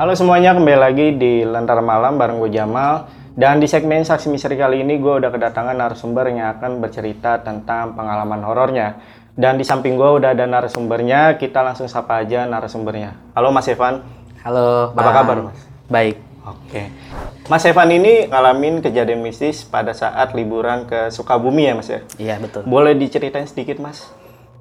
Halo 0.00 0.16
semuanya, 0.16 0.56
kembali 0.56 0.80
lagi 0.80 1.12
di 1.12 1.44
Lentera 1.44 1.84
Malam 1.84 2.16
bareng 2.16 2.40
gue 2.40 2.56
Jamal. 2.56 3.04
Dan 3.36 3.60
di 3.60 3.68
segmen 3.68 4.00
Saksi 4.00 4.32
Misteri 4.32 4.56
kali 4.56 4.80
ini 4.80 4.96
gue 4.96 5.20
udah 5.20 5.28
kedatangan 5.28 5.76
narasumber 5.76 6.24
yang 6.32 6.56
akan 6.56 6.80
bercerita 6.80 7.44
tentang 7.44 7.92
pengalaman 7.92 8.40
horornya. 8.40 8.96
Dan 9.36 9.60
di 9.60 9.64
samping 9.68 10.00
gue 10.00 10.08
udah 10.08 10.32
ada 10.32 10.48
narasumbernya, 10.48 11.36
kita 11.36 11.60
langsung 11.60 11.84
sapa 11.84 12.24
aja 12.24 12.48
narasumbernya. 12.48 13.36
Halo 13.36 13.52
Mas 13.52 13.68
Evan. 13.68 14.00
Halo, 14.40 14.96
Apa 14.96 15.04
Bang. 15.04 15.16
kabar 15.20 15.36
Mas? 15.52 15.60
Baik. 15.92 16.16
Oke. 16.48 16.82
Mas 17.52 17.64
Evan 17.68 17.92
ini 17.92 18.24
ngalamin 18.24 18.80
kejadian 18.80 19.20
mistis 19.20 19.68
pada 19.68 19.92
saat 19.92 20.32
liburan 20.32 20.88
ke 20.88 21.12
Sukabumi 21.12 21.68
ya 21.68 21.76
Mas 21.76 21.92
ya? 21.92 22.00
Iya, 22.16 22.34
betul. 22.40 22.64
Boleh 22.64 22.96
diceritain 22.96 23.44
sedikit 23.44 23.76
Mas? 23.76 24.08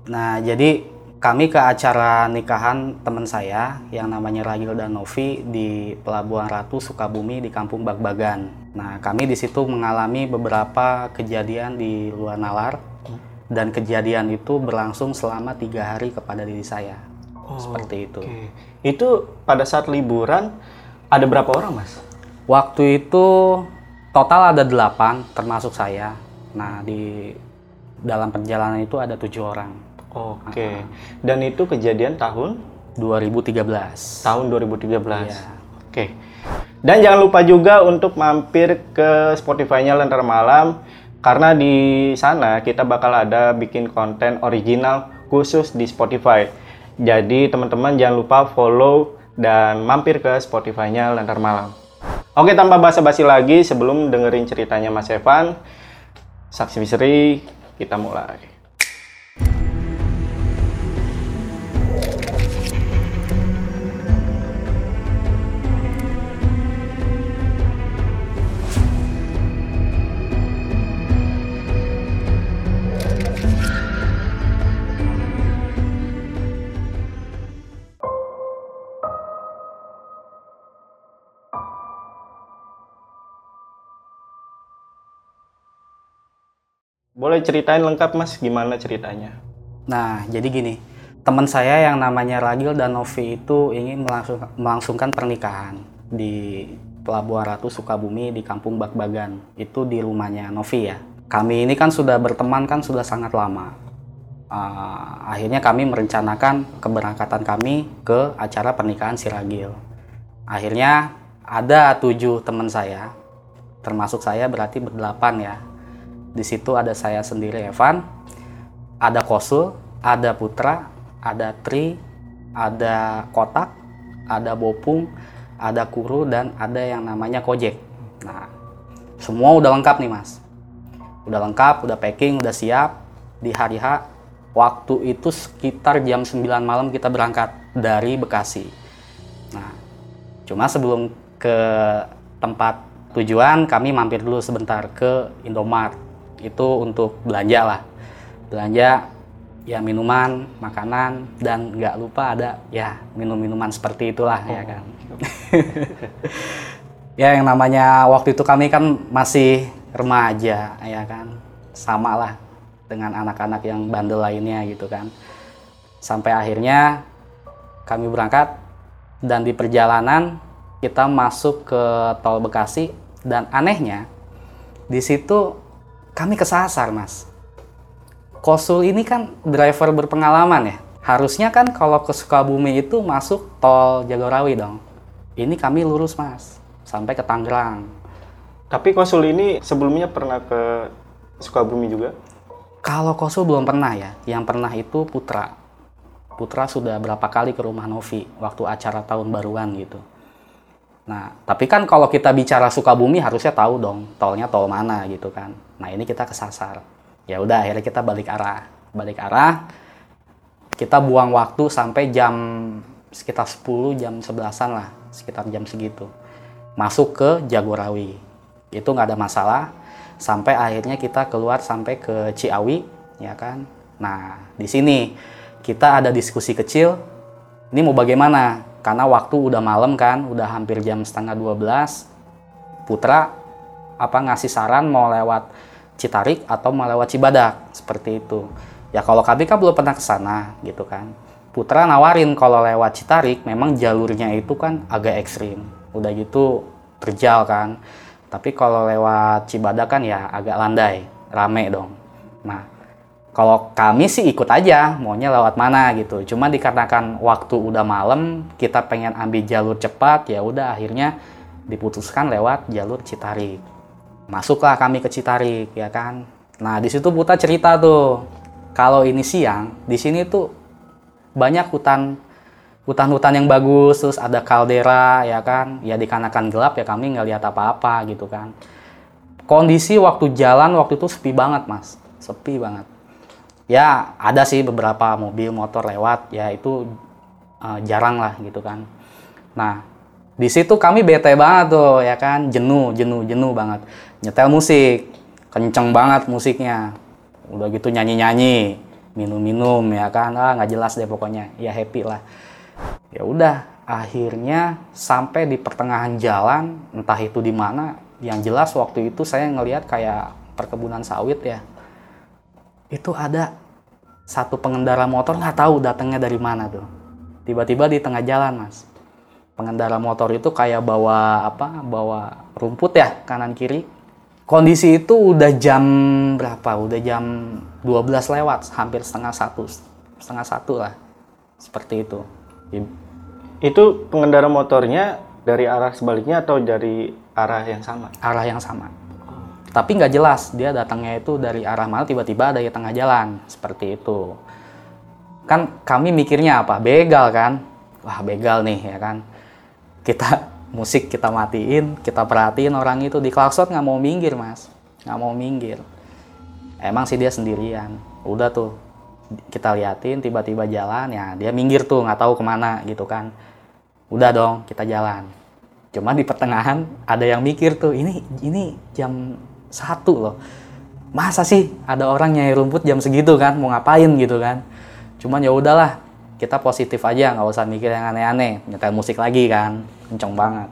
Nah, 0.03 0.43
jadi 0.43 0.98
kami 1.19 1.51
ke 1.51 1.59
acara 1.59 2.31
nikahan 2.31 2.95
teman 3.03 3.27
saya 3.27 3.83
yang 3.91 4.07
namanya 4.07 4.47
Ragil 4.47 4.71
dan 4.71 4.95
Novi 4.95 5.43
di 5.43 5.91
Pelabuhan 5.99 6.47
Ratu 6.47 6.79
Sukabumi 6.79 7.43
di 7.43 7.51
Kampung 7.51 7.83
Bagbagan. 7.83 8.71
Nah, 8.71 9.03
kami 9.03 9.27
di 9.27 9.35
situ 9.35 9.67
mengalami 9.67 10.31
beberapa 10.31 11.11
kejadian 11.11 11.75
di 11.75 12.07
luar 12.15 12.39
nalar 12.39 12.79
dan 13.51 13.75
kejadian 13.75 14.31
itu 14.31 14.63
berlangsung 14.63 15.11
selama 15.11 15.59
tiga 15.59 15.91
hari 15.91 16.15
kepada 16.15 16.47
diri 16.47 16.63
saya. 16.63 16.95
Seperti 17.59 18.07
itu. 18.07 18.23
Oke. 18.23 18.47
Itu 18.87 19.27
pada 19.43 19.67
saat 19.67 19.91
liburan 19.91 20.55
ada 21.11 21.25
berapa 21.27 21.51
orang 21.51 21.83
Mas? 21.83 21.99
Waktu 22.47 23.03
itu 23.03 23.27
total 24.15 24.55
ada 24.55 24.63
delapan 24.63 25.27
termasuk 25.35 25.75
saya. 25.75 26.15
Nah, 26.55 26.79
di 26.79 27.35
dalam 27.99 28.31
perjalanan 28.31 28.79
itu 28.79 28.95
ada 28.95 29.19
tujuh 29.19 29.43
orang. 29.43 29.88
Oke. 30.13 30.83
Dan 31.21 31.45
itu 31.45 31.69
kejadian 31.69 32.17
tahun 32.17 32.57
2013. 32.97 34.25
tahun 34.25 34.45
2013. 34.49 35.29
Iya. 35.29 35.59
Oke. 35.89 36.05
Dan 36.79 37.03
jangan 37.03 37.19
lupa 37.19 37.39
juga 37.43 37.83
untuk 37.83 38.15
mampir 38.15 38.79
ke 38.95 39.35
Spotify-nya 39.35 39.99
Lentera 39.99 40.23
Malam 40.23 40.79
karena 41.19 41.51
di 41.51 41.75
sana 42.15 42.63
kita 42.63 42.87
bakal 42.87 43.11
ada 43.11 43.51
bikin 43.51 43.91
konten 43.91 44.39
original 44.39 45.11
khusus 45.27 45.75
di 45.75 45.83
Spotify. 45.83 46.47
Jadi 46.99 47.51
teman-teman 47.51 47.99
jangan 47.99 48.15
lupa 48.23 48.39
follow 48.51 49.19
dan 49.35 49.83
mampir 49.83 50.23
ke 50.23 50.39
Spotify-nya 50.39 51.11
Lentera 51.15 51.39
Malam. 51.39 51.69
Oke, 52.35 52.55
tanpa 52.55 52.79
basa-basi 52.79 53.27
lagi 53.27 53.67
sebelum 53.67 54.07
dengerin 54.07 54.47
ceritanya 54.47 54.87
Mas 54.87 55.11
Evan, 55.11 55.59
Saksi 56.47 56.79
Misteri, 56.79 57.43
kita 57.75 57.99
mulai. 57.99 58.58
Boleh 87.19 87.43
ceritain 87.43 87.83
lengkap 87.83 88.15
Mas 88.15 88.39
gimana 88.39 88.79
ceritanya? 88.79 89.35
Nah, 89.91 90.23
jadi 90.31 90.47
gini, 90.47 90.79
teman 91.27 91.51
saya 91.51 91.91
yang 91.91 91.99
namanya 91.99 92.39
Ragil 92.39 92.71
dan 92.71 92.95
Novi 92.95 93.35
itu 93.35 93.75
ingin 93.75 94.07
melangsung- 94.07 94.47
melangsungkan 94.55 95.11
pernikahan 95.11 95.83
di 96.07 96.63
Pelabuhan 97.03 97.43
Ratu 97.43 97.67
Sukabumi 97.67 98.31
di 98.31 98.39
Kampung 98.39 98.79
Bakbagan. 98.79 99.35
Itu 99.59 99.83
di 99.83 99.99
rumahnya 99.99 100.47
Novi 100.47 100.87
ya. 100.87 100.95
Kami 101.27 101.67
ini 101.67 101.75
kan 101.75 101.91
sudah 101.91 102.15
berteman 102.15 102.63
kan 102.63 102.79
sudah 102.79 103.03
sangat 103.03 103.35
lama. 103.35 103.75
Ah, 104.47 105.35
akhirnya 105.35 105.59
kami 105.59 105.91
merencanakan 105.91 106.79
keberangkatan 106.79 107.43
kami 107.43 107.83
ke 108.07 108.31
acara 108.39 108.71
pernikahan 108.71 109.19
si 109.19 109.27
Ragil. 109.27 109.75
Akhirnya 110.47 111.11
ada 111.43 111.99
tujuh 111.99 112.47
teman 112.47 112.71
saya, 112.71 113.11
termasuk 113.83 114.23
saya 114.23 114.47
berarti 114.47 114.79
berdelapan 114.79 115.35
ya. 115.43 115.68
Di 116.33 116.43
situ 116.45 116.77
ada 116.77 116.93
saya 116.93 117.25
sendiri 117.25 117.65
Evan, 117.65 118.05
ada 119.01 119.21
Kosul, 119.25 119.73
ada 120.03 120.35
Putra, 120.37 120.91
ada 121.19 121.55
Tri, 121.65 121.97
ada 122.53 123.25
Kotak, 123.33 123.69
ada 124.29 124.53
Bopung, 124.53 125.09
ada 125.59 125.83
Kuru, 125.89 126.29
dan 126.29 126.53
ada 126.55 126.79
yang 126.79 127.03
namanya 127.03 127.41
Kojek. 127.41 127.75
Nah, 128.23 128.47
semua 129.19 129.55
udah 129.57 129.73
lengkap 129.75 129.99
nih 129.99 130.11
mas. 130.11 130.39
Udah 131.27 131.39
lengkap, 131.43 131.83
udah 131.83 131.97
packing, 131.99 132.39
udah 132.39 132.53
siap. 132.55 133.03
Di 133.39 133.55
hari 133.55 133.79
H, 133.79 134.07
waktu 134.51 135.15
itu 135.15 135.31
sekitar 135.31 136.03
jam 136.03 136.27
9 136.27 136.43
malam 136.63 136.91
kita 136.91 137.07
berangkat 137.07 137.55
dari 137.71 138.19
Bekasi. 138.19 138.67
Nah, 139.55 139.71
cuma 140.43 140.67
sebelum 140.67 141.11
ke 141.39 141.57
tempat 142.43 142.83
tujuan, 143.15 143.65
kami 143.65 143.95
mampir 143.95 144.21
dulu 144.21 144.43
sebentar 144.43 144.91
ke 144.91 145.31
Indomart. 145.47 146.08
Itu 146.39 146.83
untuk 146.83 147.19
belanja 147.27 147.61
lah. 147.63 147.81
Belanja 148.49 148.89
ya 149.67 149.79
minuman, 149.83 150.49
makanan, 150.57 151.37
dan 151.37 151.77
nggak 151.77 151.95
lupa 151.99 152.33
ada 152.33 152.63
ya 152.73 152.97
minum-minuman 153.13 153.69
seperti 153.69 154.15
itulah 154.15 154.41
ya 154.47 154.61
kan. 154.65 154.83
ya 157.21 157.37
yang 157.37 157.45
namanya 157.45 158.07
waktu 158.09 158.33
itu 158.33 158.41
kami 158.41 158.71
kan 158.71 158.97
masih 159.13 159.69
remaja 159.93 160.79
ya 160.81 161.01
kan. 161.05 161.37
Sama 161.75 162.17
lah 162.17 162.33
dengan 162.89 163.13
anak-anak 163.13 163.61
yang 163.63 163.87
bandel 163.87 164.19
lainnya 164.19 164.65
gitu 164.65 164.89
kan. 164.89 165.11
Sampai 165.99 166.31
akhirnya 166.31 167.03
kami 167.85 168.07
berangkat 168.07 168.55
dan 169.19 169.43
di 169.43 169.51
perjalanan 169.51 170.39
kita 170.79 171.11
masuk 171.11 171.67
ke 171.67 171.83
tol 172.23 172.39
Bekasi 172.39 172.95
dan 173.23 173.51
anehnya 173.51 174.07
di 174.87 175.03
situ 175.03 175.59
kami 176.19 176.35
kesasar 176.35 176.91
mas. 176.91 177.23
Kosul 178.43 178.91
ini 178.91 179.07
kan 179.07 179.31
driver 179.47 180.03
berpengalaman 180.03 180.75
ya. 180.75 180.77
Harusnya 180.99 181.47
kan 181.47 181.71
kalau 181.71 182.03
ke 182.03 182.11
Sukabumi 182.11 182.75
itu 182.83 182.99
masuk 182.99 183.47
tol 183.63 184.03
Jagorawi 184.03 184.59
dong. 184.59 184.83
Ini 185.39 185.55
kami 185.55 185.87
lurus 185.87 186.19
mas 186.19 186.59
sampai 186.83 187.15
ke 187.15 187.23
Tangerang. 187.23 187.87
Tapi 188.67 188.91
konsul 188.91 189.31
ini 189.31 189.63
sebelumnya 189.63 190.11
pernah 190.11 190.43
ke 190.43 190.91
Sukabumi 191.39 191.87
juga? 191.87 192.11
Kalau 192.83 193.15
Kosul 193.15 193.47
belum 193.47 193.63
pernah 193.63 193.95
ya. 193.95 194.11
Yang 194.27 194.43
pernah 194.43 194.71
itu 194.75 195.07
Putra. 195.07 195.55
Putra 196.35 196.67
sudah 196.67 196.99
berapa 196.99 197.27
kali 197.31 197.55
ke 197.55 197.63
rumah 197.63 197.87
Novi 197.87 198.27
waktu 198.43 198.67
acara 198.67 199.07
tahun 199.07 199.31
baruan 199.31 199.71
gitu. 199.79 200.03
Nah, 201.09 201.33
tapi 201.41 201.65
kan 201.65 201.89
kalau 201.89 202.05
kita 202.05 202.29
bicara 202.29 202.69
Sukabumi 202.69 203.17
harusnya 203.17 203.49
tahu 203.49 203.81
dong 203.81 204.05
tolnya 204.21 204.45
tol 204.45 204.69
mana 204.69 205.09
gitu 205.09 205.33
kan. 205.33 205.49
Nah, 205.81 205.89
ini 205.89 206.05
kita 206.05 206.21
kesasar. 206.29 206.85
Ya 207.25 207.41
udah 207.41 207.65
akhirnya 207.65 207.81
kita 207.81 208.05
balik 208.05 208.29
arah. 208.29 208.69
Balik 208.93 209.17
arah. 209.17 209.65
Kita 210.77 211.01
buang 211.01 211.33
waktu 211.33 211.65
sampai 211.65 212.13
jam 212.13 212.33
sekitar 213.09 213.49
10 213.49 213.97
jam 213.97 214.13
11-an 214.21 214.69
lah, 214.69 214.87
sekitar 215.09 215.49
jam 215.49 215.65
segitu. 215.65 216.05
Masuk 216.77 217.17
ke 217.17 217.29
Jagorawi. 217.49 218.13
Itu 218.69 218.93
nggak 218.93 219.09
ada 219.09 219.17
masalah 219.17 219.73
sampai 220.21 220.53
akhirnya 220.53 220.93
kita 221.01 221.25
keluar 221.25 221.57
sampai 221.57 221.97
ke 221.97 222.37
Ciawi, 222.37 222.85
ya 223.17 223.33
kan. 223.33 223.65
Nah, 223.97 224.45
di 224.55 224.69
sini 224.69 225.17
kita 225.65 226.05
ada 226.05 226.13
diskusi 226.13 226.53
kecil. 226.53 227.01
Ini 227.73 227.81
mau 227.81 227.97
bagaimana? 227.97 228.68
Karena 228.79 229.05
waktu 229.05 229.35
udah 229.35 229.61
malam 229.61 229.99
kan, 229.99 230.27
udah 230.27 230.47
hampir 230.49 230.79
jam 230.79 231.03
setengah 231.03 231.35
12. 231.35 232.87
Putra 232.87 233.35
apa 233.99 234.17
ngasih 234.23 234.49
saran 234.49 234.87
mau 234.87 235.11
lewat 235.11 235.51
Citarik 235.99 236.47
atau 236.47 236.71
mau 236.71 236.87
lewat 236.87 237.11
Cibadak 237.11 237.75
seperti 237.75 238.23
itu. 238.23 238.47
Ya 238.95 239.03
kalau 239.03 239.19
kan 239.21 239.35
belum 239.35 239.75
pernah 239.75 239.93
ke 239.93 240.01
sana 240.01 240.55
gitu 240.63 240.87
kan. 240.87 241.11
Putra 241.51 241.83
nawarin 241.83 242.31
kalau 242.39 242.63
lewat 242.63 243.03
Citarik 243.03 243.43
memang 243.43 243.75
jalurnya 243.75 244.31
itu 244.31 244.55
kan 244.55 244.87
agak 244.87 245.19
ekstrim. 245.19 245.67
Udah 245.91 246.15
gitu 246.15 246.63
terjal 246.99 247.47
kan 247.47 247.79
tapi 248.29 248.53
kalau 248.53 248.85
lewat 248.85 249.49
Cibadak 249.49 249.89
kan 249.89 250.05
ya 250.05 250.29
agak 250.29 250.55
landai 250.55 251.07
rame 251.33 251.65
dong 251.73 251.89
nah 252.45 252.61
kalau 253.39 253.71
kami 253.71 254.11
sih 254.11 254.27
ikut 254.27 254.51
aja 254.51 254.99
maunya 254.99 255.31
lewat 255.31 255.55
mana 255.55 255.95
gitu. 255.95 256.19
Cuma 256.27 256.51
dikarenakan 256.51 257.23
waktu 257.23 257.55
udah 257.55 257.87
malam 257.87 258.43
kita 258.59 258.83
pengen 258.83 259.15
ambil 259.15 259.47
jalur 259.47 259.79
cepat 259.79 260.27
ya 260.27 260.43
udah 260.43 260.75
akhirnya 260.75 261.15
diputuskan 261.63 262.27
lewat 262.27 262.67
jalur 262.67 262.99
Citarik. 262.99 263.63
Masuklah 264.27 264.75
kami 264.75 264.99
ke 264.99 265.07
Citarik 265.07 265.71
ya 265.71 265.87
kan? 265.87 266.27
Nah 266.59 266.83
di 266.83 266.91
situ 266.91 267.07
Puta 267.15 267.39
cerita 267.39 267.79
tuh 267.79 268.27
kalau 268.75 269.07
ini 269.07 269.23
siang 269.23 269.71
di 269.87 269.95
sini 269.95 270.27
tuh 270.27 270.51
banyak 271.31 271.71
hutan 271.71 272.19
hutan-hutan 272.83 273.39
yang 273.39 273.47
bagus 273.47 274.03
terus 274.03 274.19
ada 274.19 274.43
kaldera 274.43 275.23
ya 275.23 275.39
kan? 275.39 275.79
Ya 275.87 275.95
dikarenakan 275.95 276.51
gelap 276.51 276.75
ya 276.75 276.83
kami 276.83 277.15
nggak 277.15 277.27
lihat 277.31 277.43
apa-apa 277.47 278.03
gitu 278.03 278.27
kan. 278.27 278.51
Kondisi 279.47 279.95
waktu 279.95 280.35
jalan 280.35 280.75
waktu 280.75 280.99
itu 280.99 281.07
sepi 281.07 281.31
banget 281.31 281.71
mas. 281.71 281.95
Sepi 282.19 282.59
banget 282.59 282.98
ya 283.69 284.17
ada 284.17 284.43
sih 284.43 284.65
beberapa 284.65 285.13
mobil 285.15 285.53
motor 285.53 285.85
lewat. 285.85 286.33
Ya 286.33 286.49
itu 286.49 286.89
uh, 287.61 287.79
jarang 287.85 288.17
lah 288.17 288.35
gitu 288.41 288.59
kan. 288.59 288.89
Nah 289.53 289.85
di 290.35 290.49
situ 290.49 290.73
kami 290.75 291.05
bete 291.05 291.31
banget 291.37 291.77
tuh 291.77 292.01
ya 292.01 292.17
kan. 292.17 292.49
Jenuh 292.49 292.91
jenuh 292.97 293.21
jenuh 293.23 293.53
banget. 293.53 293.85
Nyetel 294.25 294.49
musik. 294.49 295.07
Kenceng 295.53 295.93
banget 295.93 296.25
musiknya. 296.25 296.97
Udah 297.47 297.69
gitu 297.69 297.93
nyanyi 297.93 298.17
nyanyi 298.17 298.57
minum 299.13 299.39
minum 299.39 299.85
ya 299.93 300.09
kan. 300.09 300.33
Ah 300.33 300.57
nggak 300.57 300.69
jelas 300.73 300.97
deh 300.97 301.05
pokoknya. 301.05 301.53
Ya 301.61 301.69
happy 301.69 302.01
lah. 302.01 302.25
Ya 303.13 303.21
udah 303.21 303.69
akhirnya 303.89 304.77
sampai 304.93 305.49
di 305.49 305.57
pertengahan 305.57 306.17
jalan 306.21 306.77
entah 306.93 307.17
itu 307.17 307.41
di 307.41 307.49
mana 307.49 307.97
yang 308.21 308.37
jelas 308.43 308.69
waktu 308.77 309.09
itu 309.09 309.25
saya 309.25 309.49
ngelihat 309.49 309.89
kayak 309.89 310.29
perkebunan 310.53 311.01
sawit 311.01 311.41
ya 311.41 311.63
itu 312.89 313.13
ada 313.13 313.53
satu 314.25 314.57
pengendara 314.61 315.09
motor 315.09 315.37
nggak 315.37 315.57
tahu 315.57 315.81
datangnya 315.81 316.21
dari 316.21 316.37
mana 316.37 316.69
tuh. 316.69 316.85
Tiba-tiba 317.45 317.89
di 317.89 317.97
tengah 317.97 318.21
jalan 318.21 318.65
mas. 318.65 318.85
Pengendara 319.57 319.97
motor 319.97 320.29
itu 320.33 320.53
kayak 320.53 320.85
bawa 320.85 321.49
apa 321.49 321.81
bawa 321.81 322.49
rumput 322.53 322.93
ya 322.97 323.25
kanan 323.25 323.57
kiri. 323.57 323.85
Kondisi 324.45 324.97
itu 324.97 325.33
udah 325.33 325.53
jam 325.57 325.83
berapa? 326.37 326.77
Udah 326.77 326.99
jam 327.01 327.23
12 327.85 328.05
lewat 328.09 328.73
hampir 328.73 329.05
setengah 329.05 329.33
satu 329.33 329.69
setengah 330.17 330.45
satu 330.45 330.73
lah 330.81 330.93
seperti 331.57 332.05
itu. 332.05 332.21
Itu 333.61 334.09
pengendara 334.13 334.49
motornya 334.49 335.21
dari 335.43 335.65
arah 335.65 335.93
sebaliknya 335.93 336.45
atau 336.45 336.61
dari 336.61 337.09
arah 337.33 337.65
yang 337.65 337.81
sama? 337.81 338.13
Arah 338.21 338.45
yang 338.45 338.61
sama. 338.61 338.98
Tapi 339.69 339.91
nggak 340.01 340.11
jelas 340.13 340.49
dia 340.57 340.73
datangnya 340.73 341.21
itu 341.21 341.37
dari 341.37 341.61
arah 341.61 341.85
mana 341.85 342.05
tiba-tiba 342.05 342.55
ada 342.55 342.59
di 342.59 342.69
tengah 342.73 342.89
jalan 342.89 343.37
seperti 343.45 343.95
itu. 343.97 344.33
Kan 345.45 345.81
kami 345.85 346.09
mikirnya 346.09 346.65
apa? 346.65 346.81
Begal 346.81 347.29
kan? 347.29 347.61
Wah 348.01 348.19
begal 348.25 348.65
nih 348.65 348.79
ya 348.81 348.97
kan. 348.97 349.21
Kita 350.01 350.29
musik 350.77 351.09
kita 351.09 351.29
matiin, 351.29 351.97
kita 352.01 352.25
perhatiin 352.25 352.73
orang 352.73 353.01
itu 353.05 353.21
di 353.21 353.29
klakson 353.29 353.69
nggak 353.69 353.85
mau 353.85 353.97
minggir 353.97 354.33
mas, 354.33 354.69
nggak 355.05 355.17
mau 355.17 355.33
minggir. 355.33 355.81
Emang 356.81 357.05
sih 357.05 357.17
dia 357.17 357.29
sendirian. 357.29 357.97
Udah 358.25 358.49
tuh 358.49 358.89
kita 359.53 359.77
liatin 359.77 360.25
tiba-tiba 360.25 360.65
jalan 360.65 361.13
ya 361.13 361.37
dia 361.37 361.53
minggir 361.53 361.85
tuh 361.85 362.01
nggak 362.01 362.17
tahu 362.17 362.33
ke 362.33 362.43
mana 362.43 362.81
gitu 362.89 363.05
kan 363.05 363.29
udah 364.09 364.29
dong 364.33 364.55
kita 364.65 364.81
jalan 364.89 365.29
cuma 365.93 366.17
di 366.17 366.25
pertengahan 366.25 366.85
ada 367.05 367.25
yang 367.25 367.45
mikir 367.45 367.77
tuh 367.77 367.93
ini 367.93 368.25
ini 368.41 368.73
jam 368.97 369.37
satu 369.69 370.13
loh. 370.17 370.35
Masa 371.09 371.41
sih 371.41 371.73
ada 371.89 372.05
orang 372.05 372.37
nyai 372.37 372.53
rumput 372.53 372.85
jam 372.85 373.01
segitu 373.01 373.33
kan? 373.41 373.57
Mau 373.57 373.73
ngapain 373.73 374.09
gitu 374.21 374.37
kan? 374.37 374.61
Cuman 375.17 375.41
ya 375.41 375.49
udahlah 375.49 375.97
kita 376.37 376.61
positif 376.61 377.01
aja 377.01 377.33
nggak 377.33 377.47
usah 377.49 377.65
mikir 377.65 377.89
yang 377.89 378.13
aneh-aneh. 378.13 378.61
Nyetel 378.69 378.93
musik 378.93 379.17
lagi 379.17 379.49
kan 379.49 379.85
kenceng 380.09 380.37
banget. 380.37 380.69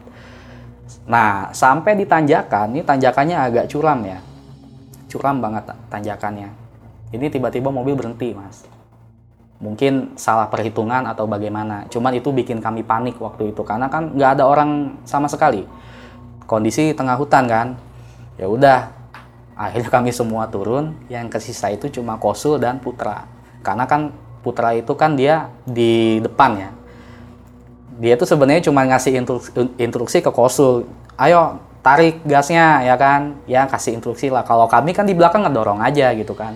Nah 1.10 1.50
sampai 1.52 1.98
di 1.98 2.06
tanjakan 2.06 2.78
ini 2.78 2.84
tanjakannya 2.86 3.38
agak 3.38 3.66
curam 3.70 4.00
ya. 4.06 4.20
Curam 5.10 5.42
banget 5.42 5.74
tanjakannya. 5.90 6.50
Ini 7.16 7.26
tiba-tiba 7.32 7.72
mobil 7.74 7.96
berhenti 7.98 8.36
mas. 8.38 8.68
Mungkin 9.58 10.14
salah 10.22 10.46
perhitungan 10.54 11.02
atau 11.10 11.26
bagaimana. 11.26 11.90
Cuman 11.90 12.14
itu 12.14 12.30
bikin 12.30 12.62
kami 12.62 12.86
panik 12.86 13.18
waktu 13.18 13.58
itu. 13.58 13.66
Karena 13.66 13.90
kan 13.90 14.14
nggak 14.14 14.38
ada 14.38 14.44
orang 14.46 15.02
sama 15.02 15.26
sekali. 15.26 15.66
Kondisi 16.46 16.94
tengah 16.94 17.18
hutan 17.18 17.50
kan 17.50 17.68
ya 18.38 18.48
udah 18.48 18.94
akhirnya 19.58 19.90
kami 19.90 20.14
semua 20.14 20.46
turun. 20.48 20.94
Yang 21.10 21.38
kesisa 21.38 21.74
itu 21.74 21.90
cuma 21.90 22.22
Kosul 22.22 22.62
dan 22.62 22.78
Putra. 22.78 23.26
Karena 23.66 23.90
kan 23.90 24.14
Putra 24.46 24.78
itu 24.78 24.94
kan 24.94 25.18
dia 25.18 25.50
di 25.66 26.22
depan 26.24 26.56
ya. 26.56 26.70
Dia 27.98 28.14
itu 28.14 28.30
sebenarnya 28.30 28.64
cuma 28.70 28.86
ngasih 28.86 29.18
instruksi 29.82 30.22
ke 30.22 30.30
Kosul. 30.30 30.86
Ayo 31.18 31.58
tarik 31.82 32.22
gasnya 32.24 32.86
ya 32.86 32.96
kan? 32.96 33.42
Ya 33.50 33.66
kasih 33.66 33.98
instruksi 33.98 34.30
lah. 34.30 34.46
Kalau 34.46 34.70
kami 34.70 34.94
kan 34.94 35.10
di 35.10 35.18
belakang 35.18 35.42
ngedorong 35.44 35.82
aja 35.82 36.14
gitu 36.14 36.38
kan. 36.38 36.54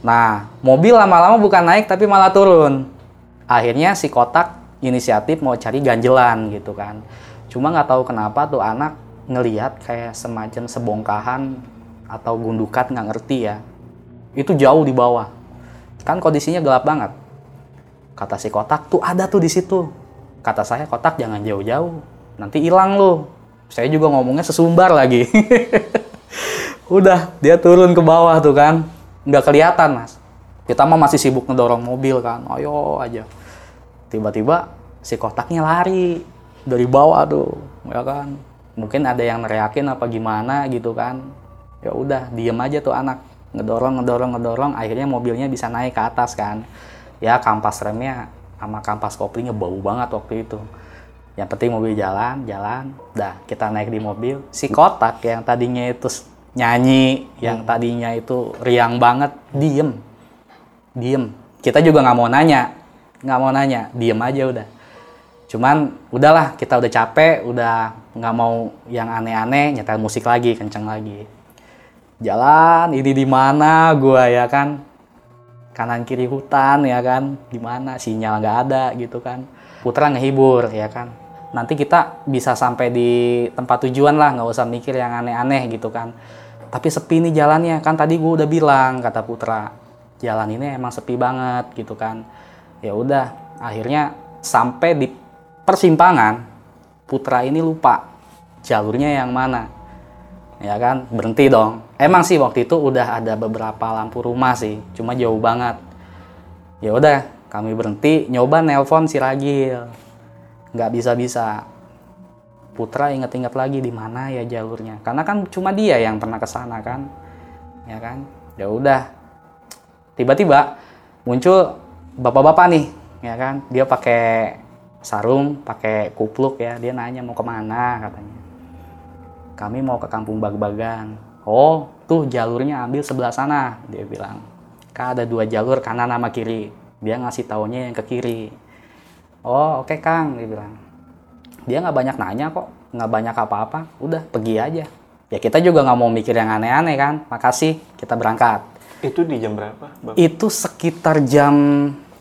Nah, 0.00 0.48
mobil 0.64 0.96
lama-lama 0.96 1.36
bukan 1.36 1.60
naik 1.60 1.84
tapi 1.90 2.08
malah 2.08 2.32
turun. 2.32 2.88
Akhirnya 3.44 3.92
si 3.98 4.08
kotak 4.08 4.56
inisiatif 4.80 5.44
mau 5.44 5.58
cari 5.58 5.82
ganjelan 5.84 6.54
gitu 6.54 6.72
kan. 6.72 7.04
Cuma 7.50 7.68
nggak 7.74 7.90
tahu 7.90 8.02
kenapa 8.06 8.46
tuh 8.48 8.62
anak 8.62 8.96
ngelihat 9.30 9.78
kayak 9.86 10.18
semacam 10.18 10.66
sebongkahan 10.66 11.54
atau 12.10 12.34
gundukan 12.34 12.90
nggak 12.90 13.06
ngerti 13.14 13.38
ya. 13.46 13.62
Itu 14.34 14.58
jauh 14.58 14.82
di 14.82 14.90
bawah. 14.90 15.30
Kan 16.02 16.18
kondisinya 16.18 16.58
gelap 16.58 16.82
banget. 16.82 17.14
Kata 18.18 18.34
si 18.34 18.50
kotak 18.50 18.90
tuh 18.90 18.98
ada 18.98 19.30
tuh 19.30 19.38
di 19.38 19.46
situ. 19.46 19.86
Kata 20.42 20.66
saya 20.66 20.90
kotak 20.90 21.16
jangan 21.22 21.40
jauh-jauh. 21.46 22.02
Nanti 22.36 22.58
hilang 22.58 22.98
loh. 22.98 23.30
Saya 23.70 23.86
juga 23.86 24.10
ngomongnya 24.10 24.42
sesumbar 24.42 24.90
lagi. 24.90 25.30
Udah, 26.90 27.30
dia 27.38 27.54
turun 27.54 27.94
ke 27.94 28.02
bawah 28.02 28.34
tuh 28.42 28.50
kan 28.50 28.82
nggak 29.30 29.44
kelihatan 29.44 30.00
mas 30.00 30.16
kita 30.64 30.88
mah 30.88 30.96
masih 30.96 31.20
sibuk 31.20 31.44
ngedorong 31.44 31.84
mobil 31.84 32.24
kan 32.24 32.40
ayo 32.56 32.96
aja 33.02 33.28
tiba-tiba 34.08 34.72
si 35.04 35.20
kotaknya 35.20 35.60
lari 35.60 36.24
dari 36.64 36.86
bawah 36.88 37.28
tuh 37.28 37.52
ya 37.90 38.00
kan 38.00 38.40
mungkin 38.80 39.04
ada 39.04 39.20
yang 39.20 39.44
neriakin 39.44 39.92
apa 39.92 40.08
gimana 40.08 40.64
gitu 40.72 40.96
kan. 40.96 41.20
Ya 41.84 41.92
udah 41.92 42.32
diem 42.32 42.56
aja 42.56 42.80
tuh 42.80 42.96
anak. 42.96 43.20
Ngedorong 43.52 44.00
ngedorong 44.00 44.30
ngedorong 44.38 44.72
akhirnya 44.72 45.04
mobilnya 45.04 45.46
bisa 45.52 45.68
naik 45.68 45.92
ke 45.92 46.00
atas 46.00 46.32
kan. 46.32 46.64
Ya 47.20 47.36
kampas 47.36 47.84
remnya 47.84 48.32
sama 48.56 48.80
kampas 48.80 49.20
koplingnya 49.20 49.52
bau 49.52 49.76
banget 49.84 50.08
waktu 50.16 50.48
itu. 50.48 50.56
Yang 51.36 51.48
penting 51.52 51.70
mobil 51.76 51.92
jalan 51.92 52.48
jalan. 52.48 52.96
Dah 53.12 53.36
kita 53.44 53.68
naik 53.68 53.92
di 53.92 54.00
mobil. 54.00 54.40
Si 54.48 54.72
kotak 54.72 55.20
yang 55.20 55.44
tadinya 55.44 55.84
itu 55.84 56.08
nyanyi 56.56 57.28
yang 57.38 57.62
hmm. 57.62 57.68
tadinya 57.68 58.10
itu 58.16 58.56
riang 58.64 58.96
banget 58.96 59.36
diem. 59.52 59.92
Diem. 60.96 61.30
Kita 61.60 61.84
juga 61.84 62.00
nggak 62.00 62.16
mau 62.16 62.28
nanya. 62.32 62.72
Nggak 63.20 63.38
mau 63.38 63.52
nanya. 63.52 63.92
Diem 63.92 64.20
aja 64.20 64.42
udah. 64.48 64.66
Cuman 65.50 65.76
udahlah 66.14 66.54
kita 66.54 66.78
udah 66.78 66.90
capek 66.90 67.42
udah 67.42 67.99
nggak 68.10 68.34
mau 68.34 68.74
yang 68.90 69.06
aneh-aneh 69.06 69.78
nyetel 69.78 70.02
musik 70.02 70.26
lagi 70.26 70.58
kenceng 70.58 70.86
lagi. 70.86 71.26
Jalan 72.20 72.92
ini 72.92 73.14
di 73.14 73.24
mana 73.24 73.94
gua 73.96 74.26
ya 74.26 74.50
kan? 74.50 74.82
Kanan 75.72 76.02
kiri 76.02 76.26
hutan 76.26 76.84
ya 76.84 77.00
kan? 77.00 77.38
Gimana 77.48 77.96
sinyal 77.96 78.42
nggak 78.42 78.56
ada 78.66 78.84
gitu 78.98 79.22
kan? 79.22 79.46
Putra 79.80 80.10
ngehibur 80.10 80.68
ya 80.74 80.90
kan? 80.90 81.14
Nanti 81.54 81.78
kita 81.78 82.26
bisa 82.28 82.52
sampai 82.58 82.92
di 82.92 83.10
tempat 83.54 83.88
tujuan 83.88 84.18
lah 84.18 84.36
nggak 84.36 84.48
usah 84.50 84.66
mikir 84.66 84.98
yang 84.98 85.14
aneh-aneh 85.14 85.70
gitu 85.70 85.88
kan? 85.88 86.12
Tapi 86.68 86.88
sepi 86.90 87.22
nih 87.24 87.32
jalannya. 87.32 87.80
Kan 87.80 87.96
tadi 87.96 88.18
gue 88.18 88.32
udah 88.42 88.48
bilang 88.50 89.00
kata 89.00 89.22
Putra 89.22 89.70
jalan 90.20 90.50
ini 90.50 90.76
emang 90.76 90.92
sepi 90.92 91.14
banget 91.16 91.72
gitu 91.78 91.94
kan? 91.96 92.26
Ya 92.84 92.92
udah 92.92 93.56
akhirnya 93.62 94.12
sampai 94.44 94.98
di 94.98 95.06
persimpangan 95.64 96.49
Putra 97.10 97.42
ini 97.42 97.58
lupa 97.58 98.06
jalurnya 98.62 99.10
yang 99.10 99.34
mana 99.34 99.66
ya 100.62 100.78
kan 100.78 101.10
berhenti 101.10 101.50
dong 101.50 101.82
emang 101.98 102.22
sih 102.22 102.38
waktu 102.38 102.68
itu 102.68 102.78
udah 102.78 103.18
ada 103.18 103.34
beberapa 103.34 103.90
lampu 103.90 104.22
rumah 104.22 104.54
sih 104.54 104.78
cuma 104.94 105.18
jauh 105.18 105.40
banget 105.42 105.80
ya 106.78 106.94
udah 106.94 107.26
kami 107.50 107.74
berhenti 107.74 108.30
nyoba 108.30 108.62
nelpon 108.62 109.10
si 109.10 109.18
Ragil 109.18 109.90
nggak 110.70 110.90
bisa 110.94 111.18
bisa 111.18 111.66
Putra 112.80 113.10
inget-inget 113.12 113.52
lagi 113.52 113.82
di 113.84 113.92
mana 113.92 114.32
ya 114.32 114.40
jalurnya. 114.46 115.02
Karena 115.04 115.20
kan 115.20 115.44
cuma 115.52 115.68
dia 115.74 116.00
yang 116.00 116.16
pernah 116.16 116.40
ke 116.40 116.48
sana 116.48 116.80
kan. 116.80 117.12
Ya 117.84 118.00
kan? 118.00 118.24
Ya 118.56 118.72
udah. 118.72 119.10
Tiba-tiba 120.16 120.80
muncul 121.28 121.76
bapak-bapak 122.16 122.66
nih, 122.72 122.84
ya 123.20 123.34
kan? 123.36 123.60
Dia 123.68 123.84
pakai 123.84 124.56
sarung, 125.00 125.60
pakai 125.64 126.12
kupluk 126.14 126.60
ya. 126.60 126.76
Dia 126.76 126.92
nanya 126.92 127.24
mau 127.24 127.36
ke 127.36 127.44
mana 127.44 128.08
katanya. 128.08 128.38
kami 129.56 129.84
mau 129.84 130.00
ke 130.00 130.08
kampung 130.08 130.40
Bag-Bagan. 130.40 131.20
Oh, 131.44 131.92
tuh 132.08 132.24
jalurnya 132.24 132.88
ambil 132.88 133.04
sebelah 133.04 133.28
sana, 133.28 133.76
dia 133.92 134.08
bilang. 134.08 134.40
Kak 134.96 135.16
ada 135.16 135.24
dua 135.28 135.44
jalur 135.44 135.84
kanan 135.84 136.08
sama 136.08 136.32
kiri. 136.32 136.72
Dia 137.04 137.20
ngasih 137.20 137.44
taunya 137.44 137.88
yang 137.88 137.96
ke 137.96 138.04
kiri. 138.08 138.48
Oh, 139.44 139.84
oke 139.84 140.00
Kang, 140.00 140.40
dia 140.40 140.48
bilang. 140.48 140.72
Dia 141.68 141.84
nggak 141.84 141.96
banyak 141.96 142.16
nanya 142.16 142.46
kok, 142.52 142.72
nggak 142.92 143.10
banyak 143.12 143.36
apa-apa. 143.36 143.80
Udah, 144.00 144.24
pergi 144.24 144.56
aja. 144.56 144.84
Ya 145.30 145.38
kita 145.38 145.60
juga 145.60 145.84
nggak 145.84 145.98
mau 146.00 146.08
mikir 146.08 146.32
yang 146.32 146.48
aneh-aneh 146.48 146.96
kan. 146.96 147.14
Makasih, 147.28 147.76
kita 148.00 148.16
berangkat. 148.16 148.64
Itu 149.00 149.24
di 149.24 149.40
jam 149.40 149.56
berapa? 149.56 149.92
Bang? 150.02 150.14
Itu 150.16 150.52
sekitar 150.52 151.24
jam 151.24 151.54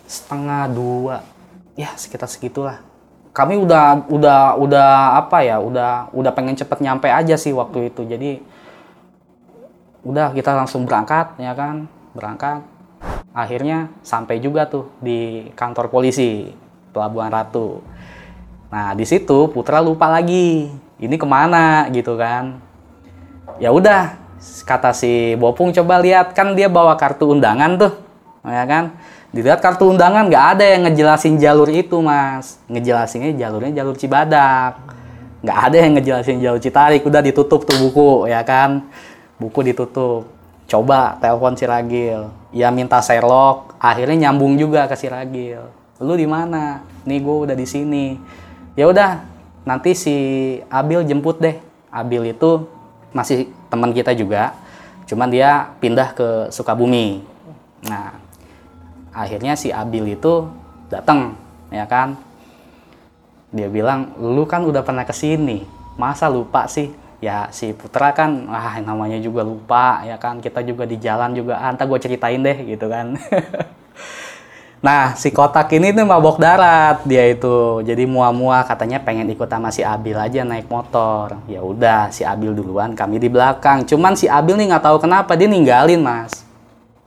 setengah 0.08 0.70
dua. 0.72 1.39
Ya, 1.78 1.94
sekitar 1.98 2.30
segitulah. 2.32 2.82
Kami 3.30 3.56
udah 3.62 4.10
udah 4.10 4.58
udah 4.58 4.90
apa 5.22 5.46
ya 5.46 5.62
udah 5.62 6.10
udah 6.12 6.32
pengen 6.34 6.58
cepet 6.58 6.82
nyampe 6.82 7.08
aja 7.08 7.38
sih 7.38 7.54
waktu 7.54 7.94
itu. 7.94 8.02
Jadi 8.04 8.42
udah 10.04 10.34
kita 10.34 10.56
langsung 10.58 10.84
berangkat 10.84 11.38
ya 11.38 11.54
kan? 11.54 11.86
Berangkat. 12.18 12.66
Akhirnya 13.32 13.94
sampai 14.02 14.42
juga 14.42 14.66
tuh 14.66 14.90
di 15.00 15.48
kantor 15.54 15.94
polisi 15.94 16.52
Pelabuhan 16.92 17.30
Ratu. 17.30 17.86
Nah 18.74 18.98
di 18.98 19.06
situ 19.06 19.48
Putra 19.54 19.80
lupa 19.80 20.10
lagi 20.10 20.68
ini 21.00 21.16
ke 21.16 21.28
mana? 21.30 21.88
gitu 21.94 22.18
kan. 22.18 22.60
Ya 23.62 23.70
udah 23.70 24.18
kata 24.66 24.96
si 24.96 25.38
Bopung 25.38 25.72
coba 25.72 26.02
lihat 26.02 26.34
kan 26.34 26.58
dia 26.58 26.68
bawa 26.68 26.98
kartu 26.98 27.30
undangan 27.30 27.78
tuh. 27.78 27.94
Ya 28.44 28.66
kan 28.66 28.98
dilihat 29.30 29.62
kartu 29.62 29.86
undangan 29.86 30.26
nggak 30.26 30.46
ada 30.58 30.66
yang 30.66 30.82
ngejelasin 30.90 31.38
jalur 31.38 31.70
itu 31.70 32.02
mas. 32.02 32.58
Ngejelasinnya 32.66 33.38
jalurnya 33.38 33.82
jalur 33.82 33.96
Cibadak. 33.98 34.82
Nggak 35.40 35.58
ada 35.70 35.78
yang 35.78 35.92
ngejelasin 35.96 36.38
jalur 36.42 36.60
Citarik 36.60 37.06
udah 37.06 37.22
ditutup 37.22 37.64
tuh 37.64 37.78
buku 37.78 38.28
ya 38.28 38.42
kan? 38.42 38.90
Buku 39.38 39.62
ditutup. 39.64 40.28
Coba 40.70 41.18
telepon 41.22 41.54
si 41.58 41.66
Ragil. 41.66 42.30
Ya 42.54 42.74
minta 42.74 43.02
Sherlock. 43.02 43.78
Akhirnya 43.78 44.30
nyambung 44.30 44.58
juga 44.58 44.90
ke 44.90 44.98
si 44.98 45.06
Ragil. 45.10 45.62
Lu 46.02 46.14
di 46.18 46.26
mana? 46.26 46.82
Nih 47.06 47.22
gue 47.22 47.36
udah 47.50 47.56
di 47.58 47.66
sini. 47.70 48.18
Ya 48.74 48.90
udah 48.90 49.22
nanti 49.66 49.94
si 49.94 50.16
Abil 50.70 51.06
jemput 51.06 51.38
deh. 51.38 51.58
Abil 51.90 52.34
itu 52.34 52.66
masih 53.14 53.50
teman 53.70 53.94
kita 53.94 54.14
juga. 54.14 54.54
Cuman 55.10 55.30
dia 55.30 55.74
pindah 55.82 56.14
ke 56.14 56.28
Sukabumi. 56.54 57.26
Nah 57.86 58.29
akhirnya 59.20 59.60
si 59.60 59.76
Abil 59.76 60.16
itu 60.16 60.48
datang 60.88 61.36
ya 61.68 61.84
kan? 61.84 62.16
Dia 63.52 63.68
bilang 63.68 64.16
lu 64.16 64.48
kan 64.48 64.64
udah 64.64 64.80
pernah 64.80 65.04
ke 65.04 65.12
sini 65.12 65.68
masa 66.00 66.32
lupa 66.32 66.72
sih? 66.72 66.96
Ya 67.20 67.52
si 67.52 67.76
Putra 67.76 68.16
kan 68.16 68.48
ah 68.48 68.80
namanya 68.80 69.20
juga 69.20 69.44
lupa 69.44 70.00
ya 70.08 70.16
kan? 70.16 70.40
Kita 70.40 70.64
juga 70.64 70.88
di 70.88 70.96
jalan 70.96 71.36
juga. 71.36 71.60
Ah, 71.60 71.76
gue 71.76 72.00
ceritain 72.00 72.40
deh 72.40 72.58
gitu 72.64 72.88
kan. 72.88 73.16
Nah 74.80 75.12
si 75.12 75.28
kotak 75.36 75.68
ini 75.76 75.92
tuh 75.92 76.08
mabok 76.08 76.40
darat 76.40 77.04
dia 77.04 77.28
itu. 77.28 77.84
Jadi 77.84 78.08
mua-mua 78.08 78.64
katanya 78.64 79.04
pengen 79.04 79.28
ikut 79.28 79.52
sama 79.52 79.76
si 79.76 79.84
Abil 79.84 80.16
aja 80.16 80.48
naik 80.48 80.72
motor. 80.72 81.36
Ya 81.52 81.60
udah 81.60 82.08
si 82.16 82.24
Abil 82.24 82.56
duluan 82.56 82.96
kami 82.96 83.20
di 83.20 83.28
belakang. 83.28 83.84
Cuman 83.84 84.16
si 84.16 84.32
Abil 84.32 84.56
nih 84.56 84.72
nggak 84.72 84.88
tahu 84.88 85.04
kenapa 85.04 85.36
dia 85.36 85.52
ninggalin 85.52 86.00
mas. 86.00 86.48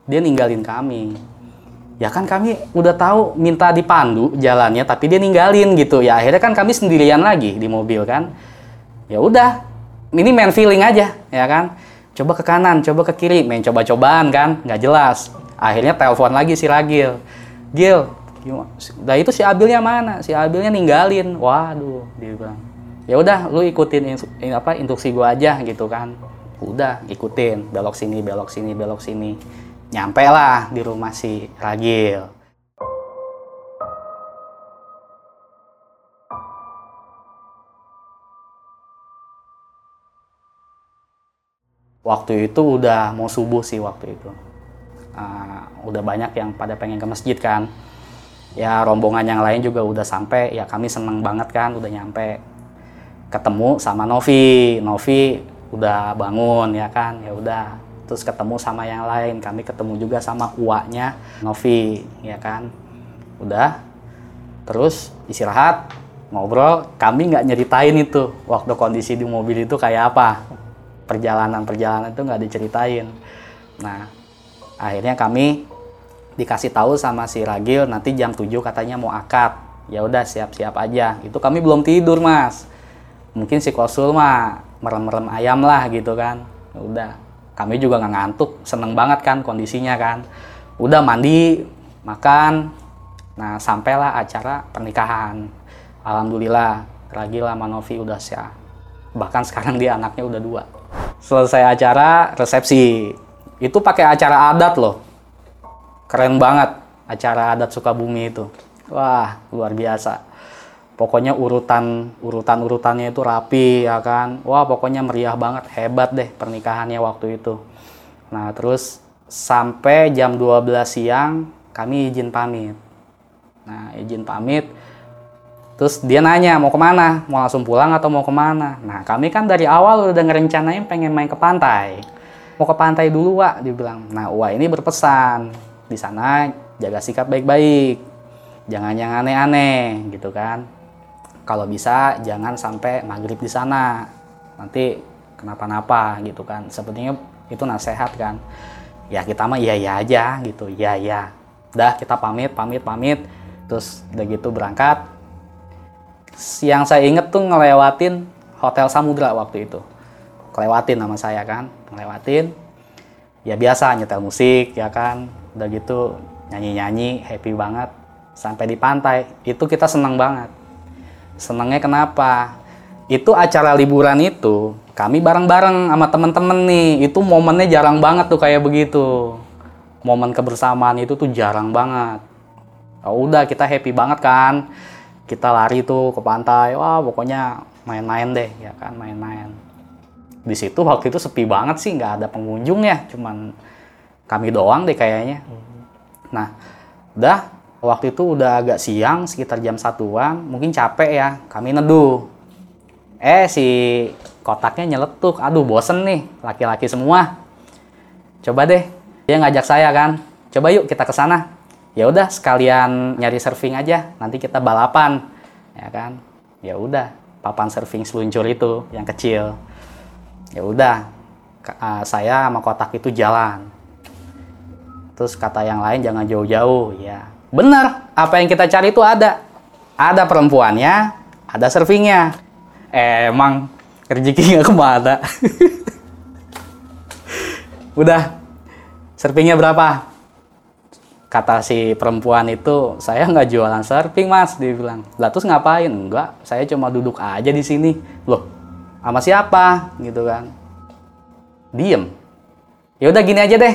Dia 0.05 0.21
ninggalin 0.21 0.61
kami 0.61 1.32
ya 2.01 2.09
kan 2.09 2.25
kami 2.25 2.57
udah 2.73 2.95
tahu 2.97 3.37
minta 3.37 3.73
dipandu 3.75 4.33
jalannya 4.39 4.85
tapi 4.87 5.09
dia 5.11 5.19
ninggalin 5.21 5.77
gitu 5.77 6.01
ya 6.01 6.21
akhirnya 6.21 6.41
kan 6.41 6.53
kami 6.57 6.73
sendirian 6.73 7.21
lagi 7.21 7.57
di 7.57 7.69
mobil 7.69 8.03
kan 8.09 8.33
ya 9.09 9.21
udah 9.21 9.65
ini 10.13 10.31
main 10.33 10.53
feeling 10.53 10.81
aja 10.81 11.13
ya 11.29 11.45
kan 11.49 11.77
coba 12.13 12.33
ke 12.37 12.43
kanan 12.45 12.81
coba 12.85 13.09
ke 13.13 13.25
kiri 13.25 13.45
main 13.45 13.65
coba-cobaan 13.65 14.33
kan 14.33 14.61
nggak 14.65 14.81
jelas 14.81 15.33
akhirnya 15.57 15.97
telepon 15.97 16.33
lagi 16.33 16.57
si 16.57 16.69
Ragil 16.69 17.21
Gil 17.73 18.23
Nah 19.07 19.15
itu 19.15 19.31
si 19.31 19.47
Abilnya 19.47 19.79
mana? 19.79 20.19
Si 20.19 20.35
Abilnya 20.35 20.67
ninggalin. 20.75 21.39
Waduh, 21.39 22.03
dia 22.19 22.35
bilang. 22.35 22.59
Ya 23.07 23.15
udah, 23.19 23.47
lu 23.47 23.63
ikutin 23.63 24.19
in, 24.43 24.51
apa 24.51 24.75
instruksi 24.75 25.15
gua 25.15 25.35
aja 25.35 25.63
gitu 25.63 25.87
kan. 25.87 26.19
Udah, 26.59 27.03
ikutin. 27.07 27.71
Belok 27.71 27.95
sini, 27.95 28.19
belok 28.19 28.51
sini, 28.51 28.75
belok 28.75 28.99
sini 28.99 29.39
nyampe 29.93 30.25
lah 30.25 30.73
di 30.73 30.81
rumah 30.81 31.13
si 31.13 31.53
Ragil. 31.61 32.25
Waktu 42.03 42.51
itu 42.51 42.83
udah 42.83 43.15
mau 43.15 43.31
subuh 43.31 43.63
sih 43.63 43.79
waktu 43.79 44.17
itu. 44.19 44.31
Uh, 45.13 45.63
udah 45.87 46.03
banyak 46.03 46.35
yang 46.35 46.51
pada 46.57 46.75
pengen 46.75 46.99
ke 46.99 47.07
masjid 47.07 47.37
kan. 47.39 47.71
Ya 48.59 48.83
rombongan 48.83 49.23
yang 49.23 49.41
lain 49.45 49.63
juga 49.63 49.87
udah 49.87 50.03
sampai. 50.03 50.51
Ya 50.51 50.67
kami 50.67 50.91
seneng 50.91 51.23
banget 51.23 51.55
kan 51.55 51.79
udah 51.79 51.87
nyampe. 51.87 52.43
Ketemu 53.31 53.79
sama 53.79 54.03
Novi. 54.03 54.83
Novi 54.83 55.47
udah 55.71 56.17
bangun 56.19 56.75
ya 56.75 56.91
kan. 56.91 57.23
Ya 57.23 57.39
udah 57.39 57.79
terus 58.07 58.23
ketemu 58.27 58.57
sama 58.59 58.85
yang 58.85 59.07
lain. 59.07 59.39
Kami 59.39 59.63
ketemu 59.63 59.99
juga 59.99 60.19
sama 60.19 60.53
uaknya 60.59 61.17
Novi 61.41 62.03
ya 62.23 62.37
kan? 62.39 62.69
Udah 63.43 63.83
terus 64.67 65.11
istirahat 65.27 65.91
ngobrol. 66.33 66.89
Kami 66.97 67.35
nggak 67.35 67.45
nyeritain 67.47 67.97
itu 67.99 68.33
waktu 68.47 68.73
kondisi 68.75 69.19
di 69.19 69.27
mobil 69.27 69.67
itu 69.67 69.75
kayak 69.77 70.15
apa. 70.15 70.43
Perjalanan 71.07 71.67
perjalanan 71.67 72.11
itu 72.15 72.23
nggak 72.23 72.41
diceritain. 72.49 73.07
Nah 73.83 74.09
akhirnya 74.79 75.15
kami 75.15 75.69
dikasih 76.33 76.73
tahu 76.73 76.97
sama 76.97 77.29
si 77.29 77.45
Ragil 77.45 77.85
nanti 77.85 78.17
jam 78.17 78.33
7 78.33 78.49
katanya 78.65 78.97
mau 78.97 79.13
akad. 79.13 79.59
Ya 79.91 80.01
udah 80.07 80.25
siap-siap 80.25 80.79
aja. 80.79 81.19
Itu 81.21 81.43
kami 81.43 81.61
belum 81.61 81.85
tidur 81.85 82.23
mas. 82.23 82.65
Mungkin 83.37 83.61
si 83.61 83.73
konsul 83.73 84.13
mah 84.13 84.65
merem-merem 84.81 85.29
ayam 85.29 85.61
lah 85.61 85.85
gitu 85.93 86.17
kan. 86.17 86.45
Ya 86.73 86.81
udah 86.81 87.11
kami 87.53 87.77
juga 87.77 88.01
nggak 88.01 88.13
ngantuk 88.13 88.51
seneng 88.65 88.97
banget 88.97 89.21
kan 89.21 89.45
kondisinya 89.45 89.95
kan. 90.01 90.25
Udah 90.81 91.05
mandi 91.05 91.63
makan. 92.03 92.73
Nah 93.37 93.61
sampailah 93.61 94.17
acara 94.17 94.65
pernikahan. 94.73 95.49
Alhamdulillah 96.03 96.85
Ragil 97.13 97.45
sama 97.45 97.69
Novi 97.69 97.95
udah 98.01 98.19
siap 98.19 98.53
bahkan 99.13 99.45
sekarang 99.45 99.77
dia 99.77 100.01
anaknya 100.01 100.25
udah 100.25 100.41
dua. 100.41 100.63
Selesai 101.21 101.77
acara 101.77 102.33
resepsi. 102.35 103.13
Itu 103.63 103.79
pakai 103.79 104.09
acara 104.09 104.51
adat 104.51 104.75
loh. 104.81 105.05
Keren 106.09 106.41
banget 106.41 106.75
acara 107.07 107.55
adat 107.55 107.71
Sukabumi 107.71 108.33
itu. 108.33 108.49
Wah 108.91 109.39
luar 109.53 109.73
biasa 109.77 110.32
pokoknya 110.97 111.33
urutan 111.33 112.13
urutan 112.21 112.59
urutannya 112.65 113.13
itu 113.13 113.21
rapi 113.25 113.89
ya 113.89 113.99
kan? 114.05 114.45
Wah 114.45 114.65
pokoknya 114.69 115.01
meriah 115.05 115.37
banget 115.37 115.69
hebat 115.73 116.13
deh 116.13 116.29
pernikahannya 116.37 116.99
waktu 117.01 117.41
itu. 117.41 117.61
Nah 118.33 118.53
terus 118.53 119.01
sampai 119.29 120.13
jam 120.13 120.37
12 120.37 120.69
siang 120.85 121.49
kami 121.73 122.13
izin 122.13 122.29
pamit. 122.29 122.77
Nah 123.65 123.97
izin 123.97 124.25
pamit 124.27 124.69
terus 125.81 125.99
dia 126.05 126.21
nanya 126.21 126.61
mau 126.61 126.71
ke 126.71 126.79
mana? 126.79 127.25
Mau 127.27 127.41
langsung 127.41 127.65
pulang 127.65 127.91
atau 127.97 128.13
mau 128.13 128.23
ke 128.23 128.33
mana? 128.33 128.77
Nah 128.85 129.01
kami 129.03 129.33
kan 129.33 129.49
dari 129.49 129.65
awal 129.65 130.13
udah 130.13 130.25
ngerencanain 130.25 130.85
pengen 130.85 131.17
main 131.17 131.29
ke 131.29 131.37
pantai. 131.37 132.05
Mau 132.61 132.69
ke 132.69 132.77
pantai 132.77 133.09
dulu 133.09 133.41
Wak 133.41 133.65
dia 133.65 133.73
bilang. 133.73 134.05
Nah 134.13 134.29
Wak 134.29 134.55
ini 134.55 134.69
berpesan 134.69 135.51
di 135.89 135.97
sana 135.97 136.53
jaga 136.77 137.01
sikap 137.01 137.27
baik-baik. 137.27 138.13
Jangan 138.71 138.95
yang 138.95 139.11
aneh-aneh 139.11 140.07
gitu 140.15 140.31
kan 140.31 140.82
kalau 141.43 141.67
bisa 141.67 142.23
jangan 142.23 142.55
sampai 142.55 143.03
maghrib 143.03 143.39
di 143.39 143.51
sana. 143.51 144.07
Nanti 144.55 144.99
kenapa-napa 145.35 146.23
gitu 146.23 146.47
kan. 146.47 146.71
Sepertinya 146.71 147.19
itu 147.51 147.63
nasihat 147.67 148.15
kan. 148.15 148.39
Ya 149.11 149.27
kita 149.27 149.51
mah 149.51 149.59
iya 149.59 149.75
iya 149.75 149.93
aja 149.99 150.39
gitu. 150.47 150.71
Iya 150.71 150.95
iya. 150.95 151.21
Udah 151.75 151.99
kita 151.99 152.15
pamit 152.15 152.55
pamit 152.55 152.83
pamit. 152.87 153.19
Terus 153.67 154.07
udah 154.15 154.25
gitu 154.27 154.49
berangkat. 154.55 155.03
Yang 156.63 156.83
saya 156.89 157.03
inget 157.05 157.29
tuh 157.29 157.43
ngelewatin 157.43 158.25
hotel 158.63 158.87
Samudra 158.87 159.35
waktu 159.35 159.67
itu. 159.67 159.83
Ngelewatin 160.55 160.99
nama 160.99 161.17
saya 161.19 161.43
kan 161.43 161.67
ngelewatin. 161.91 162.55
Ya 163.43 163.59
biasa 163.59 163.99
nyetel 163.99 164.23
musik 164.23 164.79
ya 164.79 164.87
kan. 164.95 165.27
Udah 165.59 165.67
gitu 165.67 166.23
nyanyi-nyanyi 166.55 167.27
happy 167.27 167.51
banget. 167.51 167.91
Sampai 168.39 168.71
di 168.71 168.79
pantai. 168.79 169.27
Itu 169.43 169.67
kita 169.67 169.91
senang 169.91 170.15
banget 170.15 170.62
Senangnya 171.43 171.83
kenapa? 171.83 172.55
Itu 173.11 173.35
acara 173.35 173.75
liburan 173.75 174.23
itu 174.23 174.79
kami 174.95 175.19
bareng-bareng 175.19 175.91
sama 175.91 176.07
temen-temen 176.07 176.59
nih. 176.71 177.11
Itu 177.11 177.19
momennya 177.27 177.67
jarang 177.67 177.99
banget 177.99 178.31
tuh 178.31 178.39
kayak 178.39 178.63
begitu. 178.63 179.35
Momen 180.07 180.31
kebersamaan 180.31 181.03
itu 181.03 181.19
tuh 181.19 181.27
jarang 181.35 181.75
banget. 181.75 182.23
Oh, 183.03 183.27
udah 183.27 183.43
kita 183.51 183.67
happy 183.67 183.91
banget 183.91 184.23
kan. 184.23 184.71
Kita 185.27 185.51
lari 185.51 185.83
tuh 185.83 186.15
ke 186.15 186.23
pantai. 186.23 186.79
Wah, 186.79 187.03
pokoknya 187.03 187.67
main-main 187.83 188.31
deh 188.31 188.51
ya 188.63 188.71
kan, 188.79 188.95
main-main. 188.95 189.51
di 190.43 190.57
situ 190.59 190.83
waktu 190.83 191.07
itu 191.07 191.23
sepi 191.23 191.47
banget 191.47 191.79
sih 191.79 191.95
nggak 191.95 192.19
ada 192.19 192.27
pengunjung 192.27 192.83
ya 192.83 193.07
cuman 193.07 193.55
kami 194.27 194.51
doang 194.51 194.83
deh 194.83 194.99
kayaknya 194.99 195.39
nah 196.35 196.51
udah 197.15 197.47
waktu 197.83 198.15
itu 198.15 198.39
udah 198.39 198.63
agak 198.63 198.79
siang 198.79 199.27
sekitar 199.27 199.59
jam 199.59 199.75
satuan 199.75 200.39
mungkin 200.39 200.71
capek 200.71 201.11
ya 201.11 201.29
kami 201.51 201.75
neduh. 201.75 202.31
Eh 203.19 203.51
si 203.51 203.67
kotaknya 204.47 204.97
nyeletuk. 204.97 205.43
Aduh 205.43 205.67
bosen 205.67 206.07
nih 206.07 206.23
laki-laki 206.41 206.87
semua. 206.87 207.43
Coba 208.43 208.71
deh 208.71 208.87
dia 209.27 209.37
ngajak 209.43 209.67
saya 209.67 209.91
kan. 209.91 210.23
Coba 210.55 210.71
yuk 210.71 210.87
kita 210.87 211.03
ke 211.03 211.11
sana. 211.11 211.51
Ya 211.99 212.09
udah 212.09 212.31
sekalian 212.31 213.19
nyari 213.21 213.37
surfing 213.37 213.77
aja 213.77 214.15
nanti 214.17 214.39
kita 214.39 214.63
balapan 214.63 215.29
ya 215.75 215.91
kan? 215.91 216.23
Ya 216.63 216.79
udah 216.79 217.11
papan 217.43 217.67
surfing 217.67 218.07
seluncur 218.07 218.47
itu 218.47 218.87
yang 218.95 219.03
kecil. 219.03 219.59
Ya 220.55 220.63
udah 220.63 221.11
uh, 221.67 222.03
saya 222.07 222.47
sama 222.47 222.63
kotak 222.63 222.95
itu 222.95 223.11
jalan. 223.11 223.67
Terus 225.19 225.35
kata 225.35 225.67
yang 225.67 225.83
lain 225.83 226.01
jangan 226.03 226.25
jauh-jauh. 226.27 226.97
Ya 227.03 227.33
benar 227.53 228.09
apa 228.17 228.41
yang 228.41 228.49
kita 228.49 228.65
cari 228.67 228.91
itu 228.91 229.05
ada. 229.05 229.45
Ada 229.95 230.25
perempuannya 230.25 231.23
ada 231.53 231.69
surfingnya 231.69 232.33
eh, 232.89 233.29
emang 233.29 233.69
rezeki 234.09 234.57
nggak 234.57 234.67
ke 234.67 234.75
mana. 234.75 235.15
Udah 238.01 238.41
surfingnya 239.21 239.53
berapa? 239.61 240.09
Kata 241.29 241.65
si 241.65 241.97
perempuan 241.97 242.49
itu 242.49 242.97
saya 243.01 243.29
nggak 243.29 243.49
jualan 243.53 243.85
surfing 243.85 244.33
mas 244.33 244.57
dia 244.57 244.73
bilang. 244.73 245.05
Lah 245.21 245.29
terus 245.29 245.45
ngapain? 245.45 245.93
Enggak 245.93 246.41
saya 246.45 246.65
cuma 246.65 246.89
duduk 246.89 247.21
aja 247.21 247.53
di 247.53 247.61
sini. 247.61 248.01
Loh 248.25 248.49
sama 249.05 249.21
siapa? 249.21 249.93
Gitu 250.01 250.25
kan. 250.25 250.49
Diem. 251.73 252.09
Ya 252.97 253.13
udah 253.13 253.23
gini 253.25 253.41
aja 253.45 253.57
deh. 253.61 253.75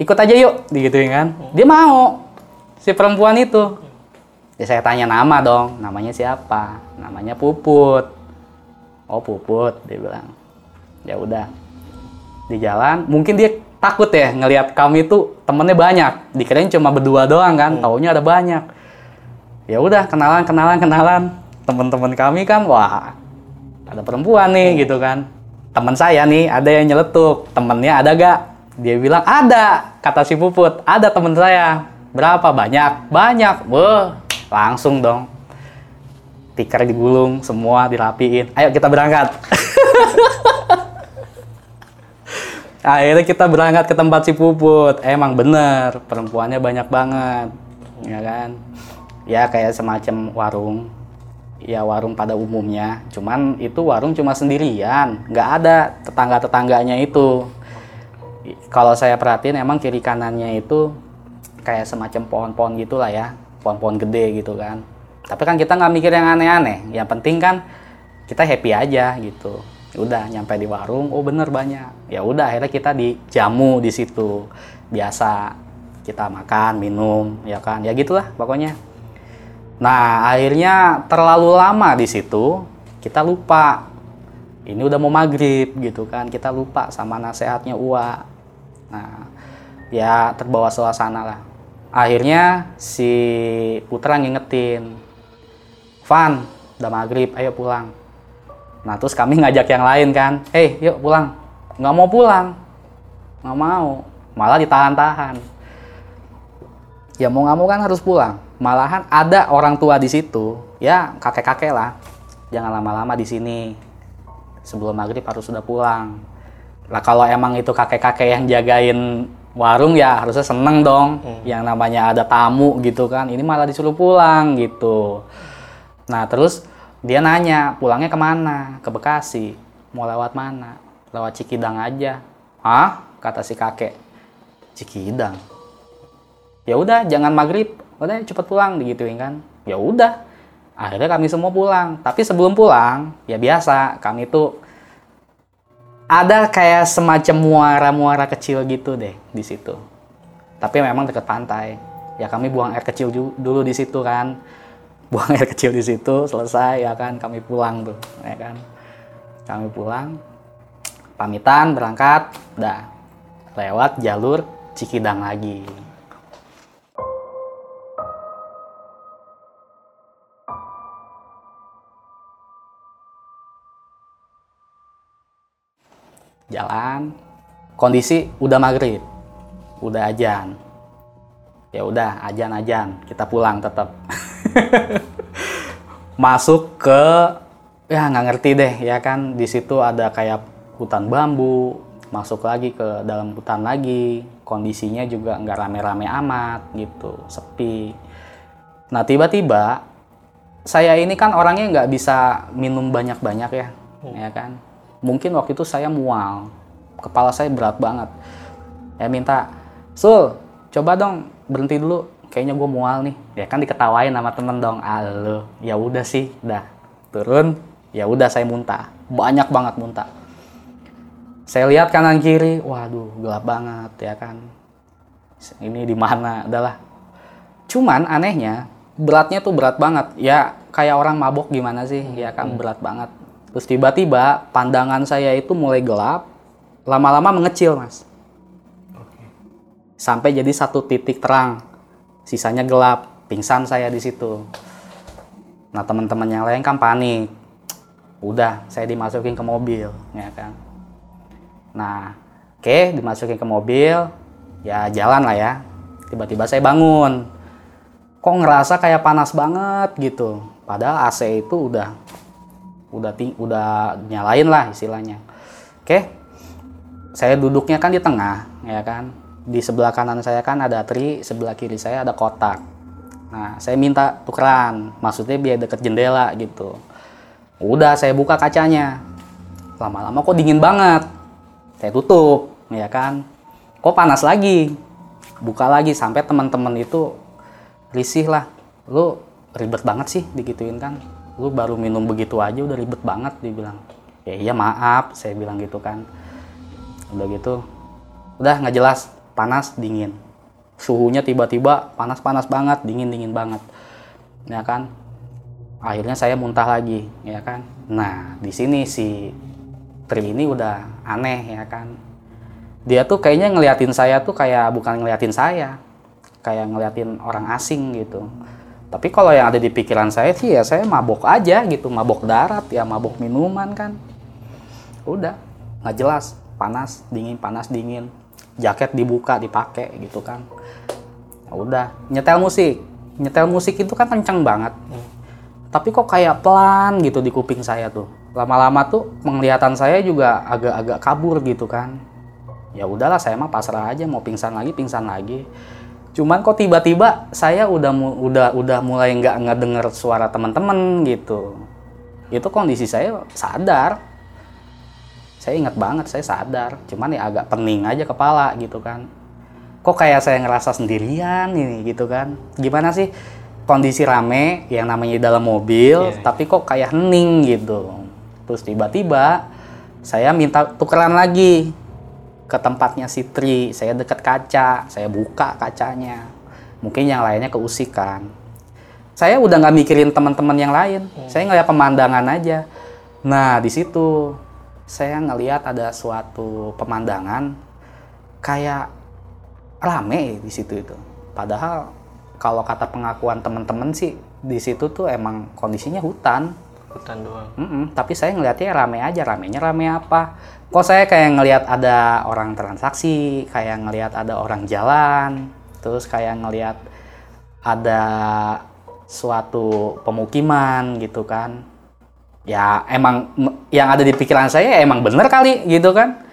Ikut 0.00 0.16
aja 0.16 0.34
yuk 0.36 0.68
digituin 0.72 1.12
kan. 1.12 1.26
Dia 1.52 1.68
mau 1.68 2.23
si 2.84 2.92
perempuan 2.92 3.40
itu. 3.40 3.80
Ya 4.60 4.68
saya 4.68 4.84
tanya 4.84 5.08
nama 5.08 5.40
dong. 5.40 5.80
Namanya 5.80 6.12
siapa? 6.12 6.84
Namanya 7.00 7.32
puput. 7.32 8.12
Oh 9.08 9.24
puput 9.24 9.80
dia 9.88 9.96
bilang. 9.96 10.28
Ya 11.08 11.16
udah. 11.16 11.48
Di 12.52 12.60
jalan 12.60 13.08
mungkin 13.08 13.40
dia 13.40 13.56
takut 13.80 14.12
ya 14.12 14.36
ngelihat 14.36 14.76
kami 14.76 15.08
itu 15.08 15.32
temennya 15.48 15.72
banyak. 15.72 16.12
Dikirain 16.36 16.68
cuma 16.68 16.92
berdua 16.92 17.24
doang 17.24 17.56
kan 17.56 17.80
hmm. 17.80 17.82
taunya 17.82 18.12
ada 18.12 18.20
banyak. 18.20 18.62
Ya 19.64 19.80
udah 19.80 20.04
kenalan 20.04 20.44
kenalan 20.44 20.76
kenalan. 20.76 21.22
Teman-teman 21.64 22.12
kami 22.12 22.44
kan 22.44 22.68
wah 22.68 23.16
ada 23.88 24.04
perempuan 24.04 24.52
nih 24.52 24.76
hmm. 24.76 24.78
gitu 24.84 25.00
kan. 25.00 25.24
Teman 25.72 25.96
saya 25.96 26.28
nih 26.28 26.52
ada 26.52 26.68
yang 26.68 26.84
nyeletuk. 26.84 27.48
Temennya 27.56 28.04
ada 28.04 28.12
gak? 28.12 28.38
Dia 28.78 29.00
bilang 29.00 29.24
ada 29.24 29.96
kata 30.04 30.22
si 30.22 30.36
puput. 30.36 30.84
Ada 30.84 31.10
temen 31.10 31.32
saya 31.32 31.93
berapa 32.14 32.54
banyak? 32.54 33.10
Banyak. 33.10 33.66
Wah 33.66 34.22
langsung 34.48 35.02
dong. 35.02 35.26
Tikar 36.54 36.86
digulung 36.86 37.42
semua 37.42 37.90
dirapiin. 37.90 38.54
Ayo 38.54 38.70
kita 38.70 38.86
berangkat. 38.86 39.34
Akhirnya 42.84 43.24
kita 43.26 43.50
berangkat 43.50 43.90
ke 43.90 43.94
tempat 43.98 44.22
si 44.22 44.32
puput. 44.32 45.02
Emang 45.02 45.34
bener 45.34 45.98
perempuannya 46.06 46.62
banyak 46.62 46.86
banget. 46.86 47.48
Ya 48.06 48.20
kan? 48.22 48.48
Ya 49.26 49.42
kayak 49.50 49.74
semacam 49.74 50.30
warung. 50.30 50.78
Ya 51.58 51.82
warung 51.82 52.14
pada 52.14 52.38
umumnya. 52.38 53.02
Cuman 53.10 53.58
itu 53.58 53.82
warung 53.82 54.14
cuma 54.14 54.38
sendirian. 54.38 55.26
Nggak 55.26 55.48
ada 55.58 55.98
tetangga 56.06 56.38
tetangganya 56.38 56.94
itu. 57.02 57.50
Kalau 58.70 58.94
saya 58.94 59.18
perhatiin 59.18 59.58
emang 59.58 59.80
kiri 59.80 59.98
kanannya 60.04 60.60
itu 60.60 60.92
kayak 61.64 61.88
semacam 61.88 62.22
pohon-pohon 62.28 62.76
gitulah 62.78 63.08
ya 63.10 63.34
pohon-pohon 63.64 63.96
gede 63.96 64.44
gitu 64.44 64.54
kan. 64.60 64.84
Tapi 65.24 65.42
kan 65.42 65.56
kita 65.56 65.74
nggak 65.74 65.92
mikir 65.96 66.12
yang 66.12 66.36
aneh-aneh. 66.36 66.92
Yang 66.92 67.08
penting 67.16 67.40
kan 67.40 67.64
kita 68.28 68.44
happy 68.44 68.70
aja 68.76 69.16
gitu. 69.18 69.64
Udah 69.96 70.28
nyampe 70.28 70.54
di 70.60 70.68
warung 70.68 71.08
oh 71.10 71.24
bener 71.24 71.48
banyak. 71.48 72.12
Ya 72.12 72.20
udah 72.20 72.52
akhirnya 72.52 72.68
kita 72.68 72.92
dijamu 72.92 73.80
di 73.80 73.88
situ. 73.88 74.44
Biasa 74.92 75.56
kita 76.04 76.28
makan 76.28 76.76
minum 76.76 77.40
ya 77.48 77.58
kan. 77.64 77.80
Ya 77.80 77.96
gitulah 77.96 78.28
pokoknya. 78.36 78.76
Nah, 79.74 80.30
akhirnya 80.30 81.02
terlalu 81.10 81.58
lama 81.58 81.98
di 81.98 82.06
situ, 82.06 82.62
kita 83.02 83.26
lupa. 83.26 83.90
Ini 84.64 84.80
udah 84.80 84.96
mau 84.96 85.12
maghrib 85.12 85.76
gitu 85.82 86.06
kan, 86.08 86.30
kita 86.30 86.48
lupa 86.48 86.88
sama 86.94 87.18
nasihatnya 87.18 87.74
Ua. 87.76 88.22
Nah, 88.88 89.28
ya 89.90 90.32
terbawa 90.38 90.70
suasana 90.70 91.20
lah. 91.26 91.38
Akhirnya 91.94 92.74
si 92.74 93.12
Putra 93.86 94.18
ngingetin, 94.18 94.98
Van, 96.02 96.42
udah 96.82 96.90
maghrib, 96.90 97.30
ayo 97.38 97.54
pulang. 97.54 97.94
Nah, 98.82 98.98
terus 98.98 99.14
kami 99.14 99.38
ngajak 99.38 99.70
yang 99.70 99.86
lain 99.86 100.08
kan, 100.10 100.42
hei 100.50 100.74
yuk 100.82 100.98
pulang. 100.98 101.38
Nggak 101.78 101.94
mau 101.94 102.08
pulang, 102.10 102.46
nggak 103.46 103.56
mau, 103.56 104.02
malah 104.34 104.58
ditahan-tahan. 104.58 105.38
Ya 107.14 107.30
mau 107.30 107.46
nggak 107.46 107.58
mau 107.62 107.70
kan 107.70 107.78
harus 107.78 108.02
pulang 108.02 108.42
malahan 108.58 109.02
ada 109.10 109.50
orang 109.50 109.74
tua 109.74 109.98
di 109.98 110.06
situ 110.06 110.62
ya 110.78 111.14
kakek-kakek 111.18 111.74
lah 111.74 111.98
jangan 112.54 112.70
lama-lama 112.70 113.18
di 113.18 113.26
sini 113.26 113.74
sebelum 114.62 114.94
maghrib 114.94 115.26
harus 115.26 115.42
sudah 115.42 115.60
pulang 115.60 116.22
lah 116.86 117.02
kalau 117.02 117.26
emang 117.26 117.58
itu 117.58 117.74
kakek-kakek 117.74 118.28
yang 118.30 118.42
jagain 118.46 119.26
warung 119.54 119.94
ya 119.94 120.20
harusnya 120.20 120.42
seneng 120.42 120.82
dong 120.82 121.22
hmm. 121.22 121.42
yang 121.46 121.62
namanya 121.62 122.10
ada 122.10 122.26
tamu 122.26 122.76
gitu 122.82 123.06
kan. 123.06 123.30
Ini 123.30 123.40
malah 123.40 123.64
disuruh 123.64 123.94
pulang 123.94 124.58
gitu. 124.58 125.22
Nah 126.10 126.26
terus 126.26 126.66
dia 127.00 127.22
nanya 127.22 127.78
pulangnya 127.78 128.10
ke 128.10 128.18
mana? 128.18 128.82
Ke 128.82 128.90
Bekasi. 128.90 129.54
Mau 129.94 130.04
lewat 130.04 130.34
mana? 130.34 130.76
Lewat 131.14 131.38
Cikidang 131.38 131.78
aja. 131.78 132.18
Ah 132.60 133.06
kata 133.22 133.46
si 133.46 133.54
kakek. 133.54 133.94
Cikidang? 134.74 135.38
Ya 136.66 136.74
udah 136.74 137.06
jangan 137.06 137.30
maghrib. 137.30 137.78
Udah 138.02 138.18
cepet 138.26 138.44
pulang 138.50 138.82
digituin 138.82 139.16
kan. 139.16 139.38
Ya 139.64 139.78
udah. 139.78 140.26
Akhirnya 140.74 141.06
kami 141.06 141.30
semua 141.30 141.54
pulang. 141.54 142.02
Tapi 142.02 142.26
sebelum 142.26 142.58
pulang 142.58 143.14
ya 143.30 143.38
biasa 143.38 144.02
kami 144.02 144.26
tuh 144.26 144.63
ada 146.04 146.48
kayak 146.52 146.84
semacam 146.84 147.36
muara-muara 147.40 148.28
kecil 148.28 148.60
gitu 148.68 148.96
deh 148.96 149.16
di 149.32 149.42
situ. 149.44 149.76
Tapi 150.60 150.80
memang 150.84 151.08
dekat 151.08 151.24
pantai. 151.24 151.76
Ya 152.20 152.30
kami 152.30 152.46
buang 152.52 152.70
air 152.72 152.84
kecil 152.84 153.10
dulu 153.12 153.60
di 153.64 153.74
situ 153.74 154.00
kan. 154.04 154.38
Buang 155.12 155.30
air 155.36 155.46
kecil 155.46 155.70
di 155.70 155.84
situ 155.84 156.26
selesai 156.26 156.82
ya 156.82 156.92
kan. 156.96 157.20
Kami 157.20 157.42
pulang 157.44 157.84
tuh 157.84 157.98
ya 158.24 158.36
kan. 158.36 158.56
Kami 159.44 159.66
pulang 159.72 160.16
pamitan 161.16 161.76
berangkat 161.76 162.32
dah. 162.56 162.90
Lewat 163.54 164.02
jalur 164.02 164.42
Cikidang 164.74 165.22
lagi 165.22 165.62
jalan. 176.48 177.12
Kondisi 177.74 178.30
udah 178.40 178.58
maghrib. 178.60 179.02
Udah 179.82 180.08
ajan 180.08 180.64
ya 181.74 181.82
udah 181.82 182.22
ajan 182.30 182.54
ajan 182.62 182.88
kita 183.02 183.26
pulang 183.26 183.58
tetap 183.58 183.90
masuk 186.24 186.78
ke 186.78 187.02
ya 187.90 188.06
nggak 188.06 188.24
ngerti 188.30 188.50
deh 188.54 188.74
ya 188.86 189.02
kan? 189.02 189.34
Di 189.34 189.50
situ 189.50 189.82
ada 189.82 190.14
kayak 190.14 190.46
hutan 190.78 191.10
bambu. 191.10 191.82
Masuk 192.14 192.46
lagi 192.46 192.70
ke 192.70 193.02
dalam 193.02 193.34
hutan 193.34 193.66
lagi. 193.66 194.22
Kondisinya 194.46 195.02
juga 195.02 195.34
nggak 195.34 195.58
rame-rame 195.58 196.06
amat 196.06 196.70
gitu 196.78 197.18
sepi. 197.26 197.90
Nah 198.94 199.02
tiba-tiba 199.02 199.82
saya 200.62 200.94
ini 200.94 201.18
kan 201.18 201.34
orangnya 201.34 201.66
nggak 201.74 201.90
bisa 201.90 202.46
minum 202.54 202.94
banyak-banyak 202.94 203.50
ya 203.50 203.68
ya 204.14 204.30
kan 204.32 204.56
mungkin 205.04 205.36
waktu 205.36 205.52
itu 205.52 205.68
saya 205.68 205.92
mual. 205.92 206.48
Kepala 206.96 207.28
saya 207.36 207.52
berat 207.52 207.76
banget. 207.76 208.08
Ya 208.96 209.12
minta 209.12 209.52
Sul 209.92 210.32
coba 210.72 210.96
dong 210.96 211.28
berhenti 211.44 211.76
dulu. 211.76 212.08
Kayaknya 212.32 212.56
gue 212.56 212.68
mual 212.68 212.98
nih. 213.04 213.16
Ya 213.36 213.44
kan 213.44 213.60
diketawain 213.60 214.10
sama 214.10 214.32
temen 214.32 214.56
dong. 214.58 214.80
Alo 214.80 215.44
ya 215.60 215.76
udah 215.76 216.02
sih 216.02 216.32
dah. 216.40 216.64
Turun. 217.12 217.60
Ya 217.92 218.08
udah 218.08 218.32
saya 218.32 218.48
muntah. 218.48 218.88
Banyak 219.12 219.52
banget 219.52 219.74
muntah. 219.76 220.08
Saya 221.44 221.68
lihat 221.68 221.92
kanan 221.92 222.24
kiri. 222.24 222.64
Waduh 222.64 223.20
gelap 223.20 223.44
banget 223.44 223.92
ya 224.00 224.14
kan. 224.16 224.40
Ini 225.60 225.84
di 225.84 225.92
mana? 225.92 226.48
Adalah 226.48 226.80
cuman 227.68 228.08
anehnya 228.08 228.66
beratnya 228.96 229.44
tuh 229.44 229.52
berat 229.52 229.76
banget. 229.76 230.16
Ya 230.16 230.56
kayak 230.72 230.96
orang 230.96 231.20
mabok 231.20 231.52
gimana 231.52 231.84
sih? 231.84 232.02
Ya 232.16 232.32
kan 232.32 232.56
berat 232.56 232.80
banget 232.80 233.12
Terus 233.54 233.70
tiba-tiba 233.70 234.50
pandangan 234.50 235.06
saya 235.06 235.30
itu 235.38 235.54
mulai 235.54 235.78
gelap, 235.78 236.26
lama-lama 236.82 237.38
mengecil, 237.38 237.78
Mas. 237.78 238.02
Sampai 239.94 240.34
jadi 240.34 240.50
satu 240.50 240.82
titik 240.82 241.22
terang. 241.22 241.62
Sisanya 242.26 242.66
gelap, 242.66 243.30
pingsan 243.30 243.62
saya 243.62 243.86
di 243.94 244.02
situ. 244.02 244.42
Nah, 245.70 245.86
teman-teman 245.86 246.26
yang 246.26 246.42
lain 246.42 246.66
kan 246.66 246.74
panik. 246.82 247.30
Udah, 248.18 248.66
saya 248.66 248.90
dimasukin 248.90 249.38
ke 249.38 249.44
mobil, 249.46 249.86
ya 250.18 250.28
kan. 250.34 250.50
Nah, 251.70 252.18
oke, 252.58 252.98
dimasukin 252.98 253.38
ke 253.38 253.46
mobil, 253.46 254.10
ya 254.66 254.90
jalan 254.90 255.22
lah 255.22 255.36
ya. 255.38 255.52
Tiba-tiba 256.10 256.50
saya 256.50 256.58
bangun. 256.58 257.30
Kok 258.18 258.34
ngerasa 258.42 258.82
kayak 258.82 259.06
panas 259.06 259.30
banget 259.30 259.94
gitu. 260.10 260.42
Padahal 260.66 261.06
AC 261.06 261.44
itu 261.44 261.70
udah 261.70 262.03
udah 262.94 263.12
ting 263.18 263.34
udah 263.34 263.98
nyalain 264.06 264.46
lah 264.46 264.70
istilahnya. 264.70 265.18
Oke? 265.82 266.06
Saya 267.14 267.34
duduknya 267.34 267.82
kan 267.82 267.90
di 267.90 267.98
tengah 267.98 268.46
ya 268.62 268.80
kan? 268.86 269.10
Di 269.44 269.58
sebelah 269.58 269.90
kanan 269.90 270.22
saya 270.22 270.40
kan 270.40 270.62
ada 270.62 270.86
tri 270.86 271.20
sebelah 271.26 271.58
kiri 271.58 271.74
saya 271.74 272.06
ada 272.06 272.14
kotak. 272.14 272.62
Nah 273.34 273.58
saya 273.58 273.74
minta 273.74 274.22
tukeran 274.22 274.94
maksudnya 275.02 275.36
biar 275.36 275.58
deket 275.58 275.82
jendela 275.82 276.30
gitu. 276.38 276.78
Udah 277.58 277.98
saya 277.98 278.14
buka 278.14 278.38
kacanya. 278.38 279.02
Lama-lama 279.82 280.22
kok 280.22 280.38
dingin 280.38 280.62
banget. 280.62 281.02
Saya 281.82 281.90
tutup 281.90 282.54
ya 282.70 282.86
kan? 282.86 283.26
Kok 283.82 283.94
panas 283.94 284.22
lagi? 284.22 284.72
Buka 285.42 285.66
lagi 285.66 285.92
sampai 285.92 286.22
teman-teman 286.22 286.78
itu 286.78 287.12
risih 287.90 288.30
lah. 288.30 288.46
Lu 288.86 289.18
ribet 289.54 289.82
banget 289.86 290.06
sih 290.10 290.22
digituin 290.34 290.78
kan 290.82 290.98
lu 291.34 291.50
baru 291.50 291.74
minum 291.74 292.06
begitu 292.06 292.38
aja 292.38 292.62
udah 292.62 292.76
ribet 292.78 293.02
banget 293.02 293.34
dia 293.42 293.52
bilang. 293.52 293.78
Ya 294.24 294.34
iya 294.38 294.52
maaf 294.56 295.12
saya 295.18 295.34
bilang 295.34 295.58
gitu 295.58 295.82
kan. 295.82 296.06
Udah 297.10 297.26
gitu 297.30 297.54
udah 298.38 298.54
nggak 298.62 298.74
jelas 298.74 299.10
panas 299.34 299.74
dingin. 299.74 300.14
Suhunya 300.74 301.22
tiba-tiba 301.22 301.94
panas-panas 301.94 302.50
banget 302.50 302.82
dingin-dingin 302.82 303.30
banget. 303.30 303.62
Ya 304.50 304.62
kan? 304.66 304.90
Akhirnya 305.78 306.16
saya 306.16 306.34
muntah 306.34 306.66
lagi 306.66 307.06
ya 307.26 307.42
kan? 307.42 307.62
Nah 307.90 308.38
di 308.40 308.50
sini 308.54 308.88
si 308.88 309.30
Tri 310.04 310.36
ini 310.36 310.44
udah 310.44 311.04
aneh 311.04 311.56
ya 311.56 311.64
kan? 311.64 311.96
Dia 312.84 313.08
tuh 313.08 313.16
kayaknya 313.18 313.48
ngeliatin 313.48 313.96
saya 313.96 314.20
tuh 314.20 314.36
kayak 314.36 314.68
bukan 314.76 315.00
ngeliatin 315.00 315.32
saya 315.32 315.80
kayak 316.44 316.68
ngeliatin 316.68 317.16
orang 317.24 317.48
asing 317.56 317.96
gitu 317.96 318.28
tapi 318.94 319.10
kalau 319.10 319.34
yang 319.34 319.50
ada 319.50 319.58
di 319.58 319.66
pikiran 319.74 320.06
saya 320.14 320.30
sih 320.38 320.54
ya 320.54 320.62
saya 320.62 320.86
mabok 320.86 321.26
aja 321.26 321.66
gitu, 321.66 321.90
mabok 321.90 322.22
darat 322.22 322.62
ya, 322.70 322.86
mabok 322.86 323.18
minuman 323.18 323.74
kan. 323.74 323.98
Udah, 325.02 325.34
nggak 325.82 325.98
jelas, 325.98 326.38
panas, 326.54 327.02
dingin, 327.10 327.34
panas, 327.34 327.66
dingin. 327.66 328.06
Jaket 328.54 328.94
dibuka, 328.94 329.42
dipakai 329.42 329.98
gitu 329.98 330.22
kan. 330.22 330.46
Ya 331.50 331.52
udah, 331.58 331.86
nyetel 332.06 332.38
musik. 332.38 332.78
Nyetel 333.18 333.50
musik 333.50 333.74
itu 333.74 333.98
kan 333.98 334.06
kenceng 334.06 334.46
banget. 334.46 334.70
Tapi 335.74 335.90
kok 335.90 336.06
kayak 336.06 336.46
pelan 336.46 337.02
gitu 337.02 337.18
di 337.18 337.34
kuping 337.34 337.66
saya 337.66 337.90
tuh. 337.90 338.06
Lama-lama 338.30 338.86
tuh 338.86 339.10
penglihatan 339.26 339.74
saya 339.74 340.06
juga 340.06 340.46
agak-agak 340.46 340.98
kabur 341.02 341.42
gitu 341.42 341.66
kan. 341.66 341.98
Ya 342.78 342.86
udahlah 342.86 343.18
saya 343.18 343.34
mah 343.34 343.50
pasrah 343.50 343.90
aja 343.90 344.06
mau 344.06 344.22
pingsan 344.22 344.54
lagi, 344.54 344.70
pingsan 344.70 345.10
lagi 345.10 345.42
cuman 346.14 346.46
kok 346.46 346.62
tiba-tiba 346.62 347.26
saya 347.34 347.66
udah 347.66 347.90
udah 348.22 348.48
udah 348.54 348.78
mulai 348.80 349.12
nggak 349.18 349.36
ngedenger 349.44 349.86
suara 349.90 350.30
teman-teman 350.30 351.02
gitu. 351.04 351.58
Itu 352.30 352.48
kondisi 352.54 352.86
saya 352.86 353.26
sadar. 353.34 353.98
Saya 355.42 355.60
ingat 355.60 355.74
banget 355.76 356.06
saya 356.08 356.24
sadar. 356.24 356.78
Cuman 356.86 357.12
ya 357.12 357.28
agak 357.28 357.50
pening 357.50 357.84
aja 357.84 358.06
kepala 358.06 358.54
gitu 358.56 358.78
kan. 358.78 359.10
Kok 359.84 359.96
kayak 360.00 360.24
saya 360.24 360.40
ngerasa 360.40 360.72
sendirian 360.72 361.52
ini 361.52 361.84
gitu 361.84 362.08
kan. 362.08 362.38
Gimana 362.56 362.94
sih 362.94 363.12
kondisi 363.68 364.06
rame 364.06 364.68
yang 364.68 364.88
namanya 364.88 365.28
dalam 365.28 365.44
mobil 365.44 366.14
yeah. 366.14 366.22
tapi 366.22 366.46
kok 366.48 366.64
kayak 366.64 366.94
hening 366.94 367.44
gitu. 367.44 368.06
Terus 368.46 368.62
tiba-tiba 368.62 369.50
saya 370.04 370.30
minta 370.36 370.68
tukeran 370.68 371.16
lagi 371.16 371.72
ke 372.44 372.56
tempatnya 372.60 373.08
si 373.08 373.24
Tri, 373.24 373.72
saya 373.72 373.96
dekat 373.96 374.20
kaca, 374.20 374.84
saya 374.88 375.08
buka 375.08 375.56
kacanya. 375.56 376.28
Mungkin 376.84 377.08
yang 377.08 377.24
lainnya 377.24 377.48
keusikan. 377.48 378.28
Saya 379.16 379.38
udah 379.38 379.56
nggak 379.62 379.76
mikirin 379.78 380.10
teman-teman 380.10 380.58
yang 380.58 380.74
lain, 380.74 381.06
hmm. 381.06 381.30
saya 381.30 381.46
ngeliat 381.46 381.64
pemandangan 381.64 382.26
aja. 382.28 382.66
Nah 383.24 383.62
di 383.62 383.70
situ 383.72 384.36
saya 384.84 385.16
ngeliat 385.16 385.64
ada 385.64 385.88
suatu 385.96 386.76
pemandangan 386.76 387.56
kayak 388.44 388.92
rame 389.80 390.44
di 390.44 390.50
situ 390.52 390.76
itu. 390.76 390.96
Padahal 391.32 391.88
kalau 392.36 392.60
kata 392.60 392.90
pengakuan 392.92 393.40
teman-teman 393.40 393.96
sih 393.96 394.18
di 394.44 394.60
situ 394.60 394.92
tuh 394.92 395.08
emang 395.08 395.48
kondisinya 395.56 396.04
hutan. 396.04 396.52
Hutan 396.92 397.24
doang. 397.24 397.48
Mm 397.56 397.66
-mm, 397.66 397.84
tapi 397.96 398.12
saya 398.12 398.36
ngeliatnya 398.36 398.76
rame 398.76 398.98
aja, 399.00 399.22
ramenya 399.24 399.58
rame 399.58 399.88
apa? 399.88 400.36
Kok 400.74 400.82
saya 400.82 401.06
kayak 401.06 401.38
ngelihat 401.38 401.62
ada 401.70 402.26
orang 402.26 402.58
transaksi, 402.58 403.46
kayak 403.54 403.86
ngelihat 403.86 404.10
ada 404.10 404.42
orang 404.42 404.66
jalan, 404.66 405.46
terus 405.78 406.10
kayak 406.10 406.34
ngelihat 406.42 406.74
ada 407.62 408.02
suatu 409.06 410.02
pemukiman 410.02 410.98
gitu 410.98 411.22
kan. 411.22 411.62
Ya 412.42 412.82
emang 412.90 413.30
yang 413.70 413.86
ada 413.86 414.02
di 414.02 414.10
pikiran 414.18 414.50
saya 414.50 414.82
emang 414.82 415.06
bener 415.06 415.30
kali 415.30 415.62
gitu 415.70 415.94
kan. 415.94 416.26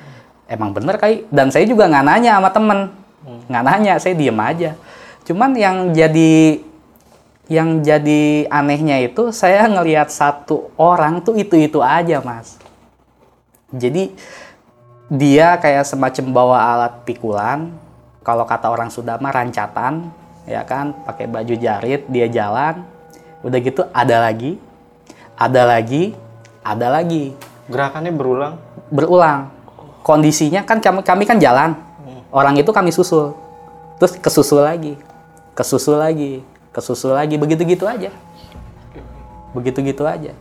Emang 0.50 0.74
bener 0.74 0.98
kali. 0.98 1.30
Dan 1.30 1.54
saya 1.54 1.70
juga 1.70 1.86
nggak 1.86 2.06
nanya 2.10 2.42
sama 2.42 2.50
temen. 2.50 2.80
Nggak 3.46 3.64
nanya, 3.70 3.94
saya 4.02 4.18
diem 4.18 4.42
aja. 4.42 4.74
Cuman 5.22 5.54
yang 5.54 5.94
jadi 5.94 6.66
yang 7.46 7.86
jadi 7.86 8.50
anehnya 8.50 9.06
itu 9.06 9.30
saya 9.30 9.70
ngelihat 9.70 10.10
satu 10.10 10.74
orang 10.82 11.22
tuh 11.22 11.38
itu-itu 11.38 11.84
aja 11.84 12.24
mas 12.24 12.61
jadi 13.72 14.12
dia 15.12 15.60
kayak 15.60 15.88
semacam 15.88 16.26
bawa 16.32 16.58
alat 16.60 16.94
pikulan. 17.08 17.72
Kalau 18.22 18.46
kata 18.46 18.72
orang 18.72 18.88
Sunda 18.88 19.18
mah 19.18 19.34
rancatan, 19.34 20.08
ya 20.46 20.62
kan, 20.64 20.94
pakai 21.08 21.26
baju 21.26 21.56
jarit, 21.58 22.06
dia 22.08 22.28
jalan. 22.32 22.86
Udah 23.42 23.60
gitu 23.60 23.82
ada 23.92 24.22
lagi, 24.22 24.62
ada 25.36 25.66
lagi, 25.66 26.14
ada 26.62 26.88
lagi. 26.88 27.34
Gerakannya 27.66 28.14
berulang? 28.14 28.56
Berulang. 28.94 29.50
Kondisinya 30.06 30.62
kan 30.64 30.80
kami, 30.84 31.02
kami 31.02 31.24
kan 31.26 31.42
jalan. 31.42 31.74
Orang 32.32 32.56
itu 32.56 32.70
kami 32.72 32.94
susul. 32.94 33.36
Terus 33.98 34.16
kesusul 34.16 34.64
lagi. 34.64 34.96
Kesusul 35.58 36.00
lagi. 36.00 36.46
Kesusul 36.72 37.12
lagi. 37.18 37.36
Begitu-gitu 37.36 37.84
aja. 37.84 38.14
Begitu-gitu 39.52 40.08
aja. 40.08 40.32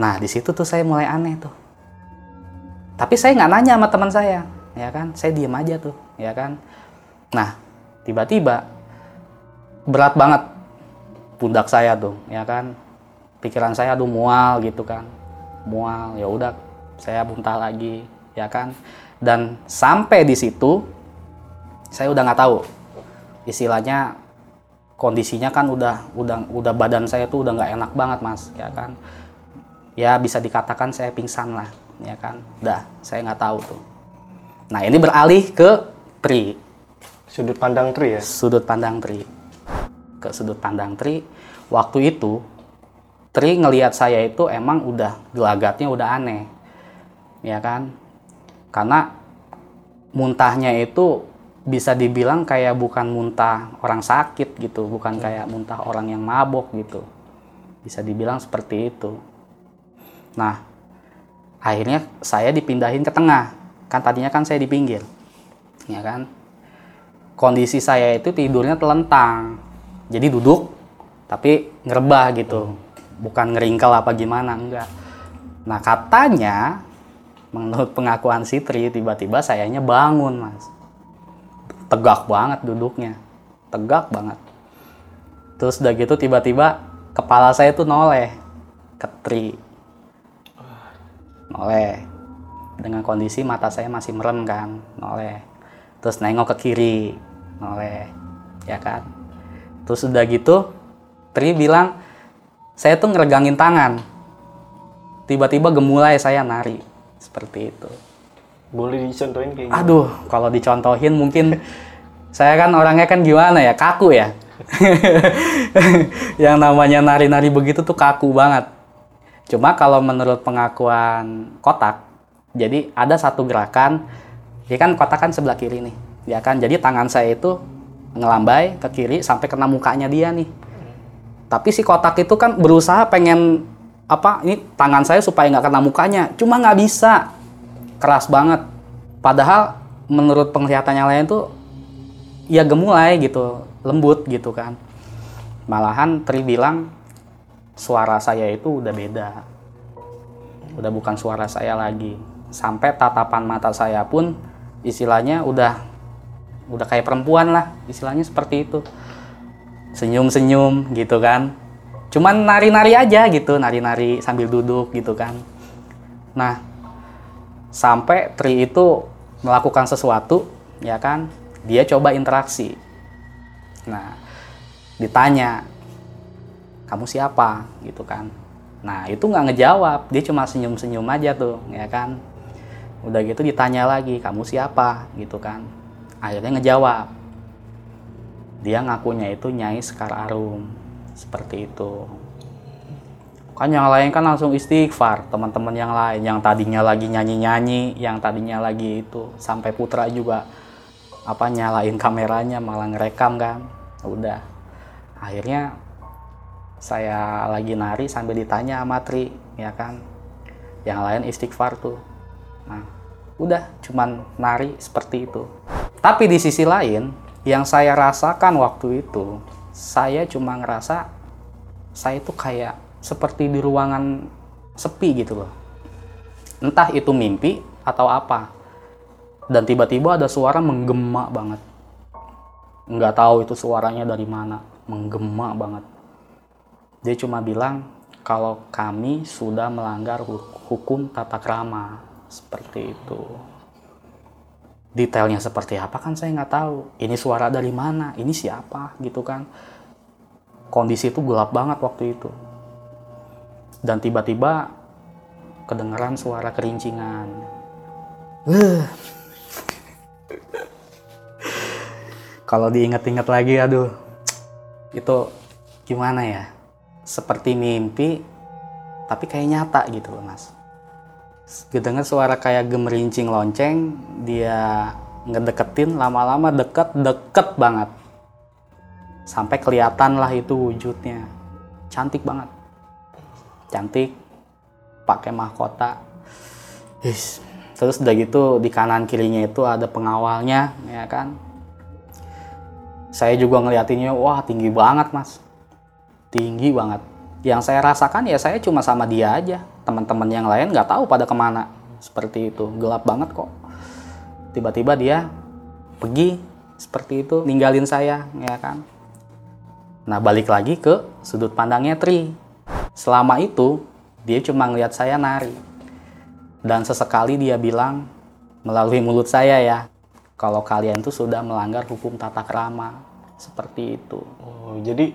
Nah, 0.00 0.16
di 0.16 0.30
situ 0.30 0.54
tuh 0.56 0.64
saya 0.64 0.80
mulai 0.86 1.04
aneh 1.04 1.36
tuh 1.36 1.61
tapi 2.96 3.14
saya 3.16 3.32
nggak 3.36 3.50
nanya 3.50 3.72
sama 3.80 3.88
teman 3.88 4.10
saya 4.12 4.40
ya 4.76 4.88
kan? 4.92 5.12
Saya 5.16 5.32
diem 5.32 5.52
aja 5.52 5.76
tuh 5.80 5.96
ya 6.20 6.32
kan? 6.36 6.60
Nah 7.32 7.56
tiba-tiba 8.04 8.68
berat 9.88 10.14
banget 10.14 10.42
pundak 11.40 11.66
saya 11.68 11.96
tuh 11.96 12.16
ya 12.28 12.44
kan? 12.44 12.76
Pikiran 13.42 13.74
saya 13.74 13.98
tuh 13.98 14.06
mual 14.06 14.62
gitu 14.62 14.84
kan 14.84 15.08
mual. 15.66 16.14
Ya 16.20 16.28
udah 16.28 16.52
saya 17.00 17.24
muntah 17.24 17.58
lagi 17.58 18.04
ya 18.36 18.46
kan? 18.46 18.76
Dan 19.22 19.56
sampai 19.66 20.26
di 20.26 20.34
situ 20.34 20.84
saya 21.88 22.10
udah 22.12 22.22
nggak 22.22 22.40
tahu. 22.40 22.56
Istilahnya 23.48 24.14
kondisinya 24.94 25.50
kan 25.50 25.66
udah 25.66 26.14
udah 26.14 26.46
udah 26.46 26.72
badan 26.76 27.10
saya 27.10 27.26
tuh 27.26 27.42
udah 27.42 27.58
nggak 27.58 27.70
enak 27.74 27.90
banget 27.96 28.18
mas 28.22 28.54
ya 28.54 28.70
kan? 28.70 28.94
Ya 29.98 30.16
bisa 30.16 30.40
dikatakan 30.40 30.94
saya 30.94 31.12
pingsan 31.12 31.52
lah 31.52 31.68
ya 32.02 32.16
kan 32.18 32.42
dah 32.58 32.84
saya 33.00 33.22
nggak 33.26 33.40
tahu 33.40 33.58
tuh 33.62 33.82
nah 34.72 34.80
ini 34.82 34.96
beralih 34.98 35.42
ke 35.52 35.70
tri 36.22 36.58
sudut 37.26 37.56
pandang 37.56 37.94
tri 37.94 38.18
ya 38.18 38.22
sudut 38.22 38.64
pandang 38.66 38.98
tri 39.00 39.24
ke 40.22 40.28
sudut 40.30 40.58
pandang 40.58 40.94
tri 40.94 41.24
waktu 41.72 42.14
itu 42.14 42.42
tri 43.32 43.56
ngelihat 43.56 43.96
saya 43.96 44.20
itu 44.22 44.46
emang 44.46 44.84
udah 44.84 45.18
gelagatnya 45.32 45.88
udah 45.88 46.08
aneh 46.20 46.44
ya 47.42 47.58
kan 47.58 47.94
karena 48.72 49.12
muntahnya 50.12 50.76
itu 50.76 51.24
bisa 51.62 51.94
dibilang 51.94 52.42
kayak 52.42 52.74
bukan 52.74 53.06
muntah 53.06 53.78
orang 53.86 54.02
sakit 54.02 54.58
gitu, 54.58 54.90
bukan 54.90 55.18
hmm. 55.18 55.22
kayak 55.22 55.46
muntah 55.46 55.78
orang 55.86 56.10
yang 56.10 56.22
mabok 56.22 56.74
gitu. 56.74 57.06
Bisa 57.86 58.02
dibilang 58.02 58.42
seperti 58.42 58.90
itu. 58.90 59.18
Nah, 60.34 60.62
akhirnya 61.62 62.04
saya 62.20 62.50
dipindahin 62.50 63.06
ke 63.06 63.12
tengah 63.14 63.54
kan 63.86 64.02
tadinya 64.02 64.28
kan 64.28 64.42
saya 64.42 64.58
di 64.58 64.66
pinggir 64.66 65.00
ya 65.86 66.02
kan 66.02 66.26
kondisi 67.38 67.78
saya 67.78 68.18
itu 68.18 68.34
tidurnya 68.34 68.74
telentang 68.74 69.56
jadi 70.10 70.26
duduk 70.28 70.74
tapi 71.30 71.70
ngerebah 71.86 72.34
gitu 72.36 72.74
bukan 73.22 73.54
ngeringkel 73.54 73.90
apa 73.94 74.10
gimana 74.12 74.58
enggak 74.58 74.88
Nah 75.62 75.78
katanya 75.78 76.82
menurut 77.54 77.94
pengakuan 77.94 78.42
si 78.42 78.58
Tri 78.58 78.90
tiba-tiba 78.90 79.38
sayanya 79.44 79.78
bangun 79.78 80.42
mas. 80.42 80.66
Tegak 81.86 82.26
banget 82.26 82.64
duduknya. 82.66 83.14
Tegak 83.70 84.10
banget. 84.10 84.38
Terus 85.60 85.78
udah 85.78 85.92
gitu 85.94 86.14
tiba-tiba 86.18 86.82
kepala 87.14 87.54
saya 87.54 87.70
tuh 87.70 87.86
noleh 87.86 88.32
ke 88.98 89.06
Tri. 89.22 89.54
Noleh. 91.52 92.00
Dengan 92.80 93.04
kondisi 93.04 93.44
mata 93.44 93.68
saya 93.68 93.92
masih 93.92 94.16
merem 94.16 94.48
kan. 94.48 94.80
Noleh. 94.96 95.44
Terus 96.00 96.18
nengok 96.24 96.56
ke 96.56 96.56
kiri. 96.68 97.12
Noleh. 97.60 98.08
Ya 98.64 98.80
kan. 98.80 99.04
Terus 99.84 100.08
udah 100.08 100.24
gitu 100.24 100.82
Tri 101.32 101.56
bilang 101.56 101.96
saya 102.76 103.00
tuh 103.00 103.08
ngeregangin 103.08 103.56
tangan 103.56 104.04
tiba-tiba 105.24 105.72
gemulai 105.72 106.20
saya 106.20 106.44
nari 106.44 106.76
seperti 107.16 107.72
itu. 107.72 107.88
Boleh 108.68 109.00
dicontohin 109.08 109.56
kayak 109.56 109.68
gimana? 109.68 109.80
Aduh, 109.80 110.08
kalau 110.28 110.48
dicontohin 110.52 111.16
mungkin 111.16 111.56
saya 112.36 112.56
kan 112.60 112.72
orangnya 112.76 113.08
kan 113.08 113.24
gimana 113.24 113.64
ya, 113.64 113.72
kaku 113.72 114.12
ya. 114.12 114.36
yang 116.44 116.60
namanya 116.60 117.00
nari-nari 117.00 117.48
begitu 117.48 117.80
tuh 117.80 117.96
kaku 117.96 118.28
banget. 118.32 118.68
Cuma 119.50 119.74
kalau 119.74 119.98
menurut 119.98 120.40
pengakuan 120.46 121.54
kotak, 121.64 122.04
jadi 122.54 122.88
ada 122.94 123.18
satu 123.18 123.44
gerakan, 123.44 124.06
ya 124.68 124.76
kan 124.78 124.94
kotak 124.94 125.18
kan 125.18 125.30
sebelah 125.34 125.58
kiri 125.58 125.82
nih, 125.82 125.94
ya 126.28 126.38
kan. 126.38 126.62
Jadi 126.62 126.78
tangan 126.78 127.10
saya 127.10 127.34
itu 127.34 127.58
ngelambai 128.12 128.78
ke 128.80 128.88
kiri 128.92 129.18
sampai 129.20 129.48
kena 129.48 129.68
mukanya 129.68 130.06
dia 130.08 130.32
nih. 130.32 130.48
Tapi 131.52 131.68
si 131.68 131.84
kotak 131.84 132.16
itu 132.22 132.32
kan 132.40 132.56
berusaha 132.56 133.04
pengen 133.12 133.72
apa 134.12 134.44
ini 134.44 134.60
tangan 134.76 135.08
saya 135.08 135.24
supaya 135.24 135.48
nggak 135.48 135.72
kena 135.72 135.80
mukanya 135.80 136.22
cuma 136.36 136.60
nggak 136.60 136.78
bisa 136.84 137.32
keras 137.96 138.28
banget 138.28 138.60
padahal 139.24 139.80
menurut 140.10 140.52
penglihatan 140.52 140.92
yang 140.92 141.08
lain 141.08 141.24
tuh 141.24 141.48
ya 142.50 142.60
gemulai 142.60 143.16
gitu 143.16 143.64
lembut 143.80 144.28
gitu 144.28 144.52
kan 144.52 144.76
malahan 145.64 146.20
Tri 146.26 146.44
bilang 146.44 146.92
suara 147.76 148.20
saya 148.20 148.48
itu 148.52 148.80
udah 148.80 148.92
beda. 148.92 149.28
Udah 150.76 150.90
bukan 150.92 151.16
suara 151.16 151.48
saya 151.48 151.76
lagi. 151.76 152.16
Sampai 152.52 152.92
tatapan 152.96 153.44
mata 153.48 153.72
saya 153.72 154.04
pun 154.04 154.36
istilahnya 154.84 155.44
udah 155.44 155.88
udah 156.72 156.86
kayak 156.88 157.04
perempuan 157.04 157.52
lah 157.52 157.72
istilahnya 157.88 158.24
seperti 158.24 158.68
itu. 158.68 158.80
Senyum-senyum 159.92 160.92
gitu 160.96 161.20
kan. 161.20 161.52
Cuman 162.12 162.44
nari-nari 162.44 162.92
aja 162.92 163.28
gitu 163.28 163.56
nari-nari 163.56 164.20
sambil 164.20 164.48
duduk 164.48 164.92
gitu 164.92 165.16
kan. 165.16 165.36
Nah 166.36 166.60
sampai 167.72 168.36
Tri 168.36 168.68
itu 168.68 169.04
melakukan 169.40 169.88
sesuatu 169.88 170.48
ya 170.84 171.00
kan. 171.00 171.28
Dia 171.64 171.84
coba 171.88 172.12
interaksi. 172.12 172.76
Nah 173.88 174.16
ditanya 175.00 175.64
kamu 176.92 177.08
siapa? 177.08 177.64
gitu 177.80 178.04
kan. 178.04 178.28
Nah 178.84 179.08
itu 179.08 179.24
nggak 179.24 179.48
ngejawab. 179.48 180.12
Dia 180.12 180.22
cuma 180.28 180.44
senyum-senyum 180.44 181.08
aja 181.08 181.32
tuh 181.32 181.56
ya 181.72 181.88
kan. 181.88 182.20
Udah 183.00 183.24
gitu 183.24 183.40
ditanya 183.40 183.88
lagi 183.88 184.20
kamu 184.20 184.44
siapa? 184.44 185.08
gitu 185.16 185.40
kan. 185.40 185.64
Akhirnya 186.20 186.60
ngejawab. 186.60 187.08
Dia 188.60 188.84
ngakunya 188.84 189.32
itu 189.32 189.48
Nyai 189.48 189.80
Sekar 189.80 190.12
Arum. 190.12 190.68
Seperti 191.16 191.64
itu. 191.64 192.04
Kan 193.56 193.72
yang 193.72 193.88
lain 193.88 194.12
kan 194.12 194.22
langsung 194.22 194.52
istighfar 194.52 195.32
teman-teman 195.32 195.72
yang 195.72 195.96
lain. 195.96 196.20
Yang 196.20 196.44
tadinya 196.44 196.84
lagi 196.84 197.08
nyanyi-nyanyi 197.08 197.96
yang 197.96 198.20
tadinya 198.20 198.60
lagi 198.60 199.00
itu 199.00 199.32
sampai 199.40 199.72
putra 199.72 200.12
juga 200.12 200.44
apa 201.22 201.46
nyalain 201.48 201.96
kameranya 201.96 202.60
malah 202.60 202.92
ngerekam 202.92 203.40
kan. 203.40 203.64
Udah. 204.04 204.42
Akhirnya 205.18 205.81
saya 206.82 207.46
lagi 207.46 207.78
nari 207.78 208.10
sambil 208.10 208.34
ditanya 208.34 208.82
sama 208.82 208.98
Tri 209.06 209.30
ya 209.54 209.70
kan 209.70 210.02
yang 210.82 211.06
lain 211.06 211.22
istighfar 211.30 211.78
tuh 211.78 212.02
nah 212.66 212.82
udah 213.38 213.70
cuman 213.86 214.26
nari 214.34 214.74
seperti 214.82 215.30
itu 215.30 215.46
tapi 216.02 216.26
di 216.26 216.42
sisi 216.42 216.66
lain 216.66 217.14
yang 217.46 217.62
saya 217.62 217.94
rasakan 217.94 218.58
waktu 218.58 219.06
itu 219.06 219.38
saya 219.70 220.26
cuma 220.26 220.58
ngerasa 220.58 221.06
saya 221.94 222.18
itu 222.18 222.34
kayak 222.34 222.74
seperti 223.04 223.50
di 223.50 223.60
ruangan 223.60 224.24
sepi 224.72 225.12
gitu 225.20 225.44
loh. 225.44 225.50
Entah 226.62 226.88
itu 226.94 227.10
mimpi 227.12 227.60
atau 227.82 228.06
apa. 228.08 228.48
Dan 229.50 229.66
tiba-tiba 229.66 230.16
ada 230.16 230.30
suara 230.30 230.62
menggema 230.62 231.28
banget. 231.28 231.60
Nggak 232.88 233.14
tahu 233.18 233.36
itu 233.44 233.54
suaranya 233.58 234.06
dari 234.06 234.24
mana. 234.24 234.62
Menggema 234.86 235.52
banget. 235.52 235.84
Dia 237.02 237.18
cuma 237.18 237.42
bilang 237.42 237.82
kalau 238.22 238.70
kami 238.70 239.26
sudah 239.26 239.66
melanggar 239.66 240.22
hukum 240.70 241.10
tata 241.10 241.42
krama. 241.42 241.98
Seperti 242.30 242.94
itu. 242.94 243.22
Detailnya 244.94 245.42
seperti 245.42 245.76
apa 245.76 245.98
kan 245.98 246.14
saya 246.14 246.30
nggak 246.32 246.52
tahu. 246.54 246.86
Ini 247.02 247.18
suara 247.18 247.50
dari 247.50 247.74
mana? 247.74 248.14
Ini 248.14 248.30
siapa? 248.30 248.94
Gitu 249.02 249.20
kan. 249.26 249.44
Kondisi 250.70 251.10
itu 251.10 251.20
gelap 251.20 251.52
banget 251.52 251.82
waktu 251.82 252.14
itu. 252.16 252.30
Dan 253.82 253.98
tiba-tiba 253.98 254.70
kedengaran 255.66 256.14
suara 256.14 256.54
kerincingan. 256.54 257.28
Kalau 262.52 262.68
diingat-ingat 262.68 263.26
lagi, 263.26 263.56
aduh, 263.56 263.90
itu 264.92 265.16
gimana 265.88 266.20
ya? 266.20 266.61
Seperti 267.02 267.58
mimpi, 267.58 268.22
tapi 269.10 269.26
kayak 269.26 269.46
nyata 269.50 269.80
gitu 269.90 270.14
loh 270.14 270.22
mas. 270.22 270.54
Kedengar 271.68 272.06
suara 272.06 272.38
kayak 272.38 272.70
gemerincing 272.70 273.26
lonceng, 273.26 273.98
dia 274.22 274.94
ngedeketin 275.26 275.98
lama-lama 275.98 276.54
deket-deket 276.54 277.58
banget. 277.58 277.90
Sampai 279.26 279.58
kelihatan 279.58 280.22
lah 280.22 280.30
itu 280.30 280.54
wujudnya. 280.54 281.26
Cantik 281.90 282.22
banget. 282.22 282.46
Cantik, 283.66 284.14
pakai 285.02 285.34
mahkota. 285.34 285.98
Yes. 287.02 287.42
Terus 287.74 287.98
udah 287.98 288.14
gitu 288.14 288.62
di 288.62 288.70
kanan 288.70 289.10
kirinya 289.10 289.42
itu 289.42 289.66
ada 289.66 289.90
pengawalnya, 289.90 290.70
ya 290.86 291.02
kan. 291.10 291.34
Saya 293.10 293.34
juga 293.34 293.58
ngeliatinnya, 293.58 294.14
wah 294.14 294.38
tinggi 294.46 294.70
banget 294.70 295.10
mas. 295.10 295.41
Tinggi 296.32 296.72
banget. 296.72 297.04
Yang 297.44 297.68
saya 297.68 297.84
rasakan 297.84 298.24
ya 298.24 298.40
saya 298.40 298.56
cuma 298.56 298.80
sama 298.80 299.04
dia 299.04 299.36
aja. 299.36 299.60
Teman-teman 299.84 300.26
yang 300.32 300.48
lain 300.48 300.72
nggak 300.72 300.88
tahu 300.88 301.04
pada 301.04 301.28
ke 301.28 301.36
mana. 301.36 301.68
Seperti 302.00 302.48
itu, 302.48 302.72
gelap 302.80 303.04
banget 303.04 303.36
kok. 303.36 303.52
Tiba-tiba 304.56 304.96
dia 304.96 305.28
pergi 306.00 306.40
seperti 306.80 307.22
itu, 307.22 307.44
ninggalin 307.44 307.86
saya, 307.86 308.26
ya 308.32 308.56
kan. 308.58 308.82
Nah 310.08 310.18
balik 310.18 310.50
lagi 310.50 310.80
ke 310.80 311.04
sudut 311.22 311.54
pandangnya 311.54 311.94
Tri. 311.94 312.32
Selama 312.96 313.38
itu 313.38 313.84
dia 314.26 314.40
cuma 314.42 314.66
ngeliat 314.66 314.96
saya 314.96 315.20
nari. 315.20 315.54
Dan 316.64 316.82
sesekali 316.82 317.36
dia 317.36 317.54
bilang 317.60 318.08
melalui 318.66 318.98
mulut 318.98 319.30
saya 319.30 319.62
ya, 319.62 319.78
kalau 320.34 320.64
kalian 320.64 321.04
tuh 321.04 321.14
sudah 321.14 321.44
melanggar 321.44 321.86
hukum 321.86 322.16
tata 322.18 322.42
krama. 322.42 322.98
Seperti 323.38 323.98
itu. 323.98 324.22
Oh, 324.42 324.78
jadi 324.82 325.14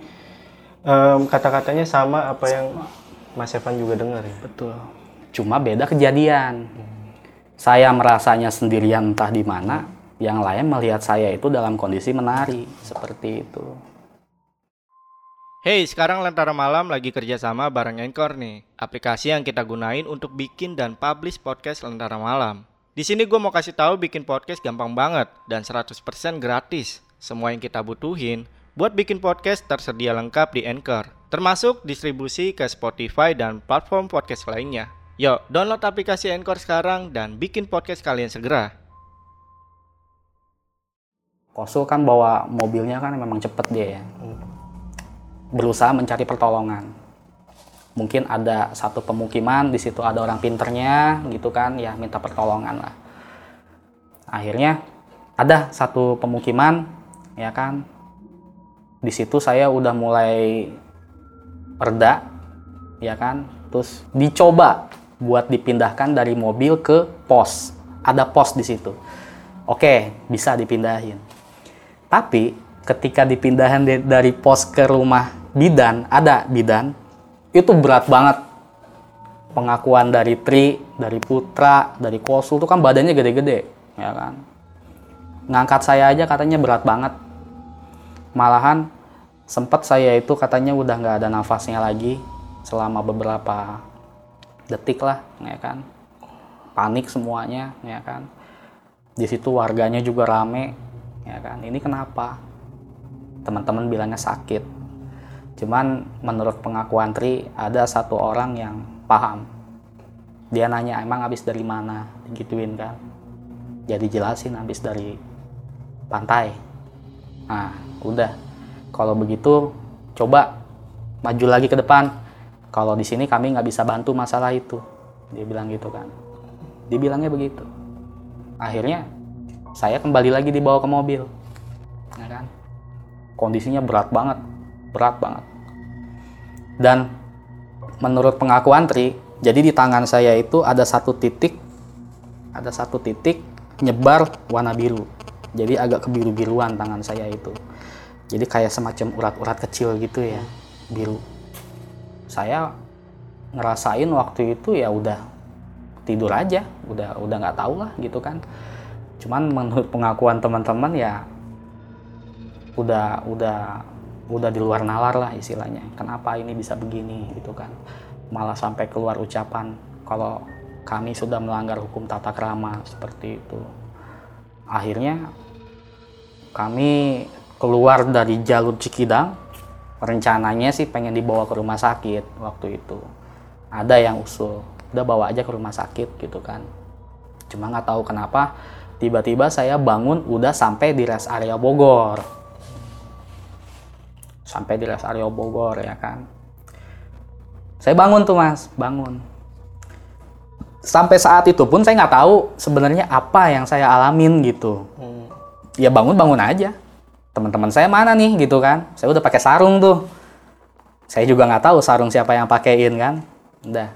em, 0.84 1.20
kata-katanya 1.30 1.86
sama 1.88 2.30
apa 2.30 2.46
yang 2.50 2.68
Mas 3.38 3.54
Evan 3.54 3.78
juga 3.78 3.94
dengar 3.98 4.26
ya? 4.26 4.36
Betul. 4.42 4.74
Cuma 5.34 5.62
beda 5.62 5.86
kejadian. 5.86 6.66
Saya 7.58 7.90
merasanya 7.94 8.54
sendirian 8.54 9.14
entah 9.14 9.34
di 9.34 9.42
mana, 9.42 9.86
yang 10.18 10.42
lain 10.42 10.70
melihat 10.70 11.02
saya 11.02 11.30
itu 11.34 11.50
dalam 11.50 11.78
kondisi 11.78 12.14
menari. 12.14 12.66
Seperti 12.82 13.46
itu. 13.46 13.66
Hey, 15.66 15.84
sekarang 15.84 16.24
Lentera 16.24 16.54
Malam 16.56 16.88
lagi 16.88 17.12
kerjasama 17.12 17.68
bareng 17.68 18.00
Anchor 18.00 18.38
nih, 18.38 18.64
aplikasi 18.80 19.36
yang 19.36 19.44
kita 19.44 19.66
gunain 19.68 20.08
untuk 20.08 20.32
bikin 20.32 20.78
dan 20.78 20.96
publish 20.96 21.42
podcast 21.42 21.84
Lentera 21.84 22.16
Malam. 22.16 22.64
Di 22.98 23.06
sini 23.06 23.30
gue 23.30 23.38
mau 23.38 23.54
kasih 23.54 23.78
tahu 23.78 24.00
bikin 24.02 24.26
podcast 24.26 24.64
gampang 24.64 24.96
banget 24.98 25.30
dan 25.46 25.62
100% 25.62 25.94
gratis. 26.42 27.06
Semua 27.22 27.54
yang 27.54 27.62
kita 27.62 27.82
butuhin 27.86 28.50
buat 28.78 28.94
bikin 28.94 29.18
podcast 29.18 29.66
tersedia 29.66 30.14
lengkap 30.14 30.54
di 30.54 30.62
Anchor, 30.62 31.10
termasuk 31.34 31.82
distribusi 31.82 32.54
ke 32.54 32.62
Spotify 32.70 33.34
dan 33.34 33.58
platform 33.58 34.06
podcast 34.06 34.46
lainnya. 34.46 34.94
Yuk, 35.18 35.50
download 35.50 35.82
aplikasi 35.82 36.30
Anchor 36.30 36.62
sekarang 36.62 37.10
dan 37.10 37.42
bikin 37.42 37.66
podcast 37.66 38.06
kalian 38.06 38.30
segera. 38.30 38.78
Kosul 41.58 41.90
kan 41.90 42.06
bawa 42.06 42.46
mobilnya 42.46 43.02
kan 43.02 43.18
memang 43.18 43.42
cepet 43.42 43.66
dia 43.74 43.98
ya. 43.98 44.02
Berusaha 45.50 45.90
mencari 45.98 46.24
pertolongan. 46.30 47.10
mungkin 47.98 48.30
ada 48.30 48.78
satu 48.78 49.02
pemukiman 49.02 49.74
di 49.74 49.82
situ 49.82 50.06
ada 50.06 50.22
orang 50.22 50.38
pinternya 50.38 51.26
gitu 51.34 51.50
kan 51.50 51.82
ya 51.82 51.98
minta 51.98 52.22
pertolongan 52.22 52.78
lah 52.78 52.94
akhirnya 54.30 54.86
ada 55.34 55.74
satu 55.74 56.14
pemukiman 56.22 56.86
ya 57.34 57.50
kan 57.50 57.97
di 59.08 59.14
situ 59.16 59.40
saya 59.40 59.72
udah 59.72 59.96
mulai 59.96 60.68
perda 61.80 62.28
ya 63.00 63.16
kan? 63.16 63.48
Terus 63.72 64.04
dicoba 64.12 64.92
buat 65.16 65.48
dipindahkan 65.48 66.12
dari 66.12 66.36
mobil 66.36 66.76
ke 66.84 67.08
pos. 67.32 67.72
Ada 68.04 68.28
pos 68.28 68.52
di 68.60 68.68
situ. 68.68 68.92
Oke 69.64 70.12
bisa 70.28 70.60
dipindahin. 70.60 71.16
Tapi 72.12 72.52
ketika 72.84 73.24
dipindahin 73.24 74.04
dari 74.04 74.36
pos 74.36 74.68
ke 74.68 74.84
rumah 74.84 75.32
bidan 75.56 76.04
ada 76.12 76.44
bidan 76.52 76.92
itu 77.56 77.72
berat 77.72 78.12
banget. 78.12 78.44
Pengakuan 79.56 80.14
dari 80.14 80.38
Tri, 80.38 80.78
dari 81.02 81.18
Putra, 81.18 81.98
dari 81.98 82.22
Kosul 82.22 82.62
itu 82.62 82.70
kan 82.70 82.78
badannya 82.78 83.18
gede-gede, 83.18 83.66
ya 83.98 84.14
kan. 84.14 84.38
Ngangkat 85.50 85.82
saya 85.82 86.14
aja 86.14 86.30
katanya 86.30 86.62
berat 86.62 86.86
banget. 86.86 87.18
Malahan 88.38 88.86
sempat 89.48 89.88
saya 89.88 90.14
itu 90.20 90.36
katanya 90.36 90.76
udah 90.76 90.96
nggak 91.00 91.16
ada 91.24 91.32
nafasnya 91.32 91.80
lagi 91.80 92.20
selama 92.68 93.00
beberapa 93.00 93.80
detik 94.68 95.00
lah, 95.00 95.24
ya 95.40 95.56
kan. 95.56 95.88
Panik 96.76 97.08
semuanya, 97.08 97.72
ya 97.82 98.04
kan. 98.04 98.28
Di 99.16 99.26
situ 99.26 99.56
warganya 99.56 100.04
juga 100.04 100.28
rame, 100.28 100.76
ya 101.24 101.40
kan. 101.40 101.64
Ini 101.64 101.80
kenapa? 101.80 102.38
Teman-teman 103.48 103.88
bilangnya 103.88 104.20
sakit. 104.20 104.62
Cuman 105.58 106.06
menurut 106.22 106.60
pengakuan 106.60 107.16
Tri 107.16 107.48
ada 107.56 107.88
satu 107.88 108.20
orang 108.20 108.52
yang 108.60 108.76
paham. 109.08 109.48
Dia 110.52 110.68
nanya 110.68 111.00
emang 111.02 111.24
habis 111.24 111.42
dari 111.42 111.64
mana, 111.64 112.06
gituin 112.36 112.76
kan. 112.76 113.00
Jadi 113.88 114.12
jelasin 114.12 114.60
habis 114.60 114.84
dari 114.84 115.16
pantai. 116.12 116.52
Nah, 117.48 117.72
udah. 118.04 118.47
Kalau 118.98 119.14
begitu, 119.14 119.78
coba 120.18 120.66
maju 121.22 121.46
lagi 121.46 121.70
ke 121.70 121.78
depan. 121.78 122.10
Kalau 122.74 122.98
di 122.98 123.06
sini 123.06 123.30
kami 123.30 123.54
nggak 123.54 123.70
bisa 123.70 123.86
bantu 123.86 124.18
masalah 124.18 124.50
itu. 124.50 124.82
Dia 125.30 125.46
bilang 125.46 125.70
gitu 125.70 125.94
kan. 125.94 126.10
Dia 126.90 126.98
bilangnya 126.98 127.30
begitu. 127.30 127.62
Akhirnya 128.58 129.06
saya 129.78 130.02
kembali 130.02 130.34
lagi 130.34 130.50
dibawa 130.50 130.82
ke 130.82 130.90
mobil. 130.90 131.22
Ya 132.18 132.26
kan? 132.26 132.50
Kondisinya 133.38 133.86
berat 133.86 134.10
banget, 134.10 134.42
berat 134.90 135.22
banget. 135.22 135.46
Dan 136.82 137.14
menurut 138.02 138.42
pengakuan 138.42 138.90
Tri, 138.90 139.14
jadi 139.46 139.62
di 139.62 139.70
tangan 139.70 140.10
saya 140.10 140.34
itu 140.34 140.66
ada 140.66 140.82
satu 140.82 141.14
titik, 141.14 141.54
ada 142.50 142.74
satu 142.74 142.98
titik 142.98 143.46
nyebar 143.86 144.26
warna 144.50 144.74
biru. 144.74 145.06
Jadi 145.54 145.78
agak 145.78 146.10
kebiru-biruan 146.10 146.74
tangan 146.74 147.06
saya 147.06 147.30
itu. 147.30 147.54
Jadi 148.28 148.44
kayak 148.44 148.72
semacam 148.72 149.08
urat-urat 149.16 149.58
kecil 149.64 149.96
gitu 150.04 150.20
ya, 150.20 150.44
biru. 150.92 151.20
Saya 152.28 152.76
ngerasain 153.56 154.12
waktu 154.12 154.60
itu 154.60 154.76
ya 154.76 154.92
udah 154.92 155.16
tidur 156.04 156.32
aja, 156.32 156.68
udah 156.92 157.16
udah 157.20 157.36
nggak 157.40 157.58
tahu 157.60 157.74
lah 157.80 157.92
gitu 158.00 158.20
kan. 158.20 158.44
Cuman 159.24 159.48
menurut 159.52 159.88
pengakuan 159.88 160.44
teman-teman 160.44 160.92
ya 160.92 161.24
udah 162.76 163.24
udah 163.26 163.82
udah 164.28 164.50
di 164.52 164.60
luar 164.60 164.84
nalar 164.84 165.16
lah 165.16 165.32
istilahnya. 165.32 165.84
Kenapa 165.96 166.36
ini 166.36 166.52
bisa 166.52 166.76
begini 166.76 167.32
gitu 167.40 167.56
kan? 167.56 167.72
Malah 168.28 168.60
sampai 168.60 168.92
keluar 168.92 169.16
ucapan 169.24 169.72
kalau 170.04 170.44
kami 170.84 171.16
sudah 171.16 171.40
melanggar 171.40 171.80
hukum 171.80 172.08
tata 172.08 172.32
krama 172.36 172.84
seperti 172.84 173.40
itu. 173.40 173.60
Akhirnya 174.68 175.32
kami 176.52 177.24
keluar 177.58 178.06
dari 178.08 178.42
jalur 178.42 178.78
Cikidang. 178.78 179.36
Rencananya 179.98 180.70
sih 180.70 180.86
pengen 180.86 181.18
dibawa 181.18 181.50
ke 181.50 181.58
rumah 181.58 181.78
sakit 181.78 182.38
waktu 182.38 182.78
itu. 182.78 183.02
Ada 183.74 183.98
yang 183.98 184.22
usul, 184.22 184.62
udah 184.94 185.04
bawa 185.04 185.34
aja 185.34 185.42
ke 185.42 185.50
rumah 185.50 185.74
sakit 185.74 186.22
gitu 186.22 186.38
kan. 186.40 186.62
Cuma 187.50 187.74
nggak 187.74 187.90
tahu 187.90 188.06
kenapa 188.06 188.54
tiba-tiba 189.02 189.50
saya 189.50 189.82
bangun 189.82 190.22
udah 190.30 190.54
sampai 190.54 190.94
di 190.94 191.04
rest 191.06 191.26
area 191.34 191.58
Bogor 191.58 192.38
sampai 194.48 194.80
di 194.80 194.88
rest 194.88 195.04
area 195.04 195.28
Bogor 195.28 195.76
ya 195.84 195.94
kan. 196.00 196.24
Saya 197.78 197.94
bangun 197.94 198.24
tuh 198.24 198.40
mas, 198.40 198.72
bangun. 198.74 199.20
Sampai 200.82 201.20
saat 201.20 201.44
itu 201.52 201.68
pun 201.68 201.84
saya 201.84 202.00
nggak 202.00 202.16
tahu 202.16 202.56
sebenarnya 202.56 203.06
apa 203.12 203.52
yang 203.52 203.68
saya 203.68 203.92
alamin 203.92 204.40
gitu. 204.42 204.88
Hmm. 204.96 205.28
Ya 205.76 205.92
bangun 205.92 206.16
bangun 206.16 206.40
aja. 206.40 206.72
Teman-teman 207.38 207.70
saya 207.70 207.86
mana 207.86 208.18
nih 208.18 208.50
gitu 208.50 208.58
kan? 208.58 208.90
Saya 208.98 209.14
udah 209.14 209.22
pakai 209.22 209.38
sarung 209.38 209.78
tuh. 209.78 210.10
Saya 211.06 211.30
juga 211.30 211.46
nggak 211.46 211.70
tahu 211.70 211.78
sarung 211.86 212.10
siapa 212.10 212.34
yang 212.34 212.50
pakein 212.50 212.98
kan. 212.98 213.22
Udah. 213.62 213.94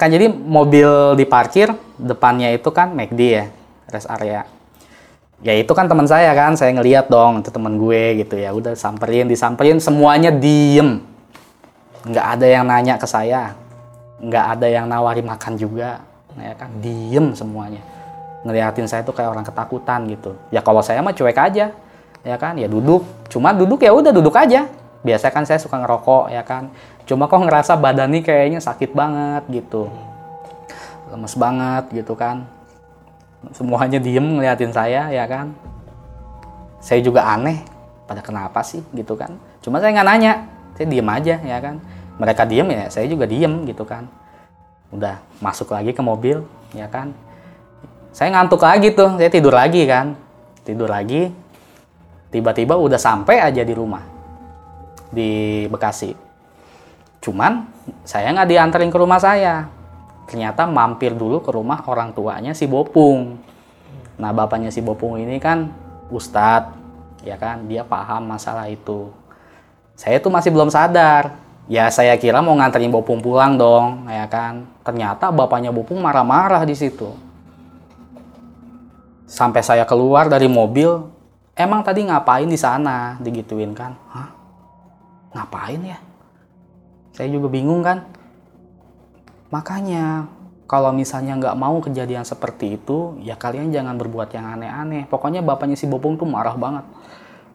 Kan 0.00 0.08
jadi 0.08 0.32
mobil 0.32 1.20
diparkir 1.20 1.76
depannya 2.00 2.56
itu 2.56 2.72
kan 2.72 2.96
McD 2.96 3.20
ya, 3.20 3.44
rest 3.92 4.08
area 4.08 4.48
ya 5.40 5.56
itu 5.56 5.72
kan 5.72 5.88
teman 5.88 6.04
saya 6.04 6.36
kan 6.36 6.52
saya 6.52 6.76
ngeliat 6.76 7.08
dong 7.08 7.40
itu 7.40 7.48
teman 7.48 7.80
gue 7.80 8.24
gitu 8.24 8.36
ya 8.36 8.52
udah 8.52 8.76
samperin 8.76 9.24
disamperin 9.24 9.80
semuanya 9.80 10.28
diem 10.28 11.00
nggak 12.04 12.26
ada 12.36 12.46
yang 12.46 12.64
nanya 12.68 13.00
ke 13.00 13.08
saya 13.08 13.56
nggak 14.20 14.44
ada 14.56 14.66
yang 14.68 14.84
nawari 14.84 15.24
makan 15.24 15.56
juga 15.56 16.04
ya 16.36 16.52
kan 16.56 16.68
diem 16.84 17.32
semuanya 17.32 17.80
ngeliatin 18.44 18.84
saya 18.84 19.00
tuh 19.00 19.16
kayak 19.16 19.32
orang 19.32 19.44
ketakutan 19.48 20.04
gitu 20.12 20.36
ya 20.52 20.60
kalau 20.60 20.84
saya 20.84 21.00
mah 21.00 21.16
cuek 21.16 21.36
aja 21.36 21.72
ya 22.24 22.36
kan? 22.36 22.56
Ya 22.56 22.68
duduk. 22.68 23.04
Cuma 23.32 23.52
duduk 23.54 23.80
ya 23.80 23.92
udah 23.92 24.12
duduk 24.12 24.34
aja. 24.36 24.68
Biasa 25.00 25.32
kan 25.32 25.48
saya 25.48 25.56
suka 25.56 25.80
ngerokok 25.80 26.28
ya 26.28 26.44
kan? 26.44 26.68
Cuma 27.08 27.26
kok 27.26 27.40
ngerasa 27.40 27.80
badan 27.80 28.12
nih 28.12 28.22
kayaknya 28.22 28.60
sakit 28.60 28.92
banget 28.92 29.42
gitu. 29.48 29.88
Lemes 31.10 31.34
banget 31.34 31.84
gitu 31.90 32.12
kan? 32.14 32.44
Semuanya 33.56 33.96
diem 33.96 34.22
ngeliatin 34.22 34.70
saya 34.70 35.08
ya 35.08 35.24
kan? 35.24 35.56
Saya 36.78 37.00
juga 37.00 37.24
aneh. 37.24 37.64
Pada 38.04 38.20
kenapa 38.20 38.60
sih? 38.60 38.84
Gitu 38.92 39.16
kan? 39.16 39.40
Cuma 39.64 39.80
saya 39.80 39.96
nggak 39.96 40.08
nanya. 40.08 40.32
Saya 40.76 40.86
diem 40.86 41.08
aja 41.08 41.36
ya 41.40 41.58
kan? 41.58 41.80
Mereka 42.20 42.44
diem 42.44 42.68
ya 42.68 42.84
saya 42.92 43.08
juga 43.08 43.24
diem 43.24 43.64
gitu 43.64 43.88
kan? 43.88 44.04
Udah 44.92 45.24
masuk 45.40 45.72
lagi 45.72 45.96
ke 45.96 46.02
mobil 46.04 46.44
ya 46.76 46.86
kan? 46.92 47.16
Saya 48.12 48.36
ngantuk 48.36 48.60
lagi 48.60 48.92
tuh. 48.92 49.16
Saya 49.16 49.30
tidur 49.32 49.56
lagi 49.56 49.82
kan? 49.88 50.12
Tidur 50.60 50.92
lagi 50.92 51.32
tiba-tiba 52.30 52.78
udah 52.78 52.98
sampai 52.98 53.42
aja 53.42 53.62
di 53.62 53.74
rumah 53.74 54.02
di 55.10 55.66
Bekasi 55.66 56.14
cuman 57.20 57.66
saya 58.06 58.32
nggak 58.32 58.48
dianterin 58.48 58.90
ke 58.90 58.98
rumah 58.98 59.20
saya 59.20 59.80
ternyata 60.30 60.62
mampir 60.70 61.10
dulu 61.10 61.42
ke 61.42 61.50
rumah 61.50 61.82
orang 61.90 62.14
tuanya 62.14 62.54
si 62.54 62.70
Bopung. 62.70 63.42
Nah, 64.14 64.30
bapaknya 64.30 64.70
si 64.70 64.78
Bopung 64.78 65.18
ini 65.18 65.42
kan 65.42 65.74
ustadz, 66.06 66.70
ya 67.26 67.34
kan, 67.34 67.66
dia 67.66 67.82
paham 67.82 68.30
masalah 68.30 68.70
itu. 68.70 69.10
Saya 69.98 70.22
tuh 70.22 70.30
masih 70.30 70.54
belum 70.54 70.70
sadar. 70.70 71.34
Ya 71.66 71.86
saya 71.90 72.14
kira 72.14 72.38
mau 72.38 72.54
nganterin 72.54 72.94
Bopung 72.94 73.18
pulang 73.18 73.58
dong, 73.58 74.06
ya 74.06 74.30
kan. 74.30 74.70
Ternyata 74.86 75.34
bapaknya 75.34 75.74
Bopung 75.74 75.98
marah-marah 75.98 76.62
di 76.62 76.78
situ. 76.78 77.10
Sampai 79.26 79.66
saya 79.66 79.82
keluar 79.82 80.30
dari 80.30 80.46
mobil, 80.46 81.10
emang 81.56 81.80
tadi 81.86 82.06
ngapain 82.06 82.46
di 82.46 82.58
sana, 82.58 83.18
digituin 83.22 83.72
kan. 83.72 83.96
Hah? 84.10 84.28
Ngapain 85.34 85.80
ya? 85.82 85.98
Saya 87.14 87.30
juga 87.30 87.50
bingung 87.50 87.82
kan 87.82 88.20
Makanya 89.50 90.30
kalau 90.70 90.94
misalnya 90.94 91.34
nggak 91.34 91.58
mau 91.58 91.82
kejadian 91.82 92.22
seperti 92.22 92.78
itu, 92.78 93.18
ya 93.26 93.34
kalian 93.34 93.74
jangan 93.74 93.98
berbuat 93.98 94.30
yang 94.30 94.46
aneh-aneh. 94.46 95.10
Pokoknya 95.10 95.42
bapaknya 95.42 95.74
si 95.74 95.90
Bopung 95.90 96.14
tuh 96.14 96.30
marah 96.30 96.54
banget. 96.54 96.86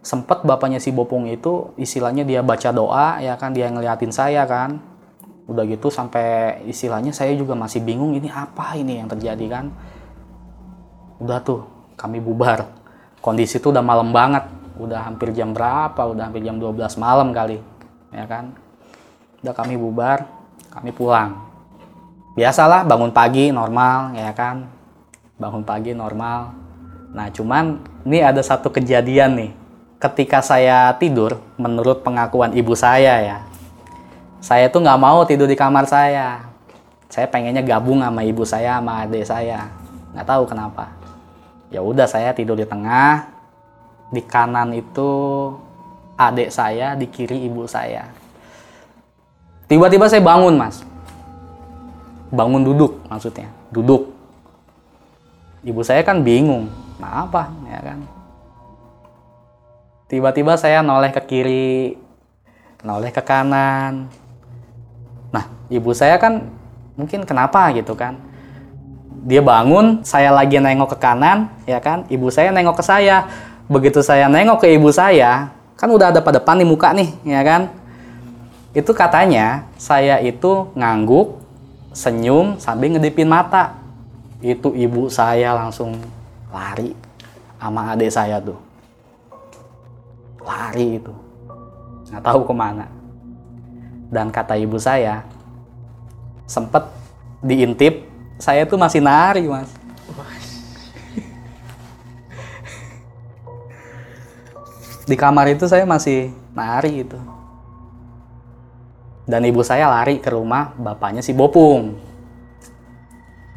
Sempet 0.03 0.43
bapaknya 0.43 0.83
si 0.83 0.91
Bopung 0.91 1.25
itu 1.31 1.71
istilahnya 1.79 2.27
dia 2.27 2.43
baca 2.43 2.69
doa, 2.75 3.23
ya 3.23 3.39
kan 3.39 3.55
dia 3.55 3.71
ngeliatin 3.71 4.11
saya 4.11 4.43
kan. 4.43 4.83
Udah 5.47 5.63
gitu 5.63 5.87
sampai 5.87 6.59
istilahnya 6.67 7.15
saya 7.15 7.31
juga 7.39 7.55
masih 7.55 7.79
bingung 7.79 8.11
ini 8.11 8.27
apa 8.27 8.75
ini 8.75 8.99
yang 8.99 9.07
terjadi 9.07 9.45
kan. 9.47 9.71
Udah 11.23 11.39
tuh 11.39 11.63
kami 11.95 12.19
bubar. 12.19 12.67
Kondisi 13.25 13.57
itu 13.57 13.73
udah 13.73 13.81
malam 13.81 14.13
banget. 14.13 14.45
Udah 14.77 15.09
hampir 15.09 15.33
jam 15.33 15.49
berapa? 15.49 15.97
Udah 15.97 16.29
hampir 16.29 16.45
jam 16.45 16.61
12 16.61 17.01
malam 17.01 17.33
kali. 17.33 17.57
Ya 18.13 18.29
kan. 18.29 18.53
Udah 19.41 19.57
kami 19.57 19.81
bubar, 19.81 20.29
kami 20.69 20.93
pulang 20.93 21.41
biasalah 22.35 22.83
bangun 22.83 23.15
pagi 23.15 23.47
normal 23.47 24.11
ya 24.11 24.35
kan 24.35 24.67
bangun 25.39 25.63
pagi 25.63 25.95
normal 25.95 26.51
nah 27.15 27.31
cuman 27.31 27.79
ini 28.03 28.19
ada 28.19 28.43
satu 28.43 28.67
kejadian 28.67 29.39
nih 29.39 29.51
ketika 30.03 30.43
saya 30.43 30.91
tidur 30.99 31.39
menurut 31.55 32.03
pengakuan 32.03 32.51
ibu 32.51 32.75
saya 32.75 33.23
ya 33.23 33.37
saya 34.45 34.69
tuh 34.69 34.85
nggak 34.85 35.01
mau 35.01 35.25
tidur 35.25 35.49
di 35.49 35.57
kamar 35.57 35.89
saya. 35.89 36.45
Saya 37.09 37.25
pengennya 37.25 37.65
gabung 37.65 38.05
sama 38.05 38.21
ibu 38.21 38.45
saya 38.45 38.77
sama 38.77 39.01
adik 39.01 39.25
saya. 39.25 39.73
Nggak 40.13 40.21
tahu 40.29 40.43
kenapa. 40.45 40.85
Ya 41.73 41.81
udah 41.81 42.05
saya 42.05 42.33
tidur 42.33 42.57
di 42.57 42.65
tengah. 42.65 43.31
Di 44.13 44.21
kanan 44.21 44.71
itu 44.77 45.11
adik 46.15 46.49
saya, 46.53 46.95
di 46.95 47.09
kiri 47.09 47.45
ibu 47.49 47.67
saya. 47.67 48.07
Tiba-tiba 49.65 50.05
saya 50.05 50.21
bangun, 50.21 50.55
Mas. 50.55 50.85
Bangun 52.29 52.61
duduk 52.61 53.01
maksudnya, 53.09 53.49
duduk. 53.73 54.13
Ibu 55.65 55.81
saya 55.81 56.05
kan 56.05 56.21
bingung, 56.21 56.69
nah 57.01 57.25
apa 57.25 57.49
ya 57.65 57.81
kan? 57.81 57.99
Tiba-tiba 60.05 60.53
saya 60.61 60.85
noleh 60.85 61.09
ke 61.09 61.21
kiri, 61.25 61.97
noleh 62.85 63.09
ke 63.09 63.25
kanan. 63.25 64.05
Nah, 65.33 65.45
ibu 65.73 65.89
saya 65.97 66.21
kan 66.21 66.45
mungkin 66.93 67.25
kenapa 67.25 67.73
gitu 67.73 67.97
kan? 67.97 68.21
Dia 69.25 69.41
bangun, 69.41 70.05
saya 70.05 70.29
lagi 70.29 70.61
nengok 70.61 70.95
ke 70.95 70.97
kanan, 71.01 71.49
ya 71.65 71.81
kan? 71.81 72.05
Ibu 72.07 72.29
saya 72.29 72.53
nengok 72.53 72.79
ke 72.79 72.83
saya. 72.85 73.25
Begitu 73.65 74.05
saya 74.05 74.29
nengok 74.29 74.61
ke 74.61 74.67
ibu 74.77 74.93
saya, 74.93 75.49
kan 75.73 75.89
udah 75.89 76.13
ada 76.13 76.21
pada 76.21 76.37
depan 76.37 76.61
nih 76.61 76.67
muka 76.69 76.93
nih, 76.93 77.09
ya 77.25 77.41
kan? 77.41 77.73
Itu 78.77 78.93
katanya 78.93 79.65
saya 79.81 80.21
itu 80.21 80.69
ngangguk, 80.77 81.41
senyum 81.89 82.61
sambil 82.61 82.93
ngedipin 82.93 83.25
mata. 83.25 83.73
Itu 84.45 84.77
ibu 84.77 85.09
saya 85.09 85.57
langsung 85.57 85.97
lari 86.53 86.93
sama 87.57 87.97
adik 87.97 88.13
saya 88.13 88.37
tuh 88.37 88.55
lari 90.45 91.01
itu 91.01 91.13
nggak 92.13 92.21
tahu 92.21 92.45
ke 92.45 92.53
mana 92.53 92.85
dan 94.13 94.29
kata 94.29 94.53
ibu 94.55 94.77
saya 94.77 95.25
sempet 96.45 96.85
diintip 97.41 98.04
saya 98.35 98.67
tuh 98.67 98.79
masih 98.79 98.99
nari 98.99 99.47
mas. 99.47 99.69
Di 105.05 105.13
kamar 105.13 105.53
itu 105.53 105.69
saya 105.69 105.85
masih 105.85 106.33
nari 106.57 107.05
itu 107.05 107.19
dan 109.25 109.41
ibu 109.41 109.65
saya 109.65 109.89
lari 109.89 110.21
ke 110.21 110.29
rumah 110.29 110.73
bapaknya 110.77 111.21
si 111.25 111.33
Bopung. 111.33 111.97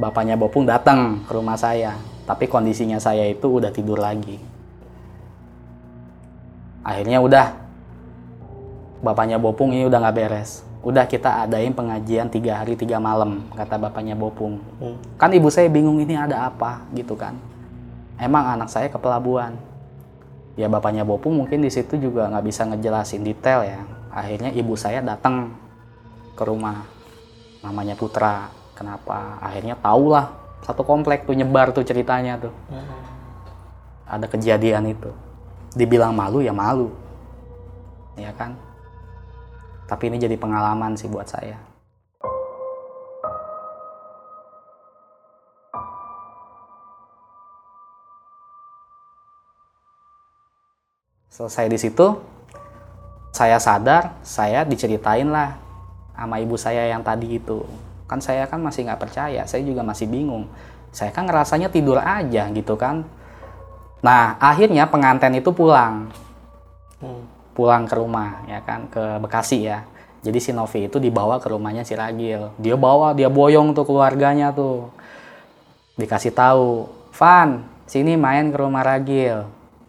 Bapaknya 0.00 0.36
Bopung 0.40 0.64
datang 0.64 1.24
ke 1.28 1.32
rumah 1.32 1.56
saya 1.60 1.96
tapi 2.24 2.48
kondisinya 2.48 3.00
saya 3.00 3.28
itu 3.28 3.48
udah 3.48 3.72
tidur 3.72 4.00
lagi. 4.00 4.40
Akhirnya 6.84 7.20
udah 7.20 7.46
bapaknya 9.04 9.36
Bopung 9.36 9.76
ini 9.76 9.84
udah 9.88 10.00
nggak 10.00 10.16
beres 10.16 10.67
udah 10.88 11.04
kita 11.04 11.44
adain 11.44 11.76
pengajian 11.76 12.32
tiga 12.32 12.64
hari 12.64 12.72
tiga 12.72 12.96
malam 12.96 13.44
kata 13.52 13.76
bapaknya 13.76 14.16
Bopung. 14.16 14.56
Hmm. 14.80 14.96
kan 15.20 15.28
ibu 15.36 15.52
saya 15.52 15.68
bingung 15.68 16.00
ini 16.00 16.16
ada 16.16 16.48
apa 16.48 16.80
gitu 16.96 17.12
kan. 17.12 17.36
Emang 18.16 18.48
anak 18.56 18.72
saya 18.72 18.88
ke 18.88 18.96
pelabuhan. 18.96 19.52
Ya 20.56 20.64
bapaknya 20.64 21.04
Bopung 21.04 21.36
mungkin 21.36 21.60
di 21.60 21.68
situ 21.68 22.00
juga 22.00 22.32
nggak 22.32 22.40
bisa 22.40 22.64
ngejelasin 22.64 23.20
detail 23.20 23.68
ya. 23.68 23.84
Akhirnya 24.08 24.48
ibu 24.56 24.72
saya 24.80 25.04
datang 25.04 25.52
ke 26.32 26.42
rumah 26.48 26.88
namanya 27.60 27.92
Putra. 27.92 28.48
Kenapa? 28.72 29.36
Akhirnya 29.44 29.76
tahulah 29.76 30.32
satu 30.64 30.88
komplek 30.88 31.28
tuh 31.28 31.36
nyebar 31.36 31.68
tuh 31.76 31.84
ceritanya 31.84 32.40
tuh. 32.40 32.54
Hmm. 32.72 32.96
ada 34.08 34.24
kejadian 34.24 34.88
itu. 34.88 35.12
Dibilang 35.76 36.16
malu 36.16 36.40
ya 36.40 36.56
malu. 36.56 36.88
Ya 38.16 38.32
kan 38.32 38.56
tapi 39.88 40.12
ini 40.12 40.20
jadi 40.20 40.36
pengalaman 40.36 40.92
sih 41.00 41.08
buat 41.08 41.24
saya. 41.24 41.56
Selesai 51.32 51.72
di 51.72 51.78
situ 51.80 52.06
saya 53.32 53.56
sadar 53.62 54.18
saya 54.26 54.66
diceritain 54.66 55.30
lah 55.30 55.56
sama 56.12 56.36
ibu 56.36 56.60
saya 56.60 56.84
yang 56.92 57.00
tadi 57.00 57.40
itu. 57.40 57.64
Kan 58.04 58.20
saya 58.20 58.44
kan 58.44 58.60
masih 58.60 58.84
nggak 58.84 59.00
percaya 59.00 59.48
saya 59.48 59.64
juga 59.64 59.80
masih 59.80 60.04
bingung. 60.04 60.44
Saya 60.92 61.14
kan 61.16 61.24
ngerasanya 61.24 61.72
tidur 61.72 61.96
aja 61.96 62.44
gitu 62.52 62.76
kan. 62.76 63.08
Nah 64.04 64.36
akhirnya 64.36 64.84
pengantin 64.84 65.40
itu 65.40 65.48
pulang. 65.48 66.12
Hmm. 67.00 67.37
Pulang 67.58 67.90
ke 67.90 67.98
rumah 67.98 68.46
ya 68.46 68.62
kan 68.62 68.86
ke 68.86 69.18
Bekasi 69.18 69.66
ya. 69.66 69.82
Jadi 70.22 70.38
si 70.38 70.50
Novi 70.54 70.86
itu 70.86 71.02
dibawa 71.02 71.42
ke 71.42 71.50
rumahnya 71.50 71.82
si 71.82 71.98
Ragil. 71.98 72.54
Dia 72.62 72.78
bawa 72.78 73.18
dia 73.18 73.26
boyong 73.26 73.74
tuh 73.74 73.82
keluarganya 73.82 74.54
tuh. 74.54 74.94
Dikasih 75.98 76.30
tahu 76.30 76.86
Van 77.18 77.66
sini 77.90 78.14
main 78.14 78.54
ke 78.54 78.58
rumah 78.62 78.86
Ragil. 78.86 79.42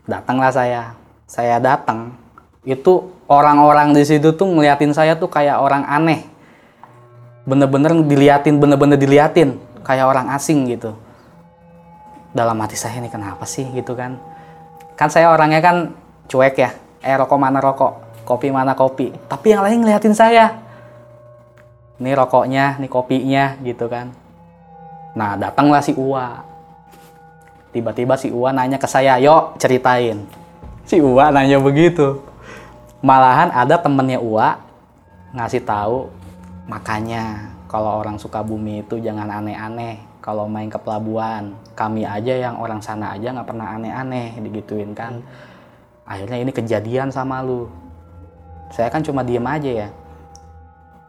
Datanglah 0.10 0.50
saya. 0.50 0.98
Saya 1.30 1.62
datang 1.62 2.18
itu 2.66 3.14
orang-orang 3.30 3.94
di 3.94 4.02
situ 4.02 4.34
tuh 4.34 4.50
ngeliatin 4.50 4.90
saya 4.90 5.14
tuh 5.14 5.30
kayak 5.30 5.62
orang 5.62 5.86
aneh. 5.86 6.26
Bener-bener 7.46 7.94
diliatin 8.02 8.58
bener-bener 8.58 8.98
diliatin 8.98 9.62
kayak 9.86 10.10
orang 10.10 10.34
asing 10.34 10.66
gitu. 10.74 10.98
Dalam 12.34 12.58
hati 12.62 12.78
saya 12.78 12.98
ini 12.98 13.14
kenapa 13.14 13.46
sih? 13.46 13.70
gitu 13.78 13.94
kan. 13.94 14.18
Kan 14.98 15.14
saya 15.14 15.30
orangnya 15.30 15.62
kan 15.62 15.94
cuek 16.30 16.58
ya 16.58 16.89
eh 17.00 17.16
rokok 17.16 17.40
mana 17.40 17.60
rokok? 17.64 17.94
Kopi 18.28 18.54
mana 18.54 18.78
kopi? 18.78 19.10
Tapi 19.26 19.48
yang 19.56 19.64
lain 19.66 19.82
ngeliatin 19.82 20.14
saya. 20.14 20.54
Ini 22.00 22.16
rokoknya 22.16 22.80
ini 22.80 22.88
kopinya 22.88 23.60
gitu 23.66 23.90
kan. 23.90 24.14
Nah 25.18 25.36
datanglah 25.36 25.82
si 25.82 25.96
Uwa. 25.98 26.46
Tiba-tiba 27.74 28.16
si 28.16 28.30
Uwa 28.30 28.54
nanya 28.54 28.78
ke 28.78 28.88
saya 28.88 29.18
yuk 29.18 29.58
ceritain. 29.58 30.24
Si 30.86 31.02
Uwa 31.02 31.34
nanya 31.34 31.60
begitu. 31.60 32.22
Malahan 33.02 33.52
ada 33.52 33.80
temennya 33.80 34.20
Uwa 34.20 34.60
ngasih 35.34 35.64
tahu 35.64 36.12
makanya 36.70 37.54
kalau 37.70 38.02
orang 38.02 38.18
suka 38.18 38.46
bumi 38.46 38.86
itu 38.86 39.02
jangan 39.02 39.28
aneh-aneh. 39.28 40.00
Kalau 40.20 40.46
main 40.46 40.70
ke 40.70 40.78
pelabuhan 40.78 41.56
kami 41.74 42.04
aja 42.04 42.36
yang 42.36 42.60
orang 42.60 42.84
sana 42.84 43.16
aja 43.16 43.32
nggak 43.32 43.48
pernah 43.48 43.80
aneh-aneh 43.80 44.36
digituin 44.44 44.92
kan 44.92 45.24
akhirnya 46.10 46.42
ini 46.42 46.50
kejadian 46.50 47.14
sama 47.14 47.46
lu. 47.46 47.70
Saya 48.74 48.90
kan 48.90 49.06
cuma 49.06 49.22
diem 49.22 49.46
aja 49.46 49.86
ya. 49.86 49.90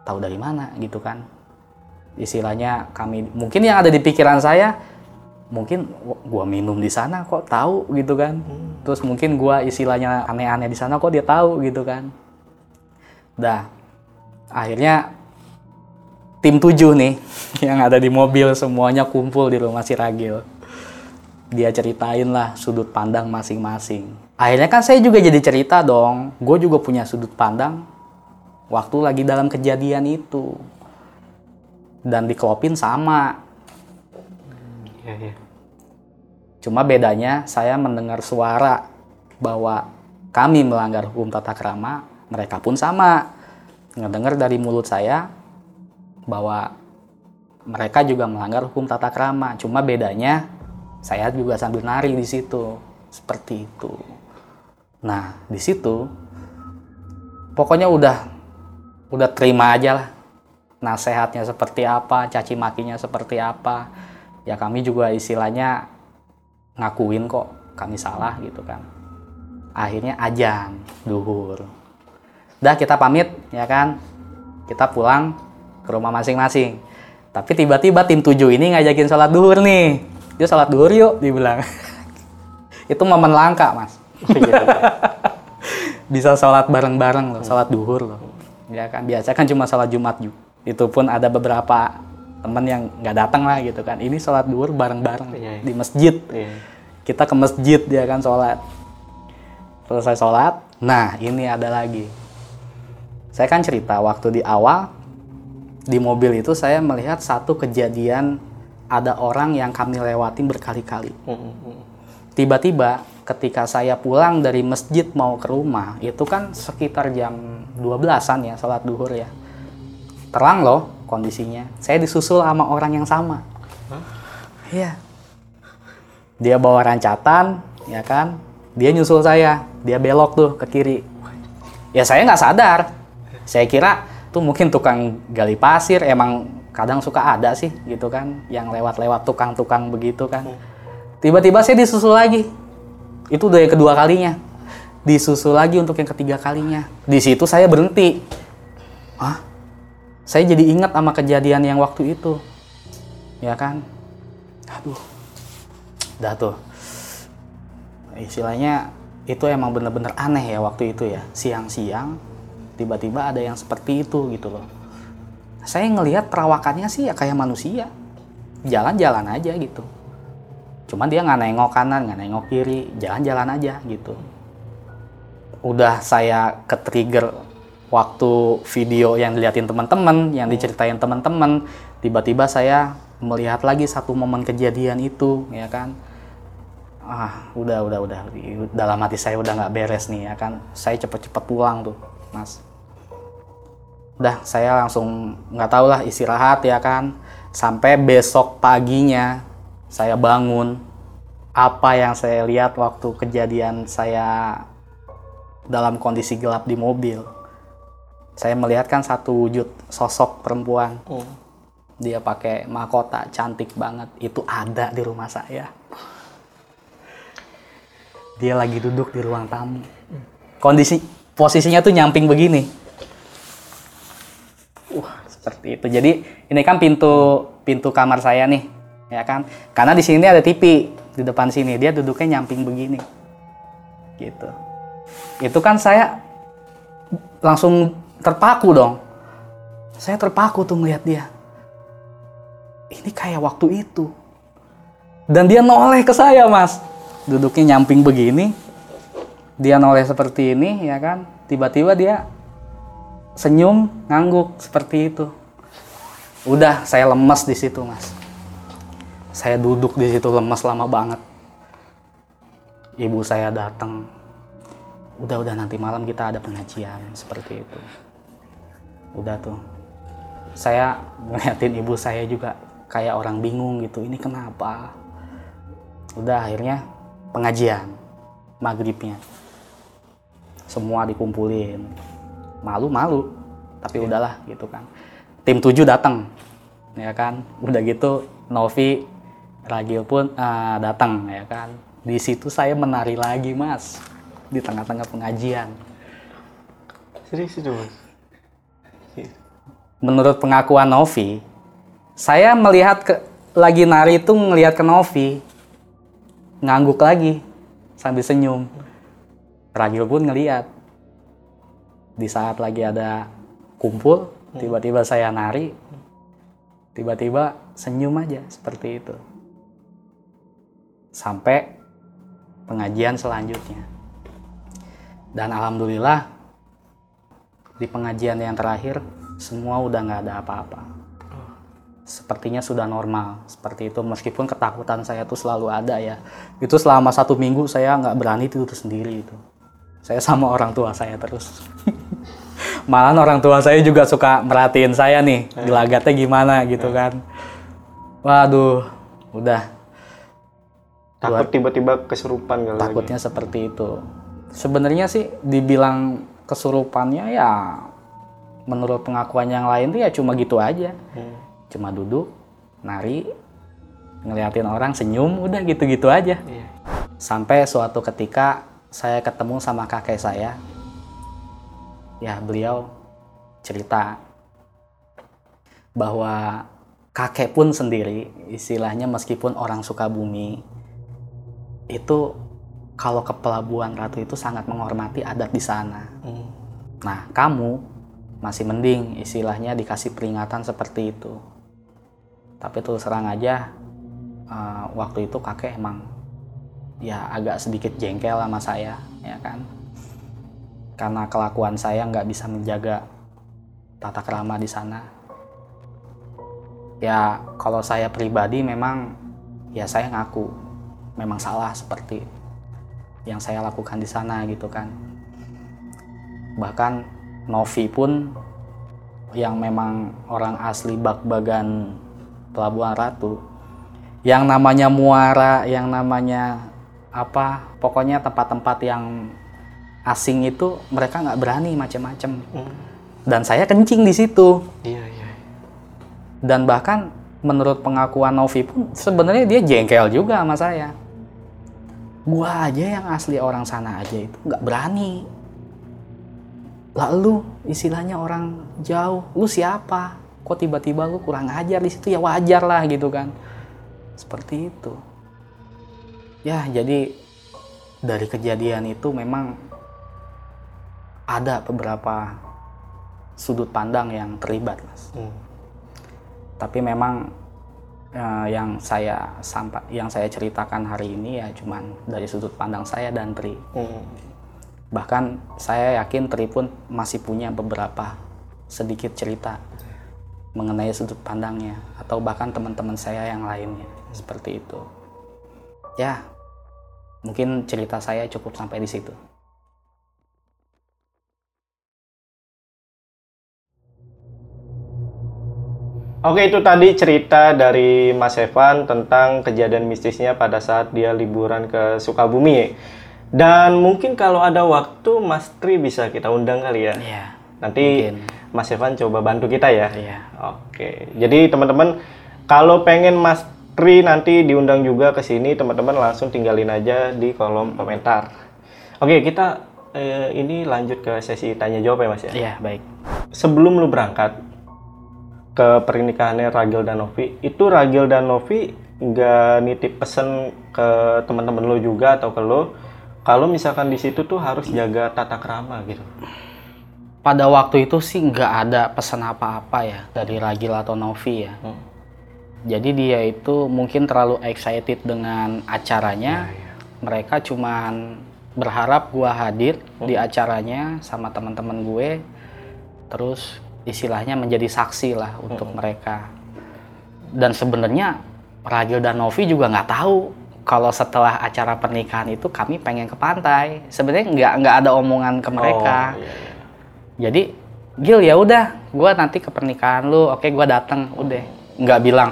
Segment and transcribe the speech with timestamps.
[0.05, 1.25] Tahu dari mana gitu kan.
[2.21, 4.77] Istilahnya kami mungkin yang ada di pikiran saya
[5.51, 5.89] mungkin
[6.29, 8.45] gua minum di sana kok tahu gitu kan.
[8.45, 8.69] Hmm.
[8.81, 12.13] terus mungkin gua istilahnya aneh-aneh di sana kok dia tahu gitu kan.
[13.41, 13.65] Dah
[14.53, 15.17] akhirnya
[16.45, 17.17] tim tujuh nih
[17.67, 20.45] yang ada di mobil semuanya kumpul di rumah si Ragil.
[21.51, 26.81] Dia ceritain lah sudut pandang masing-masing akhirnya kan saya juga jadi cerita dong gue juga
[26.81, 27.85] punya sudut pandang
[28.73, 30.57] waktu lagi dalam kejadian itu
[32.01, 33.37] dan dikelopin sama
[35.05, 35.35] ya, ya.
[36.61, 38.85] Cuma bedanya saya mendengar suara
[39.41, 39.89] bahwa
[40.31, 43.33] kami melanggar hukum tata krama, mereka pun sama.
[43.97, 45.27] Ngedengar dari mulut saya
[46.29, 46.77] bahwa
[47.65, 49.57] mereka juga melanggar hukum tata krama.
[49.57, 50.47] Cuma bedanya
[51.01, 52.77] saya juga sambil nari di situ.
[53.11, 53.91] Seperti itu.
[55.01, 56.05] Nah, di situ
[57.57, 58.17] pokoknya udah
[59.09, 60.09] udah terima aja lah.
[60.81, 63.93] Nasehatnya seperti apa, caci makinya seperti apa.
[64.49, 65.89] Ya kami juga istilahnya
[66.77, 68.81] ngakuin kok kami salah gitu kan.
[69.77, 71.65] Akhirnya ajan duhur.
[72.61, 74.01] Dah kita pamit ya kan?
[74.69, 75.37] Kita pulang
[75.85, 76.81] ke rumah masing-masing.
[77.33, 80.01] Tapi tiba-tiba tim tujuh ini ngajakin sholat duhur nih.
[80.41, 81.61] Dia sholat duhur yuk dibilang.
[82.93, 84.00] Itu momen langka mas
[86.13, 88.21] bisa sholat bareng-bareng loh sholat duhur loh.
[88.71, 92.03] Ya kan biasa kan cuma sholat Jumat juga itu pun ada beberapa
[92.41, 94.01] teman yang nggak datang lah gitu kan.
[94.03, 95.63] Ini sholat duhur bareng-bareng Iya, iya.
[95.65, 96.15] di masjid.
[96.31, 96.53] Iya.
[97.01, 98.61] kita ke masjid dia kan sholat
[99.89, 102.07] selesai sholat nah ini ada lagi.
[103.35, 104.91] Saya kan cerita waktu di awal
[105.87, 108.39] di mobil itu saya melihat satu kejadian
[108.91, 111.15] ada orang yang kami lewatin berkali-kali.
[111.27, 111.83] Mm, mm, mm.
[112.35, 118.55] tiba-tiba ketika saya pulang dari masjid mau ke rumah itu kan sekitar jam 12-an ya
[118.59, 119.31] sholat duhur ya.
[120.35, 121.67] Terang loh kondisinya.
[121.79, 123.47] Saya disusul sama orang yang sama.
[124.75, 124.99] Iya.
[126.43, 128.39] Dia bawa rancatan ya kan?
[128.75, 129.67] Dia nyusul saya.
[129.87, 130.99] Dia belok tuh ke kiri.
[131.95, 132.81] Ya saya nggak sadar.
[133.47, 138.47] Saya kira tuh mungkin tukang gali pasir emang kadang suka ada sih gitu kan?
[138.51, 140.47] Yang lewat-lewat tukang-tukang begitu kan?
[141.19, 142.47] Tiba-tiba saya disusul lagi
[143.31, 144.37] itu udah yang kedua kalinya.
[145.07, 146.85] Disusul lagi untuk yang ketiga kalinya.
[147.09, 148.21] Di situ saya berhenti.
[149.17, 149.41] Ah
[150.31, 152.39] saya jadi ingat sama kejadian yang waktu itu.
[153.43, 153.83] Ya kan?
[154.71, 154.99] Aduh.
[156.23, 156.55] Dah tuh.
[158.15, 158.95] Istilahnya
[159.27, 161.27] itu emang bener-bener aneh ya waktu itu ya.
[161.35, 162.15] Siang-siang
[162.79, 164.63] tiba-tiba ada yang seperti itu gitu loh.
[165.67, 167.91] Saya ngelihat perawakannya sih ya kayak manusia.
[168.63, 169.83] Jalan-jalan aja gitu
[170.91, 174.19] cuman dia nggak nengok kanan nggak nengok kiri jalan-jalan aja gitu.
[175.63, 177.31] Udah saya ke trigger
[177.95, 181.67] waktu video yang diliatin teman-teman yang diceritain teman-teman
[182.03, 185.95] tiba-tiba saya melihat lagi satu momen kejadian itu ya kan.
[187.07, 188.19] Ah udah udah udah.
[188.75, 190.59] Dalam hati saya udah nggak beres nih ya kan.
[190.75, 191.97] Saya cepet-cepet pulang tuh
[192.35, 192.59] mas.
[194.19, 197.15] Udah saya langsung nggak tahu lah istirahat ya kan.
[197.51, 199.50] Sampai besok paginya
[199.91, 200.79] saya bangun
[201.51, 204.63] apa yang saya lihat waktu kejadian saya
[205.67, 207.27] dalam kondisi gelap di mobil
[208.41, 210.97] saya melihat kan satu wujud sosok perempuan.
[211.05, 211.53] Mm.
[212.01, 214.09] dia pakai mahkota cantik banget.
[214.17, 215.69] Itu ada di rumah saya.
[218.41, 219.85] Dia lagi duduk di ruang tamu.
[220.57, 220.97] Kondisi
[221.37, 222.65] posisinya tuh nyamping begini.
[224.97, 225.87] Wah seperti itu.
[225.93, 226.11] Jadi
[226.49, 228.65] ini kan pintu pintu kamar saya nih
[229.11, 229.45] ya kan?
[229.75, 230.89] Karena di sini ada TV
[231.19, 231.77] di depan sini.
[231.77, 233.01] Dia duduknya nyamping begini.
[234.17, 234.49] Gitu.
[235.43, 236.23] Itu kan saya
[237.43, 239.03] langsung terpaku dong.
[239.99, 241.29] Saya terpaku tuh ngeliat dia.
[242.89, 244.09] Ini kayak waktu itu.
[245.27, 246.81] Dan dia noleh ke saya mas.
[247.27, 248.55] Duduknya nyamping begini.
[249.61, 251.29] Dia noleh seperti ini ya kan?
[251.51, 252.25] Tiba-tiba dia
[253.37, 255.27] senyum ngangguk seperti itu.
[256.49, 258.20] Udah saya lemes di situ mas
[259.31, 261.21] saya duduk di situ lemes lama banget.
[262.99, 264.03] Ibu saya datang.
[265.23, 267.81] Udah udah nanti malam kita ada pengajian seperti itu.
[269.15, 269.59] Udah tuh.
[270.59, 270.99] Saya
[271.31, 272.59] ngeliatin ibu saya juga
[272.91, 274.91] kayak orang bingung gitu ini kenapa?
[276.19, 276.83] Udah akhirnya
[277.31, 277.87] pengajian
[278.59, 279.15] maghribnya.
[280.67, 281.87] Semua dikumpulin.
[282.67, 283.31] Malu-malu
[283.79, 284.83] tapi udahlah gitu kan.
[285.47, 286.27] Tim 7 datang
[286.99, 287.47] ya kan?
[287.63, 289.20] Udah gitu Novi
[289.71, 291.71] Ragil pun ah, datang ya kan
[292.03, 294.03] di situ saya menari lagi mas
[294.51, 295.71] di tengah-tengah pengajian
[297.31, 298.01] Serius itu mas?
[300.01, 301.45] menurut pengakuan Novi,
[302.17, 303.15] saya melihat ke,
[303.53, 305.29] lagi nari itu ngelihat ke Novi,
[306.65, 307.45] ngangguk lagi
[307.95, 308.67] sambil senyum.
[309.71, 310.67] Ragil pun ngeliat.
[312.17, 313.31] Di saat lagi ada
[313.81, 315.73] kumpul, tiba-tiba saya nari,
[316.93, 319.15] tiba-tiba senyum aja seperti itu.
[321.11, 321.75] Sampai
[322.71, 323.83] pengajian selanjutnya.
[325.35, 326.27] Dan alhamdulillah
[327.79, 329.03] di pengajian yang terakhir
[329.43, 330.81] semua udah nggak ada apa-apa.
[332.07, 336.23] Sepertinya sudah normal seperti itu meskipun ketakutan saya tuh selalu ada ya.
[336.63, 339.37] Itu selama satu minggu saya nggak berani tidur sendiri itu.
[340.03, 341.63] Saya sama orang tua saya terus.
[342.91, 347.23] Malahan orang tua saya juga suka merhatiin saya nih gelagatnya gimana gitu kan.
[348.21, 348.85] Waduh,
[349.33, 349.80] udah
[351.21, 352.83] Takut tiba-tiba kesurupan kali lagi.
[352.89, 354.01] takutnya seperti itu.
[354.57, 357.77] Sebenarnya sih dibilang kesurupannya ya
[358.65, 360.97] menurut pengakuan yang lain tuh ya cuma gitu aja.
[361.13, 361.37] Hmm.
[361.69, 362.33] Cuma duduk,
[362.81, 363.29] nari,
[364.25, 366.41] ngeliatin orang senyum, udah gitu-gitu aja.
[366.41, 366.67] Iya.
[367.21, 370.57] Sampai suatu ketika saya ketemu sama kakek saya.
[372.25, 372.89] Ya, beliau
[373.61, 374.17] cerita
[375.93, 376.65] bahwa
[377.13, 380.65] kakek pun sendiri istilahnya meskipun orang Sukabumi
[381.91, 382.35] itu
[382.95, 386.07] kalau ke Pelabuhan Ratu itu sangat menghormati adat di sana.
[386.23, 386.47] Hmm.
[387.01, 387.81] Nah, kamu
[388.41, 391.37] masih mending istilahnya dikasih peringatan seperti itu
[392.61, 393.73] tapi terus serang aja
[394.49, 396.05] uh, waktu itu kakek emang
[397.01, 399.61] ya agak sedikit jengkel sama saya ya kan
[400.97, 403.05] karena kelakuan saya nggak bisa menjaga
[404.01, 405.01] tata krama di sana
[407.01, 409.17] ya kalau saya pribadi memang
[409.73, 410.49] ya saya ngaku
[411.21, 412.25] memang salah seperti
[413.29, 414.89] yang saya lakukan di sana gitu kan
[416.57, 417.05] bahkan
[417.45, 418.33] Novi pun
[419.37, 421.93] yang memang orang asli Bakbagan
[422.57, 423.39] Pelabuhan Ratu
[424.25, 426.73] yang namanya muara yang namanya
[427.13, 429.29] apa pokoknya tempat-tempat yang
[430.05, 432.73] asing itu mereka nggak berani macam-macam hmm.
[433.29, 435.29] dan saya kencing di situ iya, iya.
[436.41, 440.93] dan bahkan menurut pengakuan Novi pun sebenarnya dia jengkel juga sama saya
[442.31, 445.27] gua aja yang asli orang sana aja itu nggak berani.
[446.95, 449.27] Lalu istilahnya orang jauh.
[449.35, 450.19] Lu siapa?
[450.47, 451.83] Kok tiba-tiba lu kurang ajar?
[451.83, 453.31] Di situ ya wajar lah gitu kan.
[454.15, 454.95] Seperti itu.
[456.47, 457.15] Ya jadi
[458.01, 459.55] dari kejadian itu memang
[461.29, 462.35] ada beberapa
[463.39, 465.15] sudut pandang yang terlibat mas.
[465.17, 465.33] Hmm.
[466.61, 467.33] tapi memang
[468.15, 473.11] uh, yang saya sampai yang saya ceritakan hari ini ya cuman dari sudut pandang saya
[473.15, 473.55] dan Tri.
[473.75, 474.05] Hmm.
[474.91, 478.19] Bahkan saya yakin Tri pun masih punya beberapa
[478.71, 479.59] sedikit cerita
[480.55, 484.81] mengenai sudut pandangnya atau bahkan teman-teman saya yang lainnya seperti itu.
[485.95, 486.23] Ya
[487.23, 489.13] mungkin cerita saya cukup sampai di situ
[496.21, 501.97] Oke itu tadi cerita dari Mas Evan tentang kejadian mistisnya pada saat dia liburan ke
[501.97, 502.77] Sukabumi.
[503.33, 506.95] Dan mungkin kalau ada waktu Mas Tri bisa kita undang kali ya.
[507.01, 507.25] Iya.
[507.65, 508.17] Nanti mungkin.
[508.53, 509.89] Mas Evan coba bantu kita ya.
[509.97, 510.19] Iya.
[510.45, 511.09] Oke.
[511.17, 512.05] Jadi teman-teman
[512.45, 513.41] kalau pengen Mas
[513.73, 518.29] Tri nanti diundang juga ke sini, teman-teman langsung tinggalin aja di kolom komentar.
[519.01, 519.65] Oke, kita
[519.97, 522.33] eh, ini lanjut ke sesi tanya jawab ya Mas ya.
[522.37, 522.85] Iya, baik.
[523.33, 524.50] Sebelum lu berangkat
[525.61, 530.89] ke pernikahannya Ragil dan Novi, itu Ragil dan Novi nggak nitip pesen ke
[531.29, 532.77] teman-teman lo juga atau ke lo
[533.25, 536.05] kalau misalkan di situ tuh harus jaga tata krama gitu
[537.25, 541.81] pada waktu itu sih nggak ada pesan apa-apa ya dari Ragil atau Novi ya hmm.
[542.69, 546.73] jadi dia itu mungkin terlalu excited dengan acaranya ya, ya.
[547.01, 548.21] mereka cuman
[548.53, 550.09] berharap gua hadir hmm.
[550.09, 552.11] di acaranya sama teman-teman gue
[553.09, 555.77] terus istilahnya menjadi saksi lah untuk hmm.
[555.77, 556.41] mereka
[557.31, 558.19] dan sebenarnya
[558.67, 560.17] Ragil dan Novi juga nggak tahu
[560.67, 563.81] kalau setelah acara pernikahan itu kami pengen ke pantai.
[563.89, 566.15] Sebenarnya nggak nggak ada omongan ke mereka.
[566.15, 566.53] Oh, iya, iya.
[567.21, 567.43] Jadi
[568.01, 571.43] Gil ya udah, gue nanti ke pernikahan lu, oke gue datang, udah.
[571.77, 572.31] Nggak bilang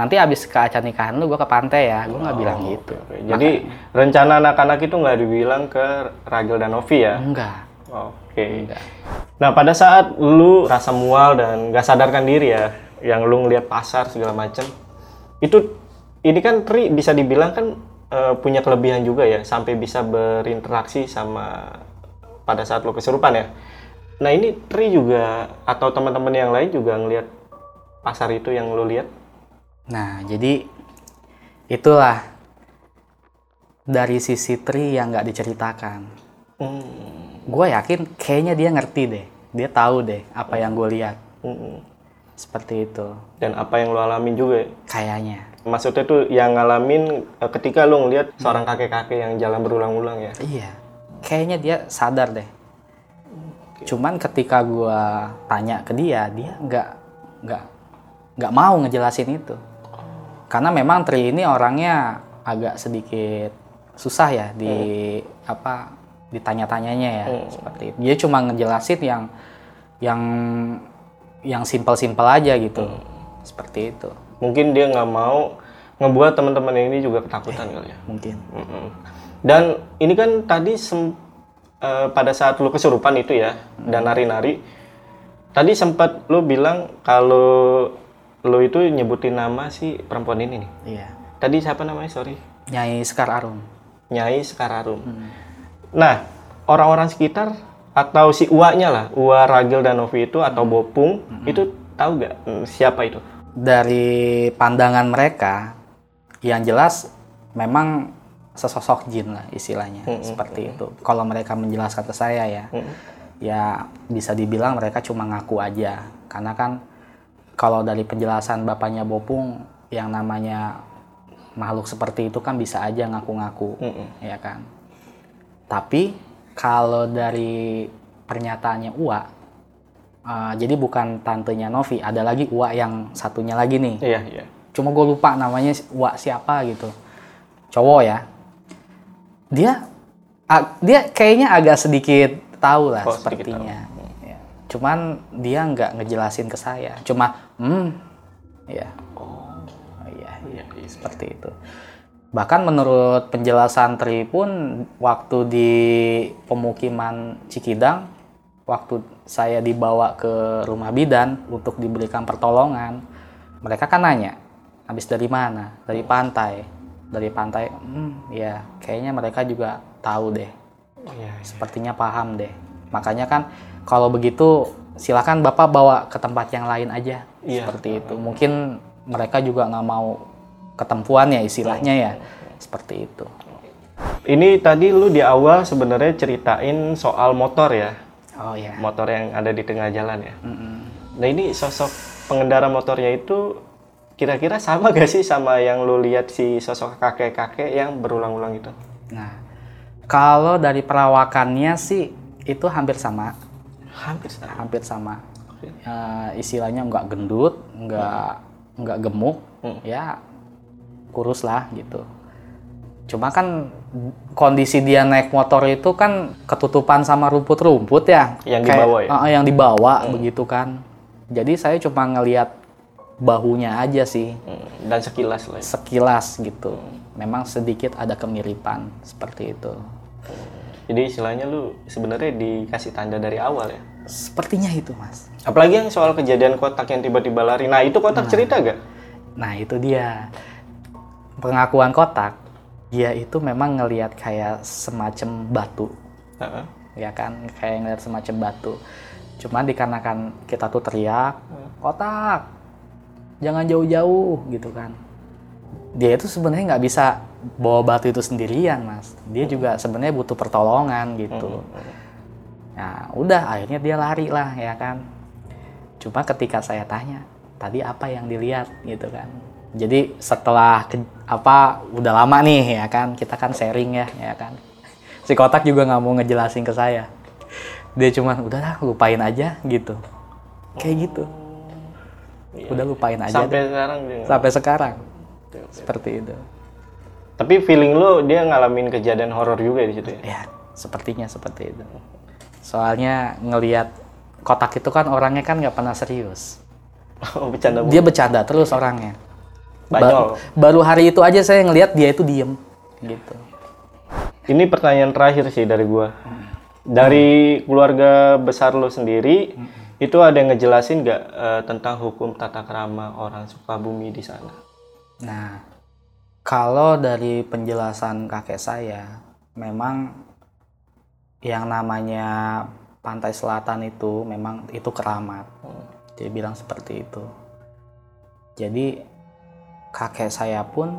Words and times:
nanti 0.00 0.16
abis 0.16 0.48
ke 0.48 0.56
acara 0.56 0.80
nikahan 0.80 1.12
lu 1.20 1.28
gue 1.28 1.36
ke 1.36 1.44
pantai 1.44 1.92
ya, 1.92 2.08
gue 2.08 2.16
nggak 2.16 2.36
oh, 2.36 2.40
bilang 2.40 2.58
gitu. 2.64 2.94
Okay. 2.96 3.20
Jadi 3.28 3.50
Maka, 3.60 3.96
rencana 4.00 4.32
anak-anak 4.40 4.78
itu 4.80 4.94
nggak 4.96 5.18
dibilang 5.20 5.62
ke 5.68 5.84
Ragil 6.24 6.56
dan 6.56 6.70
Novi 6.72 6.98
ya? 7.04 7.14
Enggak. 7.20 7.58
Oke. 7.92 8.19
Okay. 8.30 8.70
Nah 9.42 9.50
pada 9.50 9.74
saat 9.74 10.14
lu 10.16 10.70
rasa 10.70 10.94
mual 10.94 11.34
dan 11.34 11.74
nggak 11.74 11.82
sadarkan 11.82 12.22
diri 12.22 12.54
ya, 12.54 12.70
yang 13.02 13.26
lu 13.26 13.42
ngeliat 13.42 13.66
pasar 13.66 14.06
segala 14.06 14.30
macem, 14.36 14.62
itu 15.42 15.74
ini 16.22 16.38
kan 16.44 16.62
Tri 16.62 16.92
bisa 16.92 17.10
dibilang 17.16 17.50
kan 17.50 17.66
uh, 18.12 18.34
punya 18.38 18.60
kelebihan 18.60 19.02
juga 19.02 19.24
ya 19.24 19.40
sampai 19.42 19.74
bisa 19.74 20.04
berinteraksi 20.04 21.08
sama 21.08 21.74
pada 22.44 22.62
saat 22.62 22.84
lo 22.84 22.92
kesurupan 22.92 23.32
ya. 23.34 23.46
Nah 24.20 24.30
ini 24.30 24.52
Tri 24.68 24.92
juga 24.92 25.48
atau 25.64 25.88
teman-teman 25.90 26.34
yang 26.36 26.52
lain 26.52 26.70
juga 26.70 27.00
ngelihat 27.00 27.26
pasar 28.04 28.30
itu 28.36 28.52
yang 28.52 28.68
lo 28.70 28.84
lihat? 28.84 29.08
Nah 29.88 30.20
jadi 30.28 30.68
itulah 31.72 32.20
dari 33.88 34.20
sisi 34.20 34.60
Tri 34.60 34.94
yang 34.94 35.10
nggak 35.10 35.26
diceritakan. 35.26 36.00
Hmm. 36.60 37.29
Gue 37.50 37.66
yakin 37.74 38.06
kayaknya 38.14 38.54
dia 38.54 38.70
ngerti 38.70 39.02
deh, 39.10 39.26
dia 39.50 39.68
tahu 39.68 40.06
deh 40.06 40.22
apa 40.30 40.54
yang 40.54 40.78
gue 40.78 40.88
lihat. 40.94 41.18
Seperti 42.38 42.86
itu. 42.86 43.10
Dan 43.42 43.58
apa 43.58 43.82
yang 43.82 43.90
lo 43.90 44.00
alamin 44.06 44.38
juga? 44.38 44.64
Kayaknya 44.88 45.50
Maksudnya 45.60 46.08
tuh 46.08 46.24
yang 46.32 46.56
ngalamin 46.56 47.20
eh, 47.20 47.50
ketika 47.52 47.84
lu 47.84 48.08
ngeliat 48.08 48.32
seorang 48.40 48.64
kakek-kakek 48.64 49.18
yang 49.20 49.32
jalan 49.36 49.60
berulang-ulang 49.60 50.18
ya? 50.24 50.32
Iya. 50.40 50.70
Kayaknya 51.20 51.56
dia 51.60 51.76
sadar 51.92 52.32
deh. 52.32 52.48
Okay. 53.76 53.92
Cuman 53.92 54.16
ketika 54.16 54.64
gua 54.64 55.28
tanya 55.52 55.84
ke 55.84 55.92
dia, 55.92 56.32
dia 56.32 56.56
nggak 56.64 56.88
nggak 57.44 57.64
nggak 58.40 58.52
mau 58.56 58.80
ngejelasin 58.80 59.36
itu. 59.36 59.56
Karena 60.48 60.72
memang 60.72 61.04
Tri 61.04 61.28
ini 61.28 61.44
orangnya 61.44 62.24
agak 62.40 62.80
sedikit 62.80 63.52
susah 64.00 64.28
ya 64.32 64.46
di 64.56 64.72
hmm. 65.20 65.44
apa 65.44 65.92
ditanya-tanyanya 66.30 67.10
ya 67.10 67.26
hmm. 67.26 67.48
seperti 67.50 67.82
itu. 67.92 67.96
Dia 68.00 68.14
cuma 68.18 68.38
ngejelasin 68.46 69.00
yang 69.02 69.22
yang 70.00 70.20
yang 71.44 71.62
simpel-simpel 71.66 72.26
aja 72.26 72.56
gitu. 72.56 72.86
Hmm. 72.86 73.02
Seperti 73.44 73.92
itu 73.94 74.10
mungkin 74.40 74.72
dia 74.72 74.88
nggak 74.88 75.08
mau 75.08 75.60
ngebuat 76.00 76.32
teman-teman 76.32 76.74
ini 76.80 77.04
juga 77.04 77.20
ketakutan 77.20 77.68
eh, 77.68 77.72
kali 77.76 77.88
ya 77.92 77.98
mungkin 78.08 78.34
mm 78.40 78.64
-mm. 78.64 78.86
dan 79.44 79.62
ini 80.00 80.14
kan 80.16 80.30
tadi 80.48 80.72
sem 80.80 81.12
uh, 81.84 82.08
pada 82.10 82.32
saat 82.32 82.56
lu 82.58 82.72
kesurupan 82.72 83.20
itu 83.20 83.36
ya 83.36 83.52
mm. 83.54 83.92
dan 83.92 84.08
nari-nari 84.08 84.64
tadi 85.52 85.76
sempat 85.76 86.24
lu 86.32 86.40
bilang 86.40 86.88
kalau 87.04 87.92
lu 88.40 88.58
itu 88.64 88.80
nyebutin 88.80 89.36
nama 89.36 89.68
si 89.68 90.00
perempuan 90.00 90.40
ini 90.40 90.64
nih 90.64 90.70
iya 90.88 91.06
tadi 91.36 91.60
siapa 91.60 91.84
namanya 91.84 92.08
sorry 92.08 92.34
Nyai 92.72 93.04
Sekar 93.04 93.28
Arum 93.28 93.60
Nyai 94.08 94.40
Sekar 94.40 94.72
Arum 94.72 95.04
mm. 95.04 95.49
Nah 95.90 96.26
orang-orang 96.70 97.10
sekitar 97.10 97.54
atau 97.90 98.30
si 98.30 98.46
uaknya 98.46 98.88
lah 98.88 99.06
Ua 99.18 99.50
Ragil 99.50 99.82
dan 99.82 99.98
Novi 99.98 100.30
itu 100.30 100.38
atau 100.38 100.62
mm. 100.62 100.70
Bopung 100.70 101.12
mm 101.18 101.36
-hmm. 101.42 101.50
itu 101.50 101.62
tahu 101.98 102.10
gak 102.22 102.34
mm, 102.46 102.64
siapa 102.70 103.00
itu 103.02 103.18
dari 103.50 104.48
pandangan 104.54 105.06
mereka 105.10 105.74
yang 106.40 106.62
jelas 106.62 107.10
memang 107.52 108.14
sesosok 108.54 109.10
jin 109.10 109.34
lah 109.34 109.46
istilahnya 109.54 110.06
hmm, 110.06 110.20
hmm 110.20 110.26
seperti 110.26 110.60
hmm. 110.66 110.70
itu 110.74 110.86
kalau 111.00 111.24
mereka 111.24 111.56
menjelaskan 111.56 112.04
ke 112.06 112.14
saya 112.14 112.44
ya 112.46 112.64
hmm. 112.70 112.92
ya 113.40 113.62
bisa 114.10 114.36
dibilang 114.36 114.76
mereka 114.76 115.00
cuma 115.00 115.26
ngaku 115.26 115.58
aja 115.62 116.10
karena 116.28 116.52
kan 116.54 116.82
kalau 117.56 117.84
dari 117.84 118.04
penjelasan 118.06 118.64
bapaknya 118.64 119.04
Bopung 119.04 119.64
yang 119.92 120.08
namanya 120.08 120.80
makhluk 121.58 121.90
seperti 121.90 122.30
itu 122.30 122.38
kan 122.40 122.56
bisa 122.56 122.80
aja 122.80 123.10
ngaku-ngaku 123.10 123.80
Mm-mm. 123.82 124.08
ya 124.22 124.38
kan 124.38 124.62
tapi 125.70 126.10
kalau 126.52 127.06
dari 127.06 127.86
pernyataannya 128.26 128.90
Ua 128.92 129.20
eh, 130.20 130.52
jadi 130.58 130.74
bukan 130.74 131.22
tantenya 131.22 131.70
Novi 131.70 132.02
ada 132.02 132.20
lagi 132.20 132.50
Ua 132.50 132.74
yang 132.74 133.14
satunya 133.14 133.54
lagi 133.54 133.78
nih. 133.78 133.96
Iya, 134.02 134.20
iya. 134.26 134.44
cuma 134.70 134.90
gue 134.90 135.04
lupa 135.06 135.34
namanya 135.34 135.70
Ua 135.90 136.14
siapa 136.14 136.66
gitu. 136.66 136.90
Cowok 137.70 138.00
ya. 138.02 138.18
Dia 139.48 139.86
a- 140.46 140.74
dia 140.78 141.06
kayaknya 141.08 141.50
agak 141.50 141.78
sedikit 141.78 142.30
tahu 142.58 142.90
lah 142.90 143.06
Oh, 143.06 143.14
sepertinya. 143.14 143.86
Ya. 144.26 144.36
cuman 144.70 145.18
dia 145.34 145.66
nggak 145.66 145.98
ngejelasin 145.98 146.46
ke 146.46 146.54
saya. 146.54 146.94
Cuma 147.02 147.34
hmm. 147.58 147.90
Ya 148.70 148.86
oh. 149.18 149.58
Iya 150.06 150.30
Iya, 150.46 150.62
iya. 150.78 150.86
seperti 150.86 151.34
itu 151.34 151.50
bahkan 152.30 152.62
menurut 152.62 153.30
penjelasan 153.34 153.98
Tri 153.98 154.22
pun 154.22 154.82
waktu 155.02 155.38
di 155.50 155.72
pemukiman 156.46 157.38
Cikidang 157.50 158.06
waktu 158.66 159.02
saya 159.26 159.58
dibawa 159.58 160.14
ke 160.14 160.62
rumah 160.62 160.94
bidan 160.94 161.42
untuk 161.50 161.74
diberikan 161.82 162.22
pertolongan 162.22 163.02
mereka 163.60 163.90
kan 163.90 164.06
nanya 164.06 164.38
habis 164.90 165.06
dari 165.06 165.30
mana? 165.30 165.70
Dari 165.86 166.02
pantai. 166.02 166.66
Dari 167.10 167.30
pantai? 167.30 167.70
Hmm, 167.70 168.26
ya 168.34 168.58
kayaknya 168.82 169.14
mereka 169.14 169.46
juga 169.46 169.78
tahu 170.02 170.34
deh. 170.34 170.50
Iya, 171.00 171.30
iya. 171.30 171.32
sepertinya 171.46 171.94
paham 171.94 172.34
deh. 172.34 172.50
Makanya 172.90 173.30
kan 173.30 173.46
kalau 173.86 174.10
begitu 174.10 174.66
silakan 174.98 175.46
bapak 175.46 175.70
bawa 175.70 175.96
ke 176.10 176.18
tempat 176.18 176.50
yang 176.50 176.66
lain 176.66 176.90
aja 176.90 177.22
Iya. 177.46 177.64
seperti 177.64 178.02
itu. 178.02 178.14
Mungkin 178.18 178.82
mereka 179.06 179.38
juga 179.38 179.70
nggak 179.70 179.86
mau 179.86 180.29
ketempuan 180.80 181.28
ya 181.28 181.40
istilahnya 181.40 181.92
ya 181.94 182.12
seperti 182.56 183.04
itu 183.04 183.26
Ini 184.22 184.56
tadi 184.58 184.88
lu 184.88 185.08
di 185.08 185.20
awal 185.20 185.62
sebenarnya 185.62 186.16
ceritain 186.16 186.72
soal 186.94 187.32
motor 187.32 187.68
ya. 187.70 187.92
oh 188.34 188.56
ya 188.56 188.72
Motor 188.74 189.06
yang 189.06 189.24
ada 189.34 189.50
di 189.50 189.60
tengah 189.60 189.88
jalan 189.90 190.18
ya. 190.22 190.34
Mm-mm. 190.40 190.74
Nah 191.16 191.26
ini 191.26 191.52
sosok 191.52 191.88
pengendara 192.24 192.66
motornya 192.66 193.12
itu 193.12 193.60
kira-kira 194.14 194.56
sama 194.56 194.88
gak 194.90 195.04
sih 195.06 195.20
sama 195.20 195.56
yang 195.58 195.80
lu 195.80 195.96
lihat 195.98 196.28
si 196.28 196.56
sosok 196.58 196.96
kakek-kakek 196.96 197.68
yang 197.70 198.00
berulang-ulang 198.00 198.54
itu? 198.54 198.72
nah 199.10 199.36
kalau 200.06 200.56
dari 200.56 200.80
perawakannya 200.80 201.74
sih 201.74 202.08
itu 202.42 202.66
hampir 202.66 202.94
sama 202.94 203.36
Hampir 203.90 204.30
sama. 204.30 204.52
hampir 204.54 204.82
sama 204.82 205.14
Eh, 205.60 206.30
istilahnya 206.36 206.80
nggak 206.82 207.04
gendut 207.06 207.60
nggak 207.74 208.30
nggak 208.78 208.98
gemuk 209.02 209.38
Hmm. 209.60 209.76
ya 209.82 210.16
kurus 211.10 211.42
lah 211.42 211.68
gitu 211.72 212.02
cuma 213.06 213.28
kan 213.28 213.74
kondisi 214.32 214.78
dia 214.78 215.02
naik 215.02 215.30
motor 215.30 215.66
itu 215.66 215.90
kan 215.92 216.32
ketutupan 216.44 217.02
sama 217.02 217.26
rumput-rumput 217.26 218.06
ya 218.06 218.38
Yang 218.44 218.62
Kayak- 218.64 218.78
dibawa 218.78 218.98
ya? 219.00 219.08
Eh, 219.10 219.30
yang 219.30 219.44
dibawa 219.44 219.94
begitu 220.08 220.42
kan 220.44 220.78
jadi 221.26 221.52
saya 221.54 221.76
cuma 221.76 222.06
ngelihat 222.08 222.54
bahunya 223.18 223.76
aja 223.76 224.02
sih 224.04 224.32
Hmm, 224.40 224.64
Dan 224.82 225.00
sekilas 225.00 225.44
lah. 225.44 225.58
ya. 225.58 225.64
sekilas 225.66 226.38
gitu 226.38 226.78
memang 227.12 227.44
sedikit 227.44 227.92
ada 227.94 228.14
kemiripan 228.14 228.88
seperti 229.02 229.52
itu 229.52 229.74
Jadi 230.86 231.06
istilahnya 231.06 231.44
lu 231.44 231.78
sebenarnya 231.84 232.30
dikasih 232.32 232.90
tanda 232.90 233.14
dari 233.16 233.36
awal 233.36 233.68
ya. 233.68 233.82
sepertinya 234.02 234.70
itu 234.70 234.90
mas 234.92 235.26
Apalagi 235.40 235.76
yang 235.76 235.88
soal 235.88 236.12
kejadian 236.12 236.56
kotak 236.56 236.86
yang 236.86 237.00
tiba-tiba 237.00 237.40
lari. 237.40 237.64
Nah 237.64 237.80
itu 237.80 237.96
kotak 237.96 238.26
cerita 238.26 238.58
gak? 238.58 238.76
Nah 239.34 239.54
itu 239.54 239.78
dia 239.78 240.28
pengakuan 241.40 241.90
kotak. 241.90 242.36
Dia 242.90 243.14
itu 243.14 243.38
memang 243.38 243.78
ngelihat 243.78 244.18
kayak 244.18 244.66
semacam 244.66 245.46
batu, 245.46 245.86
Heeh. 246.42 246.64
ya 246.98 247.10
kan? 247.14 247.46
Kayak 247.58 247.76
ngelihat 247.86 248.00
semacam 248.02 248.34
batu. 248.50 248.74
Cuman 249.40 249.64
dikarenakan 249.64 250.18
kita 250.44 250.66
tuh 250.68 250.82
teriak, 250.84 251.38
kotak, 251.80 252.50
jangan 253.40 253.64
jauh-jauh 253.64 254.42
gitu 254.52 254.68
kan. 254.74 254.92
Dia 255.96 256.14
itu 256.18 256.26
sebenarnya 256.26 256.76
nggak 256.76 256.84
bisa 256.84 257.22
bawa 257.56 257.80
batu 257.82 258.10
itu 258.10 258.20
sendirian, 258.20 258.84
mas. 258.84 259.14
Dia 259.30 259.46
juga 259.46 259.80
sebenarnya 259.80 260.14
butuh 260.14 260.36
pertolongan 260.36 261.16
gitu. 261.16 261.62
Nah, 262.76 263.10
udah 263.16 263.54
akhirnya 263.54 263.78
dia 263.80 263.96
lari 263.96 264.26
lah 264.28 264.50
ya 264.54 264.74
kan. 264.76 265.02
Cuma 266.02 266.26
ketika 266.26 266.58
saya 266.58 266.84
tanya, 266.84 267.22
tadi 267.60 267.84
apa 267.84 268.08
yang 268.08 268.26
dilihat 268.26 268.66
gitu 268.82 269.08
kan. 269.08 269.28
Jadi 269.70 270.18
setelah 270.18 270.82
ke- 270.84 270.98
apa 271.24 271.86
udah 271.94 272.12
lama 272.12 272.42
nih 272.42 272.82
ya 272.82 272.86
kan, 272.86 273.14
kita 273.14 273.38
kan 273.38 273.54
sharing 273.54 273.94
ya 273.94 274.06
ya 274.18 274.34
kan. 274.34 274.54
Si 275.26 275.38
kotak 275.38 275.62
juga 275.62 275.86
nggak 275.86 276.00
mau 276.02 276.10
ngejelasin 276.18 276.66
ke 276.66 276.74
saya. 276.74 277.06
Dia 277.94 278.10
cuman 278.10 278.42
udahlah 278.42 278.82
lupain 278.82 279.18
aja 279.18 279.62
gitu. 279.62 279.94
Kayak 280.74 280.96
gitu. 281.06 281.24
Udah 282.66 282.82
lupain 282.82 283.14
aja 283.14 283.46
Sampai 283.46 283.62
deh. 283.62 283.70
sekarang 283.70 283.98
dia 284.06 284.20
sampai 284.26 284.50
sekarang. 284.50 284.94
Seperti 285.70 286.10
itu. 286.18 286.34
Tapi 287.38 287.54
feeling 287.62 287.94
lu 287.94 288.26
dia 288.26 288.42
ngalamin 288.42 288.90
kejadian 288.90 289.30
horor 289.30 289.56
juga 289.56 289.86
di 289.86 289.94
situ 289.94 290.18
ya? 290.18 290.20
Ya, 290.20 290.40
sepertinya 290.74 291.30
seperti 291.30 291.70
itu. 291.70 291.84
Soalnya 292.60 293.38
ngelihat 293.40 293.94
kotak 294.42 294.76
itu 294.76 294.90
kan 294.90 295.06
orangnya 295.06 295.46
kan 295.46 295.62
nggak 295.62 295.72
pernah 295.72 295.94
serius. 295.94 296.58
Oh 297.38 297.52
bercanda. 297.52 297.84
Dia 297.86 298.02
bercanda 298.02 298.40
terus 298.42 298.72
orangnya. 298.72 299.14
Ba- 299.90 299.98
Banyol. 299.98 300.38
baru 300.54 300.80
hari 300.86 301.10
itu 301.10 301.18
aja 301.18 301.42
saya 301.42 301.66
ngelihat 301.66 301.98
dia 301.98 302.14
itu 302.14 302.22
diem 302.22 302.54
gitu. 303.02 303.34
Ini 304.46 304.70
pertanyaan 304.70 305.10
terakhir 305.10 305.50
sih 305.50 305.66
dari 305.66 305.82
gua. 305.82 306.14
Dari 306.86 307.60
keluarga 307.66 308.38
besar 308.40 308.72
lu 308.72 308.88
sendiri, 308.88 309.52
itu 310.00 310.16
ada 310.22 310.38
yang 310.38 310.54
ngejelasin 310.54 311.04
nggak 311.04 311.22
eh, 311.28 311.62
tentang 311.68 312.00
hukum 312.00 312.34
tata 312.38 312.64
krama 312.64 313.18
orang 313.20 313.46
Sukabumi 313.46 314.14
di 314.14 314.22
sana? 314.24 314.54
Nah, 315.20 315.60
kalau 316.40 316.96
dari 316.96 317.44
penjelasan 317.44 318.26
kakek 318.26 318.58
saya, 318.58 319.20
memang 319.54 320.14
yang 321.44 321.68
namanya 321.68 322.64
pantai 323.00 323.32
selatan 323.32 323.86
itu 323.92 324.24
memang 324.24 324.68
itu 324.72 324.88
keramat. 324.92 325.46
Dia 326.16 326.28
bilang 326.32 326.56
seperti 326.56 327.04
itu. 327.04 327.24
Jadi 328.56 329.00
kakek 329.90 330.30
saya 330.30 330.62
pun 330.66 330.98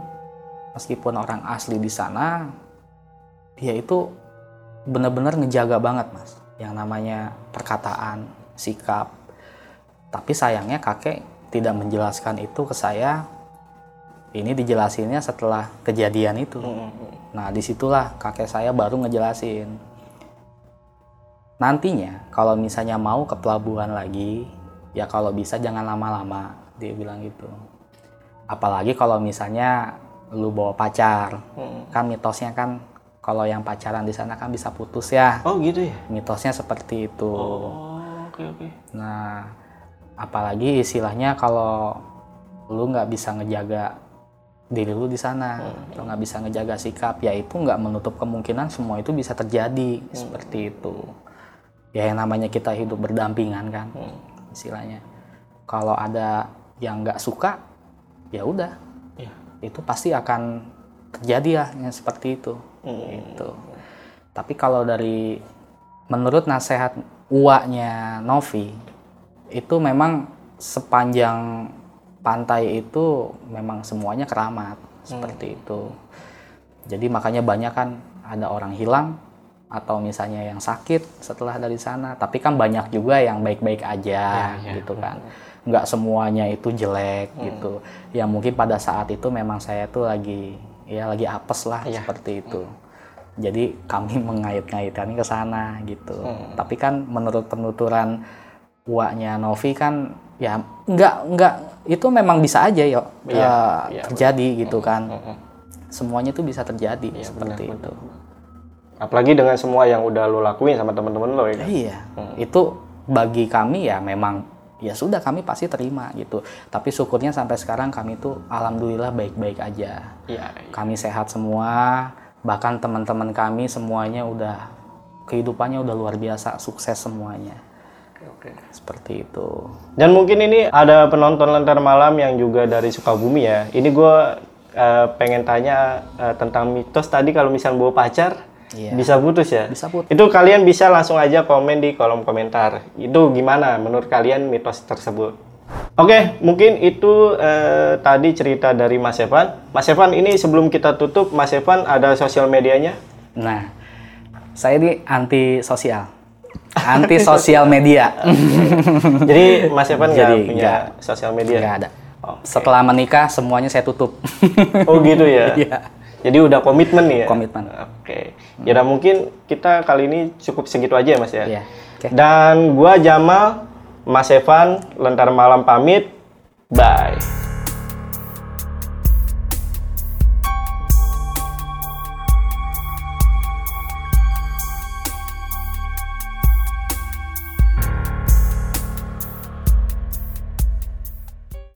meskipun 0.75 1.19
orang 1.19 1.43
asli 1.47 1.79
di 1.79 1.91
sana, 1.91 2.47
dia 3.59 3.75
itu 3.75 4.11
benar-benar 4.87 5.35
ngejaga 5.37 5.77
banget 5.77 6.07
mas. 6.15 6.37
Yang 6.61 6.73
namanya 6.77 7.19
perkataan, 7.51 8.29
sikap. 8.55 9.09
Tapi 10.11 10.31
sayangnya 10.35 10.77
kakek 10.77 11.23
tidak 11.51 11.75
menjelaskan 11.75 12.43
itu 12.43 12.61
ke 12.63 12.75
saya 12.75 13.25
ini 14.31 14.55
dijelasinnya 14.55 15.19
setelah 15.19 15.67
kejadian 15.83 16.39
itu. 16.39 16.63
Nah, 17.35 17.51
di 17.51 17.59
situlah 17.59 18.15
kakek 18.15 18.47
saya 18.47 18.71
baru 18.71 19.03
ngejelasin. 19.03 19.67
Nantinya, 21.59 22.31
kalau 22.31 22.55
misalnya 22.55 22.95
mau 22.95 23.27
ke 23.27 23.35
pelabuhan 23.37 23.91
lagi, 23.91 24.47
ya 24.95 25.05
kalau 25.05 25.35
bisa 25.35 25.59
jangan 25.59 25.83
lama-lama, 25.83 26.55
dia 26.79 26.95
bilang 26.95 27.21
gitu. 27.21 27.45
Apalagi 28.51 28.91
kalau 28.91 29.15
misalnya 29.23 29.95
lu 30.35 30.51
bawa 30.51 30.75
pacar, 30.75 31.39
Hmm. 31.55 31.87
kan 31.87 32.03
mitosnya 32.03 32.51
kan 32.51 32.83
kalau 33.23 33.47
yang 33.47 33.63
pacaran 33.63 34.03
di 34.03 34.11
sana 34.11 34.35
kan 34.35 34.51
bisa 34.51 34.67
putus 34.75 35.15
ya. 35.15 35.39
Oh 35.47 35.55
gitu 35.63 35.87
ya? 35.87 35.95
Mitosnya 36.11 36.51
seperti 36.51 37.07
itu. 37.07 37.31
Oh 37.31 37.95
oke 38.27 38.43
oke. 38.43 38.67
Nah, 38.91 39.47
apalagi 40.19 40.83
istilahnya 40.83 41.39
kalau 41.39 41.95
lu 42.67 42.91
nggak 42.91 43.07
bisa 43.07 43.31
ngejaga 43.39 43.95
diri 44.71 44.95
lu 44.95 45.07
di 45.07 45.19
sana, 45.19 45.59
lu 45.95 46.07
nggak 46.07 46.19
bisa 46.23 46.39
ngejaga 46.39 46.75
sikap, 46.79 47.19
ya 47.19 47.35
itu 47.35 47.59
nggak 47.59 47.75
menutup 47.75 48.15
kemungkinan 48.15 48.71
semua 48.71 49.03
itu 49.03 49.11
bisa 49.11 49.35
terjadi 49.35 49.99
seperti 50.15 50.71
itu. 50.71 50.95
Ya 51.91 52.07
yang 52.07 52.23
namanya 52.23 52.47
kita 52.47 52.71
hidup 52.71 53.03
berdampingan 53.03 53.67
kan, 53.67 53.91
istilahnya. 54.55 55.03
Kalau 55.67 55.91
ada 55.91 56.47
yang 56.79 57.03
nggak 57.03 57.19
suka, 57.19 57.59
ya 58.32 58.43
udah, 58.43 58.73
Iya. 59.15 59.32
itu 59.61 59.79
pasti 59.82 60.09
akan 60.11 60.63
terjadi 61.11 61.49
ya 61.51 61.65
yang 61.77 61.91
seperti 61.91 62.36
itu. 62.36 62.55
Gitu. 62.82 63.49
Tapi 64.32 64.53
kalau 64.55 64.82
dari 64.82 65.38
menurut 66.07 66.47
nasihat 66.47 66.95
uaknya 67.27 68.19
Novi 68.19 68.71
itu 69.47 69.75
memang 69.77 70.27
sepanjang 70.55 71.67
pantai 72.21 72.79
itu 72.79 73.27
memang 73.47 73.84
semuanya 73.84 74.23
keramat 74.23 74.79
seperti 75.03 75.55
itu. 75.55 75.91
Jadi 76.88 77.05
makanya 77.07 77.41
banyak 77.41 77.73
kan 77.73 77.89
ada 78.23 78.47
orang 78.47 78.71
hilang 78.71 79.19
atau 79.67 80.03
misalnya 80.03 80.43
yang 80.43 80.59
sakit 80.59 81.23
setelah 81.23 81.55
dari 81.55 81.79
sana 81.79 82.11
tapi 82.19 82.43
kan 82.43 82.59
banyak 82.59 82.91
juga 82.91 83.23
yang 83.23 83.39
baik-baik 83.39 83.79
aja 83.79 84.59
Ya, 84.59 84.59
ya. 84.59 84.71
gitu 84.84 84.99
kan 84.99 85.15
nggak 85.62 85.86
semuanya 85.86 86.45
itu 86.45 86.70
jelek 86.70 87.30
gitu. 87.38 87.80
Ya 88.12 88.26
mungkin 88.26 88.53
pada 88.53 88.76
saat 88.76 89.07
itu 89.07 89.28
memang 89.28 89.57
saya 89.57 89.86
tuh 89.86 90.05
lagi 90.05 90.57
ya 90.86 91.05
lagi 91.05 91.24
apes 91.24 91.64
lah 91.66 91.86
Ya. 91.86 92.01
seperti 92.01 92.41
itu. 92.41 92.66
Jadi 93.38 93.78
kami 93.86 94.18
mengait-ngaitkan 94.30 95.14
ke 95.14 95.24
sana 95.24 95.78
gitu. 95.84 96.18
Tapi 96.53 96.76
kan 96.76 97.05
menurut 97.05 97.45
penuturan 97.45 98.26
uaknya 98.84 99.38
Novi 99.38 99.72
kan 99.72 100.12
ya 100.41 100.57
nggak 100.89 101.16
nggak 101.30 101.53
itu 101.86 102.05
memang 102.09 102.41
bisa 102.41 102.66
aja 102.66 102.82
yo 102.82 103.05
Iya, 103.26 103.38
eh, 103.38 103.78
iya, 103.93 104.03
terjadi 104.09 104.47
gitu 104.59 104.82
kan. 104.82 105.05
Mm-mm. 105.07 105.36
semuanya 105.91 106.32
itu 106.32 106.41
bisa 106.41 106.64
terjadi 106.64 107.12
seperti 107.20 107.68
benar, 107.68 107.78
itu. 107.78 107.91
Apalagi 108.95 109.34
dengan 109.34 109.57
semua 109.57 109.84
yang 109.84 110.01
udah 110.01 110.24
lo 110.26 110.39
lakuin 110.39 110.78
sama 110.78 110.93
teman-teman 110.93 111.30
lo 111.32 111.45
ya. 111.45 111.57
kan? 111.57 111.68
iya. 111.68 111.97
Itu 112.36 112.80
bagi 113.05 113.45
kami 113.45 113.86
ya 113.86 113.97
memang 113.97 114.45
ya 114.82 114.97
sudah 114.97 115.21
kami 115.21 115.45
pasti 115.45 115.69
terima 115.69 116.09
gitu 116.17 116.41
tapi 116.73 116.89
syukurnya 116.89 117.29
sampai 117.32 117.55
sekarang 117.55 117.93
kami 117.93 118.17
tuh 118.17 118.41
alhamdulillah 118.49 119.13
baik-baik 119.13 119.61
aja 119.61 120.17
Iya. 120.25 120.51
kami 120.73 120.97
sehat 120.97 121.29
semua 121.29 122.09
bahkan 122.41 122.82
teman-teman 122.82 123.32
kami 123.32 123.69
semuanya 123.69 124.25
udah 124.25 124.73
kehidupannya 125.29 125.79
udah 125.86 125.93
luar 125.93 126.17
biasa 126.17 126.57
sukses 126.57 126.97
semuanya 126.97 127.53
Oke. 128.21 128.53
seperti 128.73 129.21
itu 129.25 129.69
Dan 129.93 130.13
mungkin 130.13 130.41
ini 130.41 130.69
ada 130.69 131.05
penonton 131.09 131.53
Lentera 131.53 131.82
Malam 131.82 132.17
yang 132.21 132.38
juga 132.38 132.69
dari 132.69 132.93
Sukabumi 132.93 133.41
ya. 133.49 133.65
Ini 133.73 133.89
gue 133.89 134.15
pengen 135.17 135.41
tanya 135.43 136.05
eh, 136.15 136.34
tentang 136.38 136.69
mitos 136.71 137.09
tadi 137.09 137.34
kalau 137.34 137.49
misal 137.51 137.75
bawa 137.75 137.91
pacar 137.91 138.50
Iya. 138.72 138.95
bisa 138.95 139.19
putus 139.19 139.51
ya. 139.51 139.67
bisa 139.67 139.91
put 139.91 140.07
Itu 140.07 140.32
kalian 140.32 140.63
bisa 140.63 140.88
langsung 140.88 141.19
aja 141.19 141.43
komen 141.43 141.84
di 141.84 141.91
kolom 141.91 142.24
komentar. 142.24 142.88
Itu 142.95 143.36
gimana 143.36 143.76
menurut 143.76 144.07
kalian 144.07 144.47
mitos 144.47 144.80
tersebut? 144.88 145.36
Oke, 145.99 146.39
mungkin 146.39 146.80
itu 146.80 147.36
eh, 147.36 147.99
tadi 147.99 148.32
cerita 148.32 148.72
dari 148.72 148.95
Mas 148.95 149.19
Evan. 149.19 149.59
Mas 149.76 149.88
Evan, 149.91 150.15
ini 150.15 150.39
sebelum 150.39 150.72
kita 150.72 150.95
tutup, 150.95 151.36
Mas 151.36 151.51
Evan 151.51 151.84
ada 151.84 152.15
sosial 152.15 152.47
medianya? 152.47 152.95
nah 153.32 153.72
saya 154.51 154.76
ini 154.76 154.99
anti 155.07 155.63
sosial 155.63 156.11
anti 156.76 157.15
sosial 157.19 157.63
media 157.63 158.11
Jadi 159.30 159.72
Mas 159.72 159.88
Evan 159.88 160.11
nggak 160.11 160.30
punya 160.51 160.74
sosial 160.99 161.32
media? 161.32 161.59
nggak 161.63 161.76
ada 161.84 161.89
Oke. 162.22 162.43
setelah 162.43 162.84
menikah 162.84 163.32
semuanya 163.32 163.72
saya 163.72 163.88
tutup 163.88 164.19
Oh 164.88 164.99
gitu 164.99 165.24
ya? 165.24 165.55
Iya. 165.63 165.80
Jadi 166.22 166.38
udah 166.38 166.59
komitmen 166.61 167.05
nih 167.09 167.17
ya? 167.26 167.28
Komitmen. 167.28 167.63
Oke. 168.01 168.38
Ya 168.61 168.72
udah 168.78 168.86
mungkin 168.86 169.34
kita 169.49 169.82
kali 169.82 170.05
ini 170.05 170.19
cukup 170.38 170.69
segitu 170.69 170.93
aja 170.93 171.17
ya 171.17 171.19
Mas 171.19 171.34
ya? 171.34 171.45
Iya. 171.49 171.61
Oke. 171.97 172.07
Dan 172.13 172.78
gua 172.78 173.01
Jamal, 173.01 173.65
Mas 174.05 174.30
Evan, 174.30 174.86
Lentar 174.97 175.34
Malam 175.34 175.65
pamit. 175.65 176.13
Bye. 176.72 177.50